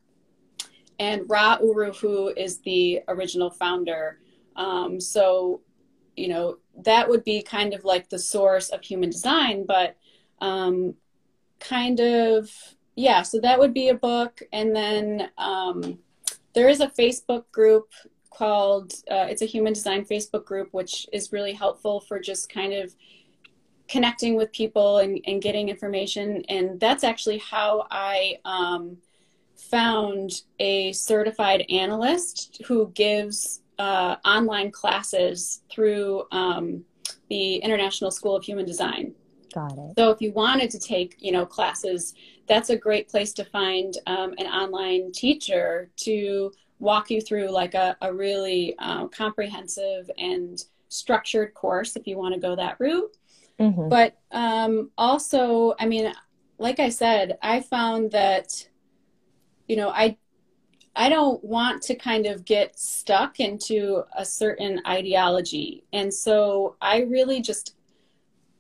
and 0.98 1.22
ra 1.28 1.59
uru 1.62 2.32
is 2.36 2.59
the 2.59 3.00
original 3.09 3.50
founder 3.50 4.18
um, 4.59 5.00
so 5.00 5.62
you 6.16 6.28
know 6.28 6.59
that 6.84 7.09
would 7.09 7.24
be 7.24 7.40
kind 7.42 7.72
of 7.72 7.84
like 7.84 8.09
the 8.11 8.18
source 8.18 8.68
of 8.68 8.82
human 8.82 9.09
design 9.09 9.64
but 9.66 9.96
um, 10.40 10.94
kind 11.61 12.00
of 12.00 12.50
yeah 12.94 13.22
so 13.22 13.40
that 13.40 13.59
would 13.59 13.72
be 13.72 13.88
a 13.88 13.94
book 13.94 14.42
and 14.52 14.76
then 14.76 15.30
um, 15.38 15.98
there 16.54 16.68
is 16.68 16.80
a 16.80 16.88
facebook 16.88 17.44
group 17.52 17.92
called 18.30 18.92
uh, 19.11 19.26
it's 19.28 19.42
a 19.42 19.46
human 19.46 19.72
design 19.72 20.04
facebook 20.04 20.44
group 20.44 20.68
which 20.72 21.06
is 21.12 21.32
really 21.32 21.52
helpful 21.52 22.00
for 22.00 22.20
just 22.20 22.52
kind 22.52 22.74
of 22.74 22.94
connecting 23.88 24.36
with 24.36 24.52
people 24.52 24.98
and, 24.98 25.20
and 25.26 25.42
getting 25.42 25.68
information. 25.68 26.44
And 26.48 26.78
that's 26.78 27.02
actually 27.02 27.38
how 27.38 27.86
I 27.90 28.38
um, 28.44 28.98
found 29.56 30.42
a 30.61 30.92
certified 30.92 31.64
analyst 31.70 32.62
who 32.66 32.90
gives 32.94 33.62
uh, 33.79 34.16
online 34.24 34.70
classes 34.70 35.62
through 35.70 36.24
um, 36.33 36.85
the 37.29 37.57
International 37.57 38.11
School 38.11 38.37
of 38.37 38.45
Human 38.45 38.64
Design. 38.64 39.14
Got 39.55 39.79
it. 39.79 39.95
So 39.97 40.11
if 40.11 40.20
you 40.20 40.33
wanted 40.33 40.70
to 40.70 40.79
take, 40.79 41.16
you 41.18 41.33
know, 41.33 41.47
classes, 41.47 42.14
that's 42.47 42.70
a 42.70 42.76
great 42.76 43.09
place 43.09 43.33
to 43.35 43.45
find 43.45 43.95
um, 44.07 44.35
an 44.39 44.47
online 44.47 45.12
teacher 45.12 45.91
to 45.97 46.53
walk 46.79 47.11
you 47.11 47.20
through 47.20 47.51
like 47.51 47.74
a, 47.74 47.97
a 48.03 48.12
really 48.12 48.74
uh, 48.79 49.09
comprehensive 49.09 50.11
and 50.18 50.64
structured 50.89 51.55
course 51.55 51.97
if 51.97 52.07
you 52.07 52.16
want 52.16 52.35
to 52.35 52.41
go 52.41 52.57
that 52.57 52.76
route. 52.79 53.16
Mm-hmm. 53.59 53.89
But 53.89 54.18
um, 54.31 54.91
also, 54.97 55.74
I 55.79 55.87
mean, 55.87 56.12
like 56.59 56.79
I 56.81 56.89
said, 56.89 57.39
I 57.43 57.61
found 57.61 58.12
that, 58.12 58.68
you 59.66 59.76
know, 59.76 59.91
I 59.91 60.16
I 60.99 61.09
don't 61.09 61.42
want 61.44 61.80
to 61.84 61.94
kind 61.94 62.26
of 62.26 62.44
get 62.44 62.78
stuck 62.78 63.40
into 63.40 64.03
a 64.16 64.24
certain 64.24 64.82
ideology. 64.86 65.84
And 65.92 66.12
so 66.12 66.76
I 66.80 67.03
really 67.03 67.40
just 67.40 67.76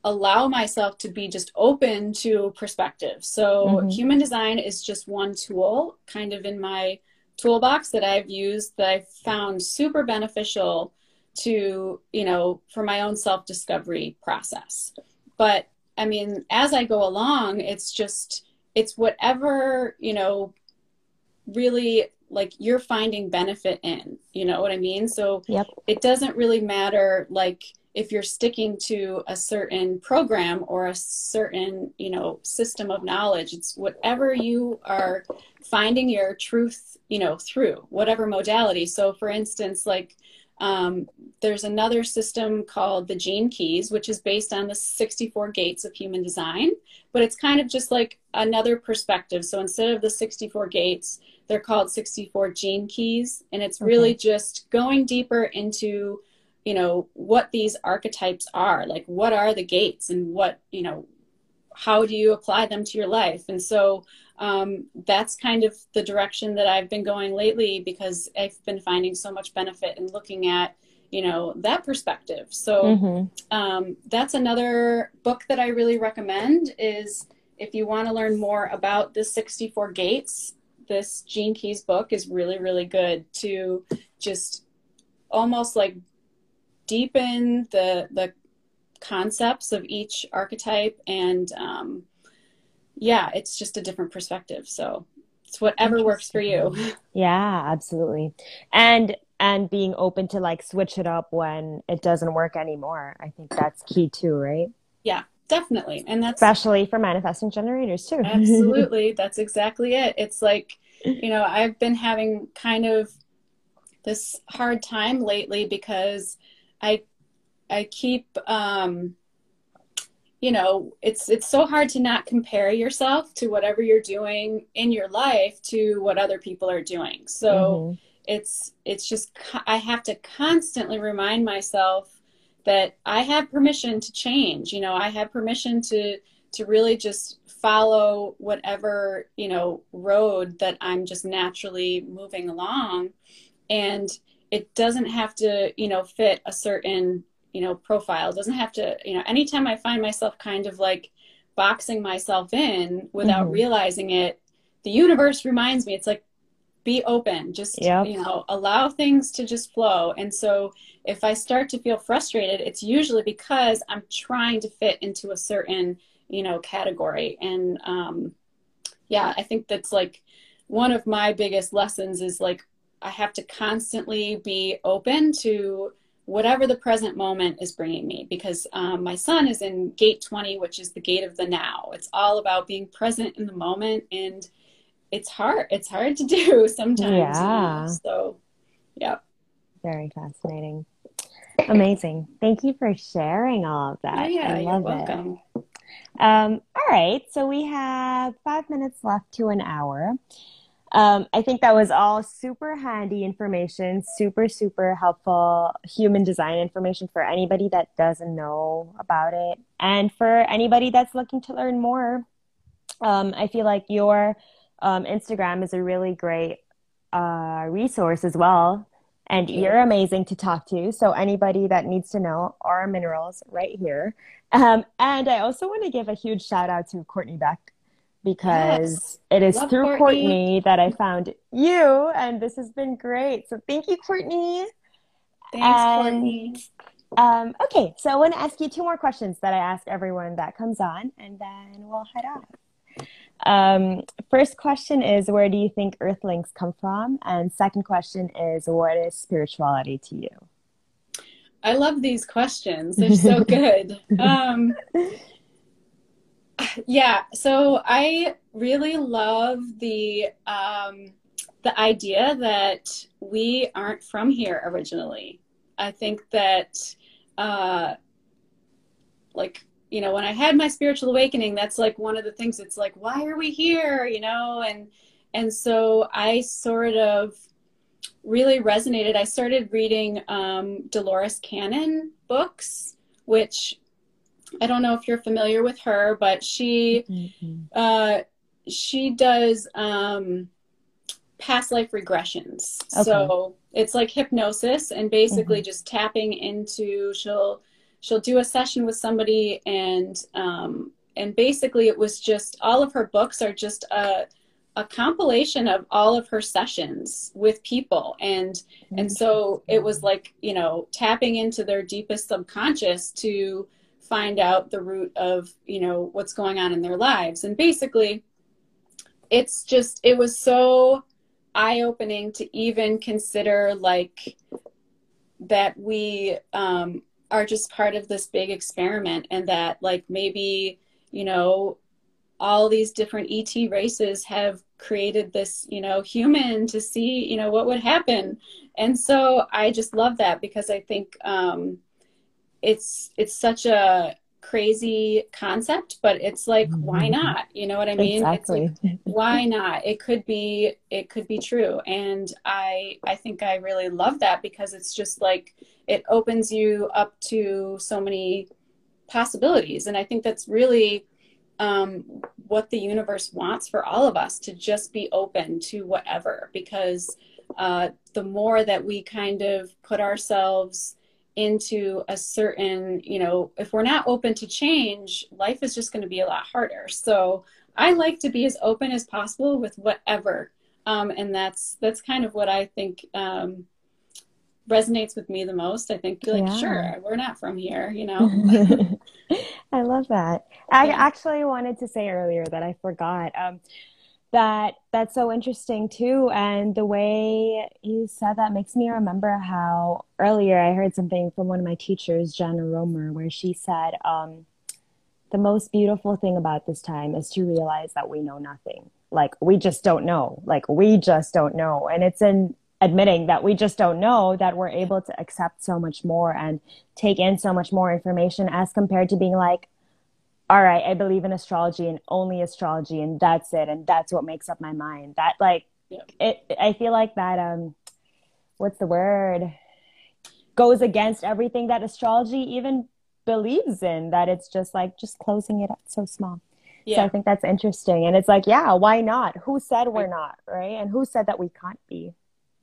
allow 0.04 0.48
myself 0.48 0.96
to 0.98 1.08
be 1.08 1.28
just 1.28 1.50
open 1.56 2.12
to 2.14 2.54
perspective. 2.56 3.24
So 3.24 3.66
mm-hmm. 3.66 3.88
human 3.88 4.18
design 4.18 4.58
is 4.58 4.82
just 4.82 5.08
one 5.08 5.34
tool 5.34 5.98
kind 6.06 6.32
of 6.32 6.44
in 6.44 6.60
my 6.60 7.00
toolbox 7.36 7.90
that 7.90 8.04
I've 8.04 8.30
used 8.30 8.72
that 8.76 8.88
I've 8.88 9.08
found 9.08 9.60
super 9.60 10.04
beneficial 10.04 10.94
to 11.38 12.00
you 12.12 12.24
know 12.24 12.60
for 12.72 12.82
my 12.82 13.00
own 13.00 13.16
self 13.16 13.46
discovery 13.46 14.16
process 14.22 14.92
but 15.36 15.68
i 15.96 16.04
mean 16.04 16.44
as 16.50 16.72
i 16.72 16.84
go 16.84 17.06
along 17.06 17.60
it's 17.60 17.92
just 17.92 18.44
it's 18.74 18.98
whatever 18.98 19.94
you 20.00 20.12
know 20.12 20.52
really 21.46 22.06
like 22.30 22.52
you're 22.58 22.78
finding 22.78 23.30
benefit 23.30 23.80
in 23.82 24.18
you 24.32 24.44
know 24.44 24.60
what 24.60 24.72
i 24.72 24.76
mean 24.76 25.08
so 25.08 25.42
yep. 25.48 25.66
it 25.86 26.00
doesn't 26.00 26.36
really 26.36 26.60
matter 26.60 27.26
like 27.30 27.62
if 27.94 28.12
you're 28.12 28.22
sticking 28.22 28.76
to 28.76 29.22
a 29.26 29.34
certain 29.34 29.98
program 30.00 30.64
or 30.68 30.86
a 30.86 30.94
certain 30.94 31.92
you 31.98 32.10
know 32.10 32.38
system 32.42 32.90
of 32.90 33.02
knowledge 33.02 33.52
it's 33.52 33.76
whatever 33.76 34.34
you 34.34 34.78
are 34.84 35.24
finding 35.62 36.08
your 36.08 36.34
truth 36.34 36.96
you 37.08 37.18
know 37.18 37.36
through 37.36 37.86
whatever 37.90 38.26
modality 38.26 38.86
so 38.86 39.12
for 39.12 39.28
instance 39.28 39.86
like 39.86 40.16
um, 40.60 41.08
there's 41.40 41.64
another 41.64 42.02
system 42.02 42.64
called 42.64 43.06
the 43.06 43.14
Gene 43.14 43.48
Keys, 43.48 43.90
which 43.90 44.08
is 44.08 44.20
based 44.20 44.52
on 44.52 44.66
the 44.66 44.74
64 44.74 45.52
gates 45.52 45.84
of 45.84 45.94
human 45.94 46.22
design, 46.22 46.72
but 47.12 47.22
it's 47.22 47.36
kind 47.36 47.60
of 47.60 47.68
just 47.68 47.90
like 47.90 48.18
another 48.34 48.76
perspective. 48.76 49.44
So 49.44 49.60
instead 49.60 49.90
of 49.94 50.02
the 50.02 50.10
64 50.10 50.66
gates, 50.66 51.20
they're 51.48 51.60
called 51.60 51.90
64 51.90 52.52
Gene 52.52 52.86
Keys, 52.86 53.42
and 53.52 53.62
it's 53.62 53.80
really 53.80 54.10
okay. 54.10 54.18
just 54.18 54.68
going 54.70 55.06
deeper 55.06 55.44
into, 55.44 56.20
you 56.64 56.74
know, 56.74 57.08
what 57.14 57.50
these 57.52 57.76
archetypes 57.82 58.46
are. 58.52 58.86
Like, 58.86 59.04
what 59.06 59.32
are 59.32 59.54
the 59.54 59.64
gates, 59.64 60.10
and 60.10 60.34
what, 60.34 60.60
you 60.70 60.82
know, 60.82 61.06
how 61.74 62.04
do 62.04 62.14
you 62.14 62.32
apply 62.32 62.66
them 62.66 62.84
to 62.84 62.98
your 62.98 63.06
life? 63.06 63.44
And 63.48 63.62
so 63.62 64.04
um, 64.38 64.86
that's 65.06 65.36
kind 65.36 65.64
of 65.64 65.74
the 65.94 66.02
direction 66.02 66.54
that 66.56 66.66
I've 66.66 66.88
been 66.88 67.04
going 67.04 67.32
lately 67.32 67.80
because 67.80 68.28
I've 68.38 68.62
been 68.64 68.80
finding 68.80 69.14
so 69.14 69.32
much 69.32 69.54
benefit 69.54 69.96
in 69.96 70.08
looking 70.08 70.48
at, 70.48 70.76
you 71.10 71.22
know, 71.22 71.54
that 71.56 71.84
perspective. 71.84 72.48
So 72.50 72.82
mm-hmm. 72.82 73.56
um, 73.56 73.96
that's 74.06 74.34
another 74.34 75.12
book 75.22 75.44
that 75.48 75.60
I 75.60 75.68
really 75.68 75.98
recommend 75.98 76.74
is 76.78 77.26
if 77.58 77.74
you 77.74 77.86
want 77.86 78.08
to 78.08 78.14
learn 78.14 78.38
more 78.38 78.66
about 78.66 79.14
the 79.14 79.24
64 79.24 79.92
gates, 79.92 80.54
this 80.88 81.22
Gene 81.22 81.54
Keys 81.54 81.82
book 81.82 82.12
is 82.12 82.28
really, 82.28 82.58
really 82.58 82.86
good 82.86 83.32
to 83.34 83.84
just 84.18 84.64
almost 85.30 85.76
like 85.76 85.96
deepen 86.86 87.68
the, 87.70 88.08
the 88.10 88.32
concepts 89.00 89.72
of 89.72 89.84
each 89.84 90.26
archetype 90.32 91.00
and, 91.06 91.52
um, 91.52 92.02
yeah, 92.96 93.30
it's 93.34 93.56
just 93.56 93.76
a 93.76 93.82
different 93.82 94.12
perspective. 94.12 94.68
So 94.68 95.06
it's 95.48 95.60
whatever 95.60 96.02
works 96.04 96.30
for 96.30 96.40
you. 96.40 96.74
Yeah, 97.14 97.72
absolutely. 97.72 98.32
And 98.72 99.16
and 99.40 99.68
being 99.68 99.92
open 99.96 100.28
to 100.28 100.38
like 100.38 100.62
switch 100.62 100.98
it 100.98 101.06
up 101.08 101.32
when 101.32 101.82
it 101.88 102.00
doesn't 102.00 102.32
work 102.32 102.54
anymore. 102.54 103.16
I 103.18 103.30
think 103.30 103.50
that's 103.56 103.82
key 103.82 104.08
too, 104.08 104.34
right? 104.34 104.68
Yeah, 105.02 105.24
definitely. 105.48 106.04
And 106.06 106.22
that's 106.22 106.40
especially 106.40 106.86
for 106.86 106.98
manifesting 106.98 107.50
generators 107.50 108.06
too. 108.06 108.20
absolutely. 108.24 109.12
That's 109.12 109.38
exactly 109.38 109.94
it. 109.94 110.14
It's 110.18 110.42
like, 110.42 110.78
you 111.04 111.30
know, 111.30 111.44
I've 111.44 111.78
been 111.78 111.94
having 111.94 112.48
kind 112.54 112.86
of 112.86 113.10
this 114.04 114.40
hard 114.48 114.82
time 114.82 115.20
lately 115.20 115.66
because 115.66 116.36
I 116.80 117.02
I 117.68 117.84
keep 117.84 118.26
um 118.46 119.16
you 120.40 120.52
know 120.52 120.92
it's 121.02 121.28
it's 121.28 121.48
so 121.48 121.66
hard 121.66 121.88
to 121.90 122.00
not 122.00 122.26
compare 122.26 122.70
yourself 122.70 123.34
to 123.34 123.48
whatever 123.48 123.82
you're 123.82 124.00
doing 124.00 124.66
in 124.74 124.92
your 124.92 125.08
life 125.08 125.60
to 125.62 125.98
what 126.00 126.18
other 126.18 126.38
people 126.38 126.70
are 126.70 126.82
doing 126.82 127.26
so 127.26 127.48
mm-hmm. 127.48 128.32
it's 128.32 128.72
it's 128.84 129.08
just 129.08 129.36
i 129.66 129.76
have 129.76 130.02
to 130.02 130.14
constantly 130.16 130.98
remind 130.98 131.44
myself 131.44 132.17
that 132.68 132.96
i 133.06 133.22
have 133.22 133.50
permission 133.50 133.98
to 133.98 134.12
change 134.12 134.72
you 134.72 134.80
know 134.80 134.94
i 134.94 135.08
have 135.08 135.32
permission 135.32 135.80
to 135.80 136.18
to 136.52 136.64
really 136.64 136.96
just 136.96 137.38
follow 137.46 138.34
whatever 138.38 139.26
you 139.36 139.48
know 139.48 139.82
road 139.92 140.58
that 140.58 140.76
i'm 140.80 141.04
just 141.04 141.24
naturally 141.24 142.00
moving 142.02 142.48
along. 142.48 143.10
And 143.70 144.08
it 144.50 144.74
doesn't 144.74 145.06
have 145.06 145.34
to 145.36 145.72
you 145.76 145.88
know 145.88 146.04
fit 146.04 146.40
a 146.46 146.52
certain 146.52 147.24
you 147.52 147.60
know 147.60 147.74
profile. 147.74 148.30
It 148.30 148.36
doesn't 148.36 148.54
have 148.54 148.72
to 148.72 148.96
you 149.04 149.14
know 149.14 149.22
anytime 149.26 149.66
i 149.66 149.76
find 149.76 150.00
myself 150.00 150.38
kind 150.38 150.66
of 150.66 150.78
like 150.78 151.10
boxing 151.56 152.00
myself 152.00 152.54
in 152.54 153.08
without 153.12 153.44
mm-hmm. 153.44 153.52
realizing 153.52 154.10
it 154.10 154.40
the 154.84 154.90
universe 154.90 155.44
reminds 155.44 155.86
me. 155.86 155.94
It's 155.94 156.06
like 156.06 156.24
be 156.88 157.04
open 157.04 157.52
just 157.52 157.80
yep. 157.82 158.06
you 158.06 158.16
know 158.22 158.44
allow 158.48 158.88
things 158.88 159.30
to 159.32 159.44
just 159.44 159.72
flow. 159.74 160.12
And 160.16 160.32
so 160.42 160.72
if 161.04 161.22
i 161.22 161.32
start 161.34 161.68
to 161.70 161.78
feel 161.78 161.98
frustrated 161.98 162.60
it's 162.60 162.82
usually 162.82 163.22
because 163.22 163.78
i'm 163.88 164.02
trying 164.10 164.60
to 164.60 164.68
fit 164.80 164.96
into 165.06 165.30
a 165.30 165.36
certain 165.36 165.98
you 166.28 166.42
know 166.42 166.58
category. 166.60 167.36
And 167.40 167.78
um 167.84 168.16
yeah 169.08 169.28
i 169.36 169.42
think 169.42 169.68
that's 169.68 169.92
like 169.92 170.22
one 170.66 170.92
of 170.92 171.06
my 171.06 171.32
biggest 171.32 171.72
lessons 171.72 172.20
is 172.20 172.40
like 172.40 172.64
I 173.00 173.10
have 173.10 173.32
to 173.34 173.42
constantly 173.42 174.40
be 174.52 174.78
open 174.82 175.32
to 175.42 175.92
whatever 176.24 176.66
the 176.66 176.76
present 176.76 177.16
moment 177.16 177.58
is 177.62 177.72
bringing 177.72 178.06
me 178.06 178.26
because 178.28 178.66
um, 178.72 179.02
my 179.02 179.14
sun 179.14 179.48
is 179.48 179.62
in 179.62 179.92
gate 179.92 180.20
20 180.20 180.58
which 180.58 180.78
is 180.78 180.92
the 180.92 181.00
gate 181.00 181.24
of 181.24 181.36
the 181.36 181.46
now. 181.46 181.90
It's 181.94 182.10
all 182.12 182.38
about 182.38 182.66
being 182.66 182.86
present 182.86 183.36
in 183.38 183.46
the 183.46 183.60
moment 183.68 184.04
and 184.12 184.42
it's 185.10 185.28
hard 185.28 185.66
it's 185.70 185.88
hard 185.88 186.16
to 186.16 186.24
do 186.36 186.68
sometimes 186.68 187.10
yeah. 187.10 187.80
You 187.80 187.86
know? 187.86 187.98
so 188.04 188.36
yeah 188.96 189.16
very 189.82 190.10
fascinating 190.14 190.84
amazing 191.68 192.28
thank 192.40 192.62
you 192.62 192.74
for 192.78 192.94
sharing 192.96 193.64
all 193.64 193.92
of 193.92 193.98
that 194.02 194.32
yeah, 194.32 194.54
I 194.54 194.60
love 194.60 194.82
you're 194.82 194.96
welcome. 194.96 195.38
it 195.54 195.64
um, 196.20 196.60
all 196.76 196.82
right 196.90 197.22
so 197.30 197.46
we 197.46 197.64
have 197.64 198.34
five 198.44 198.68
minutes 198.70 199.02
left 199.02 199.32
to 199.32 199.48
an 199.48 199.60
hour 199.60 200.16
um, 200.92 201.26
I 201.32 201.42
think 201.42 201.60
that 201.60 201.74
was 201.74 201.90
all 201.90 202.22
super 202.22 202.74
handy 202.74 203.24
information, 203.24 204.02
super, 204.16 204.48
super 204.48 204.94
helpful 204.94 205.72
human 205.84 206.24
design 206.24 206.58
information 206.58 207.08
for 207.12 207.22
anybody 207.22 207.68
that 207.72 207.94
doesn't 207.96 208.34
know 208.34 208.94
about 208.98 209.34
it. 209.34 209.58
And 209.78 210.10
for 210.10 210.38
anybody 210.50 210.90
that's 210.90 211.14
looking 211.14 211.42
to 211.42 211.54
learn 211.54 211.80
more, 211.80 212.24
um, 213.00 213.34
I 213.36 213.48
feel 213.48 213.64
like 213.64 213.84
your 213.88 214.36
um, 214.80 215.04
Instagram 215.04 215.62
is 215.62 215.72
a 215.72 215.82
really 215.82 216.14
great 216.14 216.58
uh, 217.12 217.66
resource 217.68 218.24
as 218.24 218.36
well. 218.36 218.86
And 219.30 219.50
you're 219.50 219.80
amazing 219.80 220.24
to 220.26 220.36
talk 220.36 220.66
to. 220.68 220.90
So, 220.90 221.12
anybody 221.12 221.66
that 221.66 221.84
needs 221.84 222.08
to 222.10 222.20
know 222.20 222.54
our 222.62 222.86
minerals 222.86 223.42
right 223.50 223.78
here. 223.78 224.14
Um, 224.52 224.86
and 224.98 225.28
I 225.28 225.40
also 225.40 225.68
want 225.68 225.84
to 225.84 225.90
give 225.90 226.08
a 226.08 226.14
huge 226.14 226.46
shout 226.46 226.70
out 226.70 226.88
to 226.90 227.04
Courtney 227.04 227.36
Beck 227.36 227.72
because 228.24 228.90
yes. 228.90 229.18
it 229.30 229.42
is 229.42 229.56
Love 229.56 229.70
through 229.70 229.84
Courtney. 229.98 229.98
Courtney. 229.98 230.62
that 230.64 230.80
I 230.80 230.90
found 230.92 231.34
you, 231.52 232.10
and 232.14 232.40
this 232.40 232.56
has 232.56 232.70
been 232.70 232.96
great. 232.96 233.48
So 233.48 233.60
thank 233.66 233.88
you, 233.88 233.96
Courtney. 233.98 234.66
Thanks, 235.52 235.66
and, 235.66 236.02
Courtney. 236.02 236.54
Um, 237.16 237.54
okay, 237.64 237.94
so 237.96 238.10
I 238.10 238.16
want 238.16 238.34
to 238.34 238.40
ask 238.40 238.60
you 238.60 238.68
two 238.68 238.82
more 238.82 238.98
questions 238.98 239.38
that 239.40 239.54
I 239.54 239.58
ask 239.58 239.86
everyone 239.86 240.36
that 240.36 240.56
comes 240.56 240.80
on, 240.80 241.12
and 241.18 241.38
then 241.38 241.74
we'll 241.78 242.04
head 242.14 242.24
off. 242.24 242.44
Um, 243.46 244.02
first 244.30 244.56
question 244.56 245.02
is 245.02 245.30
Where 245.30 245.48
do 245.48 245.56
you 245.56 245.68
think 245.68 245.96
earthlings 246.00 246.50
come 246.54 246.74
from? 246.80 247.18
And 247.24 247.52
second 247.52 247.84
question 247.84 248.30
is 248.36 248.66
What 248.66 248.96
is 248.96 249.14
spirituality 249.14 249.98
to 249.98 250.16
you? 250.16 250.28
I 251.62 251.74
love 251.74 252.02
these 252.02 252.24
questions. 252.24 252.96
They're 252.96 253.14
so 253.14 253.44
good. 253.44 253.98
Um, 254.18 254.74
yeah 256.86 257.22
so 257.34 257.80
i 257.84 258.34
really 258.52 258.96
love 258.96 259.60
the 259.78 260.26
um, 260.46 261.12
the 261.62 261.78
idea 261.78 262.36
that 262.36 262.88
we 263.20 263.70
aren't 263.74 264.02
from 264.02 264.30
here 264.30 264.62
originally 264.64 265.40
i 265.78 265.90
think 265.90 266.20
that 266.30 266.76
uh, 267.36 267.94
like 269.34 269.64
you 269.90 270.00
know 270.00 270.12
when 270.12 270.24
i 270.24 270.32
had 270.32 270.56
my 270.56 270.68
spiritual 270.68 271.10
awakening 271.10 271.54
that's 271.54 271.78
like 271.78 271.98
one 271.98 272.16
of 272.16 272.24
the 272.24 272.32
things 272.32 272.60
it's 272.60 272.76
like 272.76 272.92
why 272.96 273.24
are 273.24 273.36
we 273.36 273.50
here 273.50 274.04
you 274.06 274.20
know 274.20 274.64
and 274.68 274.88
and 275.34 275.52
so 275.52 276.08
i 276.12 276.40
sort 276.40 276.94
of 276.94 277.34
really 278.24 278.60
resonated 278.60 279.16
i 279.16 279.24
started 279.24 279.68
reading 279.72 280.20
um, 280.28 280.86
dolores 280.88 281.38
cannon 281.40 282.12
books 282.28 282.96
which 283.24 283.78
I 284.60 284.66
don't 284.66 284.82
know 284.82 284.94
if 284.94 285.06
you're 285.06 285.18
familiar 285.18 285.62
with 285.62 285.78
her, 285.80 286.16
but 286.18 286.42
she 286.42 287.04
mm-hmm. 287.08 287.64
uh, 287.72 288.20
she 288.68 289.10
does 289.10 289.68
um, 289.74 290.48
past 291.38 291.72
life 291.72 291.90
regressions. 291.90 292.82
Okay. 292.94 293.04
So 293.04 293.54
it's 293.72 293.94
like 293.94 294.10
hypnosis 294.10 294.90
and 294.90 295.10
basically 295.10 295.58
mm-hmm. 295.58 295.64
just 295.64 295.86
tapping 295.86 296.32
into. 296.32 297.12
She'll 297.14 297.62
she'll 298.00 298.20
do 298.20 298.38
a 298.38 298.44
session 298.44 298.86
with 298.86 298.96
somebody 298.96 299.60
and 299.66 300.24
um, 300.34 300.92
and 301.16 301.34
basically 301.34 301.88
it 301.88 301.98
was 301.98 302.20
just 302.20 302.56
all 302.60 302.82
of 302.82 302.92
her 302.92 303.06
books 303.06 303.42
are 303.42 303.52
just 303.52 303.84
a 303.90 304.26
a 304.78 304.84
compilation 304.84 305.66
of 305.66 305.84
all 305.90 306.16
of 306.16 306.28
her 306.28 306.40
sessions 306.40 307.32
with 307.34 307.60
people. 307.64 308.16
And 308.20 308.62
and 308.96 309.10
so 309.10 309.64
it 309.66 309.82
was 309.82 310.04
like 310.04 310.32
you 310.40 310.54
know 310.54 310.86
tapping 310.92 311.34
into 311.34 311.64
their 311.64 311.82
deepest 311.82 312.28
subconscious 312.28 313.10
to 313.12 313.66
find 314.00 314.38
out 314.38 314.70
the 314.70 314.80
root 314.80 315.12
of 315.16 315.52
you 315.66 315.80
know 315.80 316.10
what's 316.12 316.32
going 316.32 316.60
on 316.60 316.72
in 316.72 316.80
their 316.80 316.96
lives. 316.96 317.42
And 317.42 317.56
basically 317.56 318.22
it's 319.30 319.64
just 319.64 319.98
it 320.04 320.16
was 320.16 320.38
so 320.38 321.02
eye 321.56 321.80
opening 321.80 322.30
to 322.34 322.56
even 322.56 323.00
consider 323.00 323.74
like 323.74 324.36
that 325.40 325.76
we 325.76 326.38
um, 326.52 327.02
are 327.30 327.44
just 327.44 327.70
part 327.70 327.94
of 327.94 328.08
this 328.08 328.26
big 328.26 328.50
experiment 328.50 329.26
and 329.30 329.48
that 329.48 329.78
like 329.82 330.04
maybe 330.08 330.78
you 331.10 331.24
know 331.24 331.76
all 332.40 332.68
these 332.68 332.92
different 332.92 333.28
et 333.30 333.70
races 333.70 334.24
have 334.24 334.62
created 334.78 335.32
this 335.32 335.66
you 335.68 335.80
know 335.80 336.00
human 336.00 336.66
to 336.66 336.80
see 336.80 337.26
you 337.28 337.36
know 337.36 337.50
what 337.50 337.66
would 337.66 337.80
happen. 337.80 338.38
And 338.76 338.98
so 338.98 339.46
i 339.52 339.70
just 339.70 339.94
love 339.94 340.18
that 340.18 340.40
because 340.40 340.70
i 340.70 340.80
think 340.80 341.16
um, 341.24 341.78
it's 342.62 343.10
it's 343.16 343.34
such 343.34 343.66
a 343.66 344.16
crazy 344.40 345.24
concept 345.32 345.98
but 346.00 346.20
it's 346.22 346.46
like 346.46 346.70
why 346.70 347.02
mm-hmm. 347.02 347.22
not? 347.22 347.46
You 347.52 347.66
know 347.66 347.76
what 347.76 347.88
i 347.88 347.94
mean? 347.94 348.18
Exactly. 348.22 348.70
Like, 348.82 348.98
why 349.04 349.44
not? 349.44 349.84
It 349.84 349.98
could 350.00 350.24
be 350.24 350.74
it 350.90 351.10
could 351.10 351.26
be 351.26 351.38
true. 351.38 351.80
And 351.80 352.32
i 352.44 352.98
i 353.04 353.16
think 353.16 353.42
i 353.42 353.56
really 353.56 353.88
love 353.88 354.20
that 354.20 354.42
because 354.42 354.74
it's 354.74 354.94
just 354.94 355.20
like 355.20 355.54
it 355.88 356.04
opens 356.08 356.52
you 356.52 356.88
up 356.94 357.18
to 357.20 357.76
so 357.80 358.00
many 358.00 358.48
possibilities 359.08 359.86
and 359.86 359.96
i 359.96 360.04
think 360.04 360.22
that's 360.22 360.48
really 360.48 361.04
um, 361.60 362.04
what 362.46 362.70
the 362.70 362.78
universe 362.78 363.32
wants 363.32 363.68
for 363.68 363.84
all 363.84 364.06
of 364.06 364.16
us 364.16 364.38
to 364.38 364.54
just 364.54 364.92
be 364.92 365.08
open 365.10 365.58
to 365.58 365.84
whatever 365.84 366.50
because 366.52 367.16
uh, 367.56 367.88
the 368.12 368.22
more 368.22 368.64
that 368.64 368.84
we 368.84 369.02
kind 369.02 369.42
of 369.42 369.70
put 369.82 370.00
ourselves 370.00 370.96
into 371.38 372.02
a 372.08 372.16
certain, 372.16 373.00
you 373.04 373.20
know, 373.20 373.52
if 373.56 373.72
we're 373.72 373.82
not 373.82 374.06
open 374.08 374.34
to 374.34 374.46
change, 374.46 375.24
life 375.30 375.62
is 375.62 375.72
just 375.72 375.92
going 375.92 376.02
to 376.02 376.08
be 376.08 376.20
a 376.20 376.26
lot 376.26 376.42
harder. 376.42 376.86
So 376.88 377.44
I 377.76 377.92
like 377.92 378.18
to 378.20 378.28
be 378.28 378.44
as 378.44 378.56
open 378.60 378.90
as 378.90 379.04
possible 379.04 379.60
with 379.60 379.76
whatever. 379.76 380.50
Um, 380.84 381.12
and 381.16 381.32
that's 381.32 381.76
that's 381.80 382.00
kind 382.00 382.24
of 382.24 382.34
what 382.34 382.48
I 382.48 382.66
think 382.66 383.06
um, 383.14 383.66
resonates 384.68 385.16
with 385.16 385.28
me 385.28 385.44
the 385.44 385.54
most. 385.54 385.90
I 385.90 385.98
think 385.98 386.20
like, 386.26 386.46
yeah. 386.46 386.56
sure, 386.56 386.96
we're 387.02 387.16
not 387.16 387.38
from 387.38 387.56
here, 387.56 387.90
you 387.90 388.06
know. 388.06 388.98
I 389.72 389.82
love 389.82 390.08
that. 390.08 390.46
I 390.70 390.86
yeah. 390.86 390.96
actually 390.96 391.44
wanted 391.44 391.78
to 391.80 391.88
say 391.88 392.08
earlier 392.08 392.44
that 392.46 392.62
I 392.62 392.74
forgot. 392.80 393.32
Um, 393.36 393.60
that 394.30 394.74
that's 394.92 395.14
so 395.14 395.32
interesting 395.32 395.88
too 395.88 396.28
and 396.34 396.74
the 396.74 396.84
way 396.84 397.66
you 397.82 398.06
said 398.06 398.36
that 398.36 398.52
makes 398.52 398.76
me 398.76 398.90
remember 398.90 399.38
how 399.38 400.04
earlier 400.18 400.58
i 400.58 400.74
heard 400.74 400.94
something 400.94 401.30
from 401.30 401.46
one 401.46 401.58
of 401.58 401.64
my 401.64 401.74
teachers 401.76 402.34
jenna 402.34 402.62
romer 402.62 403.10
where 403.10 403.30
she 403.30 403.54
said 403.54 403.92
um, 404.04 404.44
the 405.32 405.38
most 405.38 405.72
beautiful 405.72 406.16
thing 406.16 406.36
about 406.36 406.66
this 406.66 406.82
time 406.82 407.14
is 407.14 407.30
to 407.30 407.42
realize 407.42 407.92
that 407.94 408.10
we 408.10 408.20
know 408.20 408.38
nothing 408.38 408.90
like 409.10 409.34
we 409.40 409.56
just 409.56 409.82
don't 409.82 410.04
know 410.04 410.42
like 410.44 410.68
we 410.68 410.98
just 410.98 411.32
don't 411.32 411.54
know 411.54 411.88
and 411.90 412.02
it's 412.02 412.20
in 412.20 412.54
admitting 412.80 413.26
that 413.26 413.42
we 413.42 413.54
just 413.54 413.76
don't 413.76 413.98
know 413.98 414.36
that 414.36 414.56
we're 414.56 414.68
able 414.68 415.00
to 415.00 415.20
accept 415.20 415.64
so 415.64 415.80
much 415.80 416.04
more 416.04 416.34
and 416.34 416.60
take 416.94 417.18
in 417.18 417.36
so 417.36 417.52
much 417.52 417.72
more 417.72 417.92
information 417.92 418.48
as 418.50 418.72
compared 418.72 419.08
to 419.08 419.16
being 419.16 419.34
like 419.34 419.68
all 420.50 420.62
right, 420.62 420.82
I 420.84 420.94
believe 420.94 421.24
in 421.24 421.32
astrology 421.32 421.88
and 421.88 422.00
only 422.08 422.40
astrology 422.40 423.02
and 423.02 423.20
that's 423.20 423.52
it 423.52 423.68
and 423.68 423.86
that's 423.86 424.12
what 424.12 424.24
makes 424.24 424.48
up 424.48 424.60
my 424.60 424.72
mind. 424.72 425.14
That 425.16 425.34
like 425.40 425.66
yeah. 425.90 425.98
it 426.18 426.56
I 426.58 426.72
feel 426.72 426.92
like 426.92 427.14
that 427.16 427.38
um 427.38 427.74
what's 428.56 428.78
the 428.78 428.86
word 428.86 429.52
goes 430.56 430.80
against 430.80 431.22
everything 431.22 431.68
that 431.68 431.82
astrology 431.82 432.38
even 432.38 432.88
believes 433.26 433.82
in 433.82 434.10
that 434.10 434.28
it's 434.28 434.48
just 434.48 434.74
like 434.74 434.98
just 434.98 435.18
closing 435.18 435.60
it 435.60 435.70
up 435.70 435.80
so 435.86 436.06
small. 436.06 436.40
Yeah. 436.86 436.96
So 436.96 437.02
I 437.04 437.08
think 437.10 437.26
that's 437.26 437.44
interesting 437.44 438.06
and 438.06 438.16
it's 438.16 438.28
like 438.28 438.46
yeah, 438.46 438.72
why 438.72 439.02
not? 439.02 439.36
Who 439.44 439.60
said 439.60 439.88
we're 439.88 440.06
not, 440.06 440.38
right? 440.46 440.80
And 440.80 440.90
who 440.90 441.04
said 441.04 441.26
that 441.26 441.38
we 441.38 441.50
can't 441.50 441.80
be? 441.88 442.14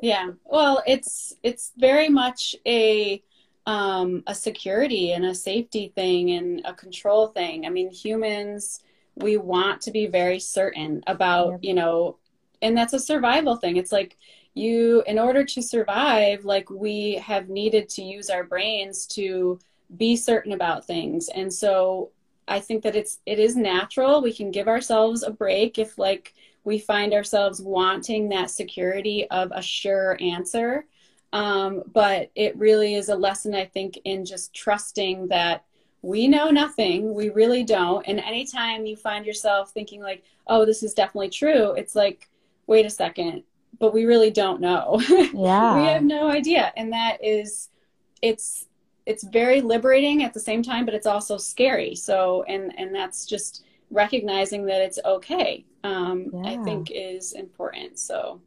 Yeah. 0.01 0.31
Well, 0.43 0.83
it's 0.85 1.33
it's 1.43 1.71
very 1.77 2.09
much 2.09 2.55
a 2.65 3.23
um, 3.65 4.23
a 4.27 4.35
security 4.35 5.11
and 5.13 5.25
a 5.25 5.33
safety 5.33 5.91
thing 5.95 6.31
and 6.31 6.61
a 6.65 6.73
control 6.73 7.27
thing. 7.27 7.65
I 7.65 7.69
mean, 7.69 7.89
humans, 7.89 8.81
we 9.15 9.37
want 9.37 9.81
to 9.81 9.91
be 9.91 10.05
very 10.05 10.39
certain 10.39 11.01
about, 11.07 11.63
you 11.63 11.73
know, 11.73 12.17
and 12.61 12.77
that's 12.77 12.93
a 12.93 12.99
survival 12.99 13.55
thing. 13.55 13.77
It's 13.77 13.91
like 13.91 14.17
you, 14.53 15.03
in 15.07 15.17
order 15.17 15.43
to 15.45 15.61
survive, 15.63 16.45
like 16.45 16.69
we 16.69 17.15
have 17.15 17.49
needed 17.49 17.89
to 17.89 18.03
use 18.03 18.29
our 18.29 18.43
brains 18.43 19.07
to 19.07 19.59
be 19.97 20.15
certain 20.15 20.51
about 20.51 20.85
things. 20.85 21.29
And 21.29 21.51
so 21.51 22.11
I 22.47 22.59
think 22.59 22.83
that 22.83 22.95
it's, 22.95 23.19
it 23.25 23.39
is 23.39 23.55
natural. 23.55 24.21
We 24.21 24.33
can 24.33 24.51
give 24.51 24.67
ourselves 24.67 25.23
a 25.23 25.31
break 25.31 25.79
if 25.79 25.97
like 25.97 26.35
we 26.65 26.79
find 26.79 27.13
ourselves 27.13 27.61
wanting 27.61 28.27
that 28.29 28.49
security 28.49 29.29
of 29.29 29.51
a 29.55 29.61
sure 29.61 30.17
answer. 30.19 30.85
Um, 31.31 31.83
but 31.93 32.31
it 32.35 32.57
really 32.57 32.95
is 32.95 33.09
a 33.09 33.15
lesson, 33.15 33.53
I 33.53 33.65
think, 33.65 33.99
in 34.03 34.25
just 34.25 34.53
trusting 34.53 35.27
that 35.27 35.63
we 36.01 36.27
know 36.27 36.49
nothing. 36.49 37.13
We 37.13 37.29
really 37.29 37.63
don't. 37.63 38.05
And 38.07 38.19
anytime 38.19 38.85
you 38.85 38.95
find 38.95 39.25
yourself 39.25 39.71
thinking, 39.71 40.01
like, 40.01 40.23
oh, 40.47 40.65
this 40.65 40.81
is 40.83 40.93
definitely 40.93 41.29
true, 41.29 41.73
it's 41.73 41.95
like, 41.95 42.29
wait 42.67 42.85
a 42.85 42.89
second, 42.89 43.43
but 43.79 43.93
we 43.93 44.05
really 44.05 44.31
don't 44.31 44.61
know. 44.61 45.01
Yeah. 45.33 45.75
we 45.77 45.85
have 45.85 46.03
no 46.03 46.29
idea. 46.29 46.71
And 46.77 46.93
that 46.93 47.23
is, 47.23 47.69
it's, 48.21 48.65
it's 49.05 49.23
very 49.23 49.61
liberating 49.61 50.23
at 50.23 50.33
the 50.33 50.39
same 50.39 50.63
time, 50.63 50.85
but 50.85 50.93
it's 50.93 51.05
also 51.05 51.37
scary. 51.37 51.95
So, 51.95 52.43
and, 52.43 52.73
and 52.79 52.95
that's 52.95 53.25
just 53.25 53.64
recognizing 53.89 54.65
that 54.65 54.81
it's 54.81 54.99
okay, 55.05 55.65
um, 55.83 56.31
yeah. 56.33 56.49
I 56.49 56.63
think 56.63 56.89
is 56.91 57.33
important. 57.33 57.99
So, 57.99 58.41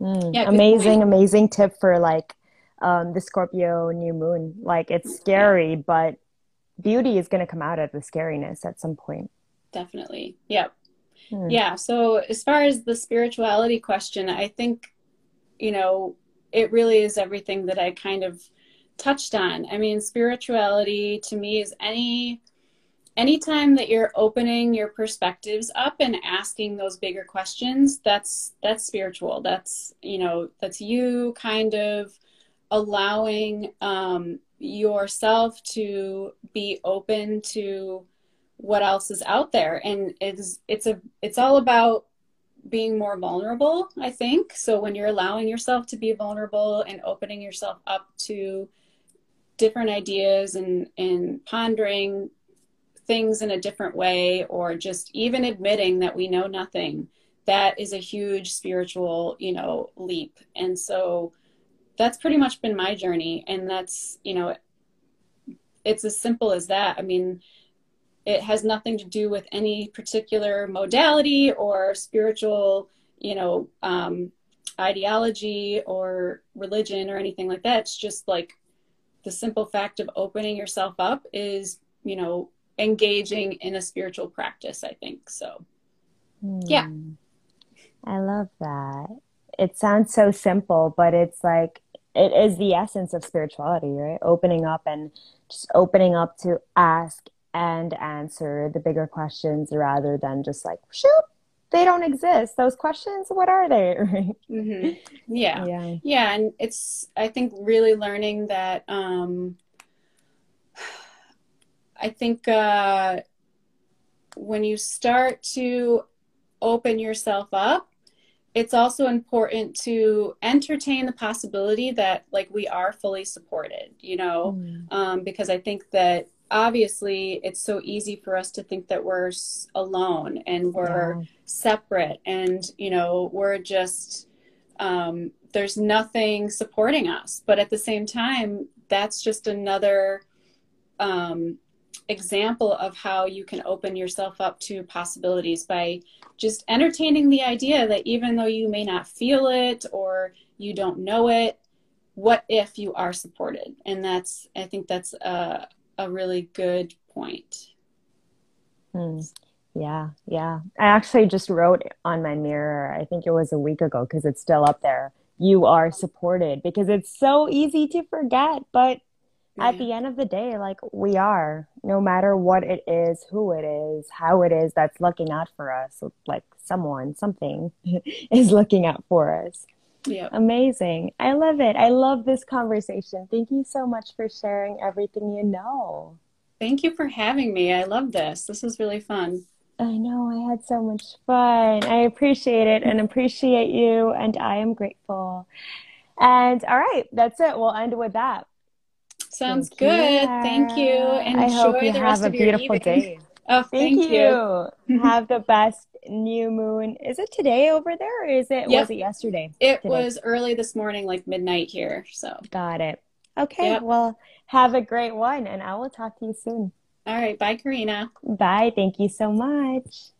mm, 0.00 0.34
yeah, 0.34 0.48
amazing, 0.48 1.02
amazing 1.02 1.48
tip 1.48 1.78
for 1.80 1.98
like, 1.98 2.34
um, 2.82 3.12
the 3.12 3.20
Scorpio 3.20 3.90
new 3.90 4.12
moon. 4.12 4.54
Like 4.62 4.90
it's 4.90 5.16
scary, 5.16 5.70
yeah. 5.70 5.76
but 5.76 6.16
beauty 6.80 7.18
is 7.18 7.28
going 7.28 7.40
to 7.40 7.46
come 7.46 7.62
out 7.62 7.78
of 7.78 7.92
the 7.92 7.98
scariness 7.98 8.64
at 8.64 8.80
some 8.80 8.96
point. 8.96 9.30
Definitely. 9.72 10.36
Yep. 10.48 10.72
Hmm. 11.28 11.50
Yeah. 11.50 11.74
So, 11.74 12.16
as 12.16 12.42
far 12.42 12.62
as 12.62 12.84
the 12.84 12.96
spirituality 12.96 13.78
question, 13.78 14.28
I 14.28 14.48
think, 14.48 14.92
you 15.58 15.72
know, 15.72 16.16
it 16.52 16.72
really 16.72 16.98
is 16.98 17.18
everything 17.18 17.66
that 17.66 17.78
I 17.78 17.92
kind 17.92 18.24
of 18.24 18.40
touched 18.96 19.34
on. 19.34 19.66
I 19.70 19.78
mean, 19.78 20.00
spirituality 20.00 21.20
to 21.24 21.36
me 21.36 21.60
is 21.60 21.74
any 21.80 22.40
anytime 23.20 23.74
that 23.74 23.90
you're 23.90 24.10
opening 24.14 24.72
your 24.72 24.88
perspectives 24.88 25.70
up 25.74 25.96
and 26.00 26.16
asking 26.24 26.76
those 26.76 26.96
bigger 26.96 27.22
questions 27.22 27.98
that's 27.98 28.52
that's 28.62 28.86
spiritual. 28.86 29.42
That's 29.42 29.94
you 30.00 30.18
know 30.18 30.48
that's 30.58 30.80
you 30.80 31.34
kind 31.36 31.74
of 31.74 32.18
allowing 32.70 33.72
um, 33.82 34.38
yourself 34.58 35.62
to 35.74 36.32
be 36.54 36.80
open 36.82 37.42
to 37.42 38.06
what 38.56 38.82
else 38.82 39.10
is 39.10 39.22
out 39.26 39.52
there. 39.52 39.82
And 39.84 40.14
it's 40.20 40.60
it's 40.66 40.86
a 40.86 40.98
it's 41.20 41.36
all 41.36 41.58
about 41.58 42.06
being 42.68 42.98
more 42.98 43.18
vulnerable 43.18 43.88
i 43.98 44.10
think. 44.10 44.52
So 44.54 44.80
when 44.80 44.94
you're 44.94 45.08
allowing 45.08 45.46
yourself 45.48 45.86
to 45.88 45.96
be 45.96 46.12
vulnerable 46.12 46.82
and 46.82 47.00
opening 47.04 47.42
yourself 47.42 47.78
up 47.86 48.08
to 48.28 48.68
different 49.58 49.90
ideas 49.90 50.54
and 50.54 50.86
and 50.96 51.44
pondering 51.44 52.30
things 53.10 53.42
in 53.42 53.50
a 53.50 53.60
different 53.60 53.96
way 53.96 54.44
or 54.44 54.76
just 54.76 55.10
even 55.14 55.42
admitting 55.44 55.98
that 55.98 56.14
we 56.14 56.28
know 56.28 56.46
nothing 56.46 57.08
that 57.44 57.80
is 57.80 57.92
a 57.92 57.96
huge 57.96 58.52
spiritual 58.52 59.34
you 59.40 59.52
know 59.52 59.90
leap. 59.96 60.38
And 60.54 60.78
so 60.78 61.32
that's 61.98 62.18
pretty 62.18 62.36
much 62.36 62.62
been 62.62 62.76
my 62.76 62.94
journey. 62.94 63.44
And 63.48 63.68
that's 63.68 64.18
you 64.22 64.34
know 64.34 64.56
it's 65.84 66.04
as 66.04 66.20
simple 66.20 66.52
as 66.52 66.68
that. 66.68 66.98
I 67.00 67.02
mean 67.02 67.42
it 68.24 68.42
has 68.42 68.62
nothing 68.62 68.96
to 68.98 69.04
do 69.04 69.28
with 69.28 69.44
any 69.50 69.88
particular 69.88 70.68
modality 70.68 71.50
or 71.50 71.96
spiritual 71.96 72.88
you 73.18 73.34
know 73.34 73.68
um, 73.82 74.30
ideology 74.78 75.82
or 75.84 76.42
religion 76.54 77.10
or 77.10 77.16
anything 77.16 77.48
like 77.48 77.64
that. 77.64 77.80
It's 77.80 77.96
just 77.96 78.28
like 78.28 78.52
the 79.24 79.32
simple 79.32 79.66
fact 79.66 79.98
of 79.98 80.08
opening 80.14 80.56
yourself 80.56 80.94
up 81.00 81.26
is 81.32 81.80
you 82.04 82.14
know 82.14 82.50
engaging 82.80 83.52
in 83.54 83.74
a 83.76 83.82
spiritual 83.82 84.26
practice 84.26 84.82
i 84.82 84.92
think 84.94 85.28
so 85.28 85.64
mm. 86.44 86.62
yeah 86.66 86.88
i 88.04 88.18
love 88.18 88.48
that 88.58 89.06
it 89.58 89.76
sounds 89.76 90.12
so 90.12 90.30
simple 90.30 90.92
but 90.96 91.14
it's 91.14 91.44
like 91.44 91.82
it 92.14 92.32
is 92.32 92.58
the 92.58 92.74
essence 92.74 93.14
of 93.14 93.24
spirituality, 93.24 93.88
right? 93.88 94.18
Opening 94.22 94.64
up 94.64 94.82
and 94.86 95.10
just 95.48 95.70
opening 95.74 96.16
up 96.16 96.36
to 96.38 96.60
ask 96.76 97.28
and 97.54 97.94
answer 97.94 98.70
the 98.72 98.80
bigger 98.80 99.06
questions 99.06 99.70
rather 99.72 100.18
than 100.20 100.42
just 100.42 100.64
like, 100.64 100.80
shoot, 100.90 101.22
they 101.70 101.84
don't 101.84 102.02
exist. 102.02 102.56
Those 102.56 102.74
questions, 102.74 103.26
what 103.28 103.48
are 103.48 103.68
they? 103.68 103.96
mm-hmm. 104.50 104.90
Yeah. 105.28 105.64
Yeah. 105.64 105.96
Yeah. 106.02 106.32
And 106.32 106.52
it's, 106.58 107.08
I 107.16 107.28
think, 107.28 107.52
really 107.56 107.94
learning 107.94 108.48
that, 108.48 108.84
um, 108.88 109.56
I 112.00 112.08
think, 112.08 112.48
uh, 112.48 113.20
when 114.36 114.64
you 114.64 114.76
start 114.76 115.42
to 115.42 116.04
open 116.62 116.98
yourself 116.98 117.48
up 117.52 117.90
it's 118.54 118.74
also 118.74 119.06
important 119.06 119.76
to 119.76 120.36
entertain 120.42 121.06
the 121.06 121.12
possibility 121.12 121.92
that 121.92 122.24
like 122.32 122.48
we 122.52 122.66
are 122.66 122.92
fully 122.92 123.24
supported 123.24 123.94
you 124.00 124.16
know 124.16 124.56
mm. 124.58 124.84
um, 124.92 125.22
because 125.22 125.48
i 125.48 125.58
think 125.58 125.88
that 125.90 126.26
obviously 126.50 127.40
it's 127.44 127.60
so 127.60 127.80
easy 127.84 128.16
for 128.16 128.36
us 128.36 128.50
to 128.50 128.62
think 128.62 128.88
that 128.88 129.02
we're 129.02 129.30
alone 129.76 130.38
and 130.46 130.74
we're 130.74 131.16
yeah. 131.20 131.26
separate 131.44 132.20
and 132.26 132.72
you 132.76 132.90
know 132.90 133.30
we're 133.32 133.58
just 133.58 134.26
um, 134.80 135.30
there's 135.52 135.76
nothing 135.76 136.50
supporting 136.50 137.08
us 137.08 137.42
but 137.46 137.58
at 137.58 137.70
the 137.70 137.78
same 137.78 138.04
time 138.06 138.66
that's 138.88 139.22
just 139.22 139.46
another 139.46 140.22
um, 140.98 141.56
example 142.08 142.72
of 142.72 142.96
how 142.96 143.26
you 143.26 143.44
can 143.44 143.62
open 143.64 143.96
yourself 143.96 144.40
up 144.40 144.58
to 144.60 144.82
possibilities 144.84 145.64
by 145.64 146.00
just 146.36 146.64
entertaining 146.68 147.28
the 147.28 147.42
idea 147.42 147.86
that 147.86 148.02
even 148.04 148.36
though 148.36 148.46
you 148.46 148.68
may 148.68 148.84
not 148.84 149.06
feel 149.06 149.46
it 149.46 149.84
or 149.92 150.32
you 150.58 150.74
don't 150.74 150.98
know 150.98 151.28
it, 151.28 151.58
what 152.14 152.44
if 152.48 152.78
you 152.78 152.92
are 152.94 153.12
supported? 153.12 153.76
And 153.86 154.04
that's, 154.04 154.48
I 154.56 154.64
think 154.64 154.88
that's 154.88 155.14
a, 155.14 155.68
a 155.98 156.10
really 156.10 156.50
good 156.52 156.94
point. 157.12 157.68
Hmm. 158.92 159.20
Yeah, 159.74 160.10
yeah. 160.26 160.60
I 160.78 160.86
actually 160.86 161.26
just 161.26 161.48
wrote 161.48 161.82
on 162.04 162.22
my 162.22 162.34
mirror, 162.34 162.92
I 162.92 163.04
think 163.04 163.24
it 163.24 163.30
was 163.30 163.52
a 163.52 163.58
week 163.58 163.80
ago 163.80 164.04
because 164.04 164.24
it's 164.24 164.40
still 164.40 164.64
up 164.68 164.82
there. 164.82 165.12
You 165.38 165.64
are 165.64 165.92
supported 165.92 166.62
because 166.62 166.88
it's 166.88 167.16
so 167.16 167.48
easy 167.48 167.86
to 167.88 168.02
forget, 168.10 168.62
but 168.72 169.00
at 169.60 169.78
the 169.78 169.92
end 169.92 170.06
of 170.06 170.16
the 170.16 170.24
day, 170.24 170.58
like 170.58 170.78
we 170.92 171.16
are, 171.16 171.68
no 171.82 172.00
matter 172.00 172.36
what 172.36 172.64
it 172.64 172.82
is, 172.86 173.24
who 173.30 173.52
it 173.52 173.64
is, 173.64 174.06
how 174.10 174.42
it 174.42 174.52
is 174.52 174.72
that's 174.74 175.00
looking 175.00 175.30
out 175.30 175.48
for 175.56 175.72
us, 175.72 176.02
like 176.26 176.44
someone, 176.62 177.14
something 177.14 177.72
is 178.30 178.50
looking 178.50 178.86
out 178.86 179.04
for 179.08 179.46
us. 179.46 179.66
Yeah. 180.06 180.28
Amazing. 180.32 181.12
I 181.20 181.34
love 181.34 181.60
it. 181.60 181.76
I 181.76 181.90
love 181.90 182.24
this 182.24 182.44
conversation. 182.44 183.28
Thank 183.30 183.50
you 183.50 183.64
so 183.68 183.86
much 183.86 184.16
for 184.16 184.28
sharing 184.28 184.78
everything 184.82 185.32
you 185.34 185.44
know. 185.44 186.18
Thank 186.58 186.82
you 186.82 186.94
for 186.94 187.08
having 187.08 187.52
me. 187.52 187.72
I 187.72 187.84
love 187.84 188.12
this. 188.12 188.44
This 188.46 188.64
is 188.64 188.78
really 188.78 189.00
fun. 189.00 189.44
I 189.78 189.96
know. 189.96 190.30
I 190.30 190.50
had 190.50 190.64
so 190.64 190.82
much 190.82 191.04
fun. 191.26 191.84
I 191.84 192.02
appreciate 192.02 192.66
it 192.66 192.82
and 192.82 193.00
appreciate 193.00 193.70
you, 193.70 194.10
and 194.10 194.36
I 194.36 194.56
am 194.56 194.74
grateful. 194.74 195.46
And 196.18 196.62
all 196.64 196.78
right, 196.78 197.04
that's 197.12 197.40
it. 197.40 197.58
We'll 197.58 197.74
end 197.74 197.96
with 197.96 198.12
that. 198.12 198.46
Sounds 199.30 199.68
thank 199.68 199.78
good. 199.78 200.22
You. 200.22 200.26
Thank 200.26 200.76
you. 200.76 200.92
And 200.92 201.40
I 201.40 201.48
hope 201.48 201.82
you 201.82 201.92
have 201.92 202.22
a 202.22 202.30
beautiful 202.30 202.78
day. 202.78 203.18
Oh, 203.52 203.64
thank, 203.64 203.98
thank 203.98 204.12
you. 204.12 204.68
you. 204.86 205.02
have 205.02 205.26
the 205.26 205.40
best 205.40 205.88
new 206.08 206.52
moon. 206.52 206.94
Is 207.04 207.18
it 207.18 207.32
today 207.32 207.70
over 207.70 207.96
there 207.98 208.24
or 208.24 208.28
is 208.28 208.46
it 208.48 208.70
yep. 208.70 208.82
was 208.82 208.90
it 208.90 208.94
yesterday? 208.94 209.50
It 209.58 209.82
today? 209.82 209.88
was 209.88 210.20
early 210.22 210.54
this 210.54 210.76
morning, 210.76 211.04
like 211.04 211.26
midnight 211.26 211.68
here. 211.68 212.06
So 212.12 212.38
got 212.52 212.80
it. 212.80 213.02
Okay. 213.36 213.72
Yep. 213.72 213.82
Well, 213.82 214.18
have 214.46 214.74
a 214.74 214.80
great 214.80 215.16
one 215.16 215.48
and 215.48 215.64
I 215.64 215.74
will 215.74 215.90
talk 215.90 216.20
to 216.20 216.26
you 216.26 216.34
soon. 216.40 216.70
All 217.06 217.14
right. 217.20 217.36
Bye, 217.36 217.56
Karina. 217.56 218.12
Bye. 218.22 218.72
Thank 218.72 219.00
you 219.00 219.08
so 219.08 219.32
much. 219.32 220.10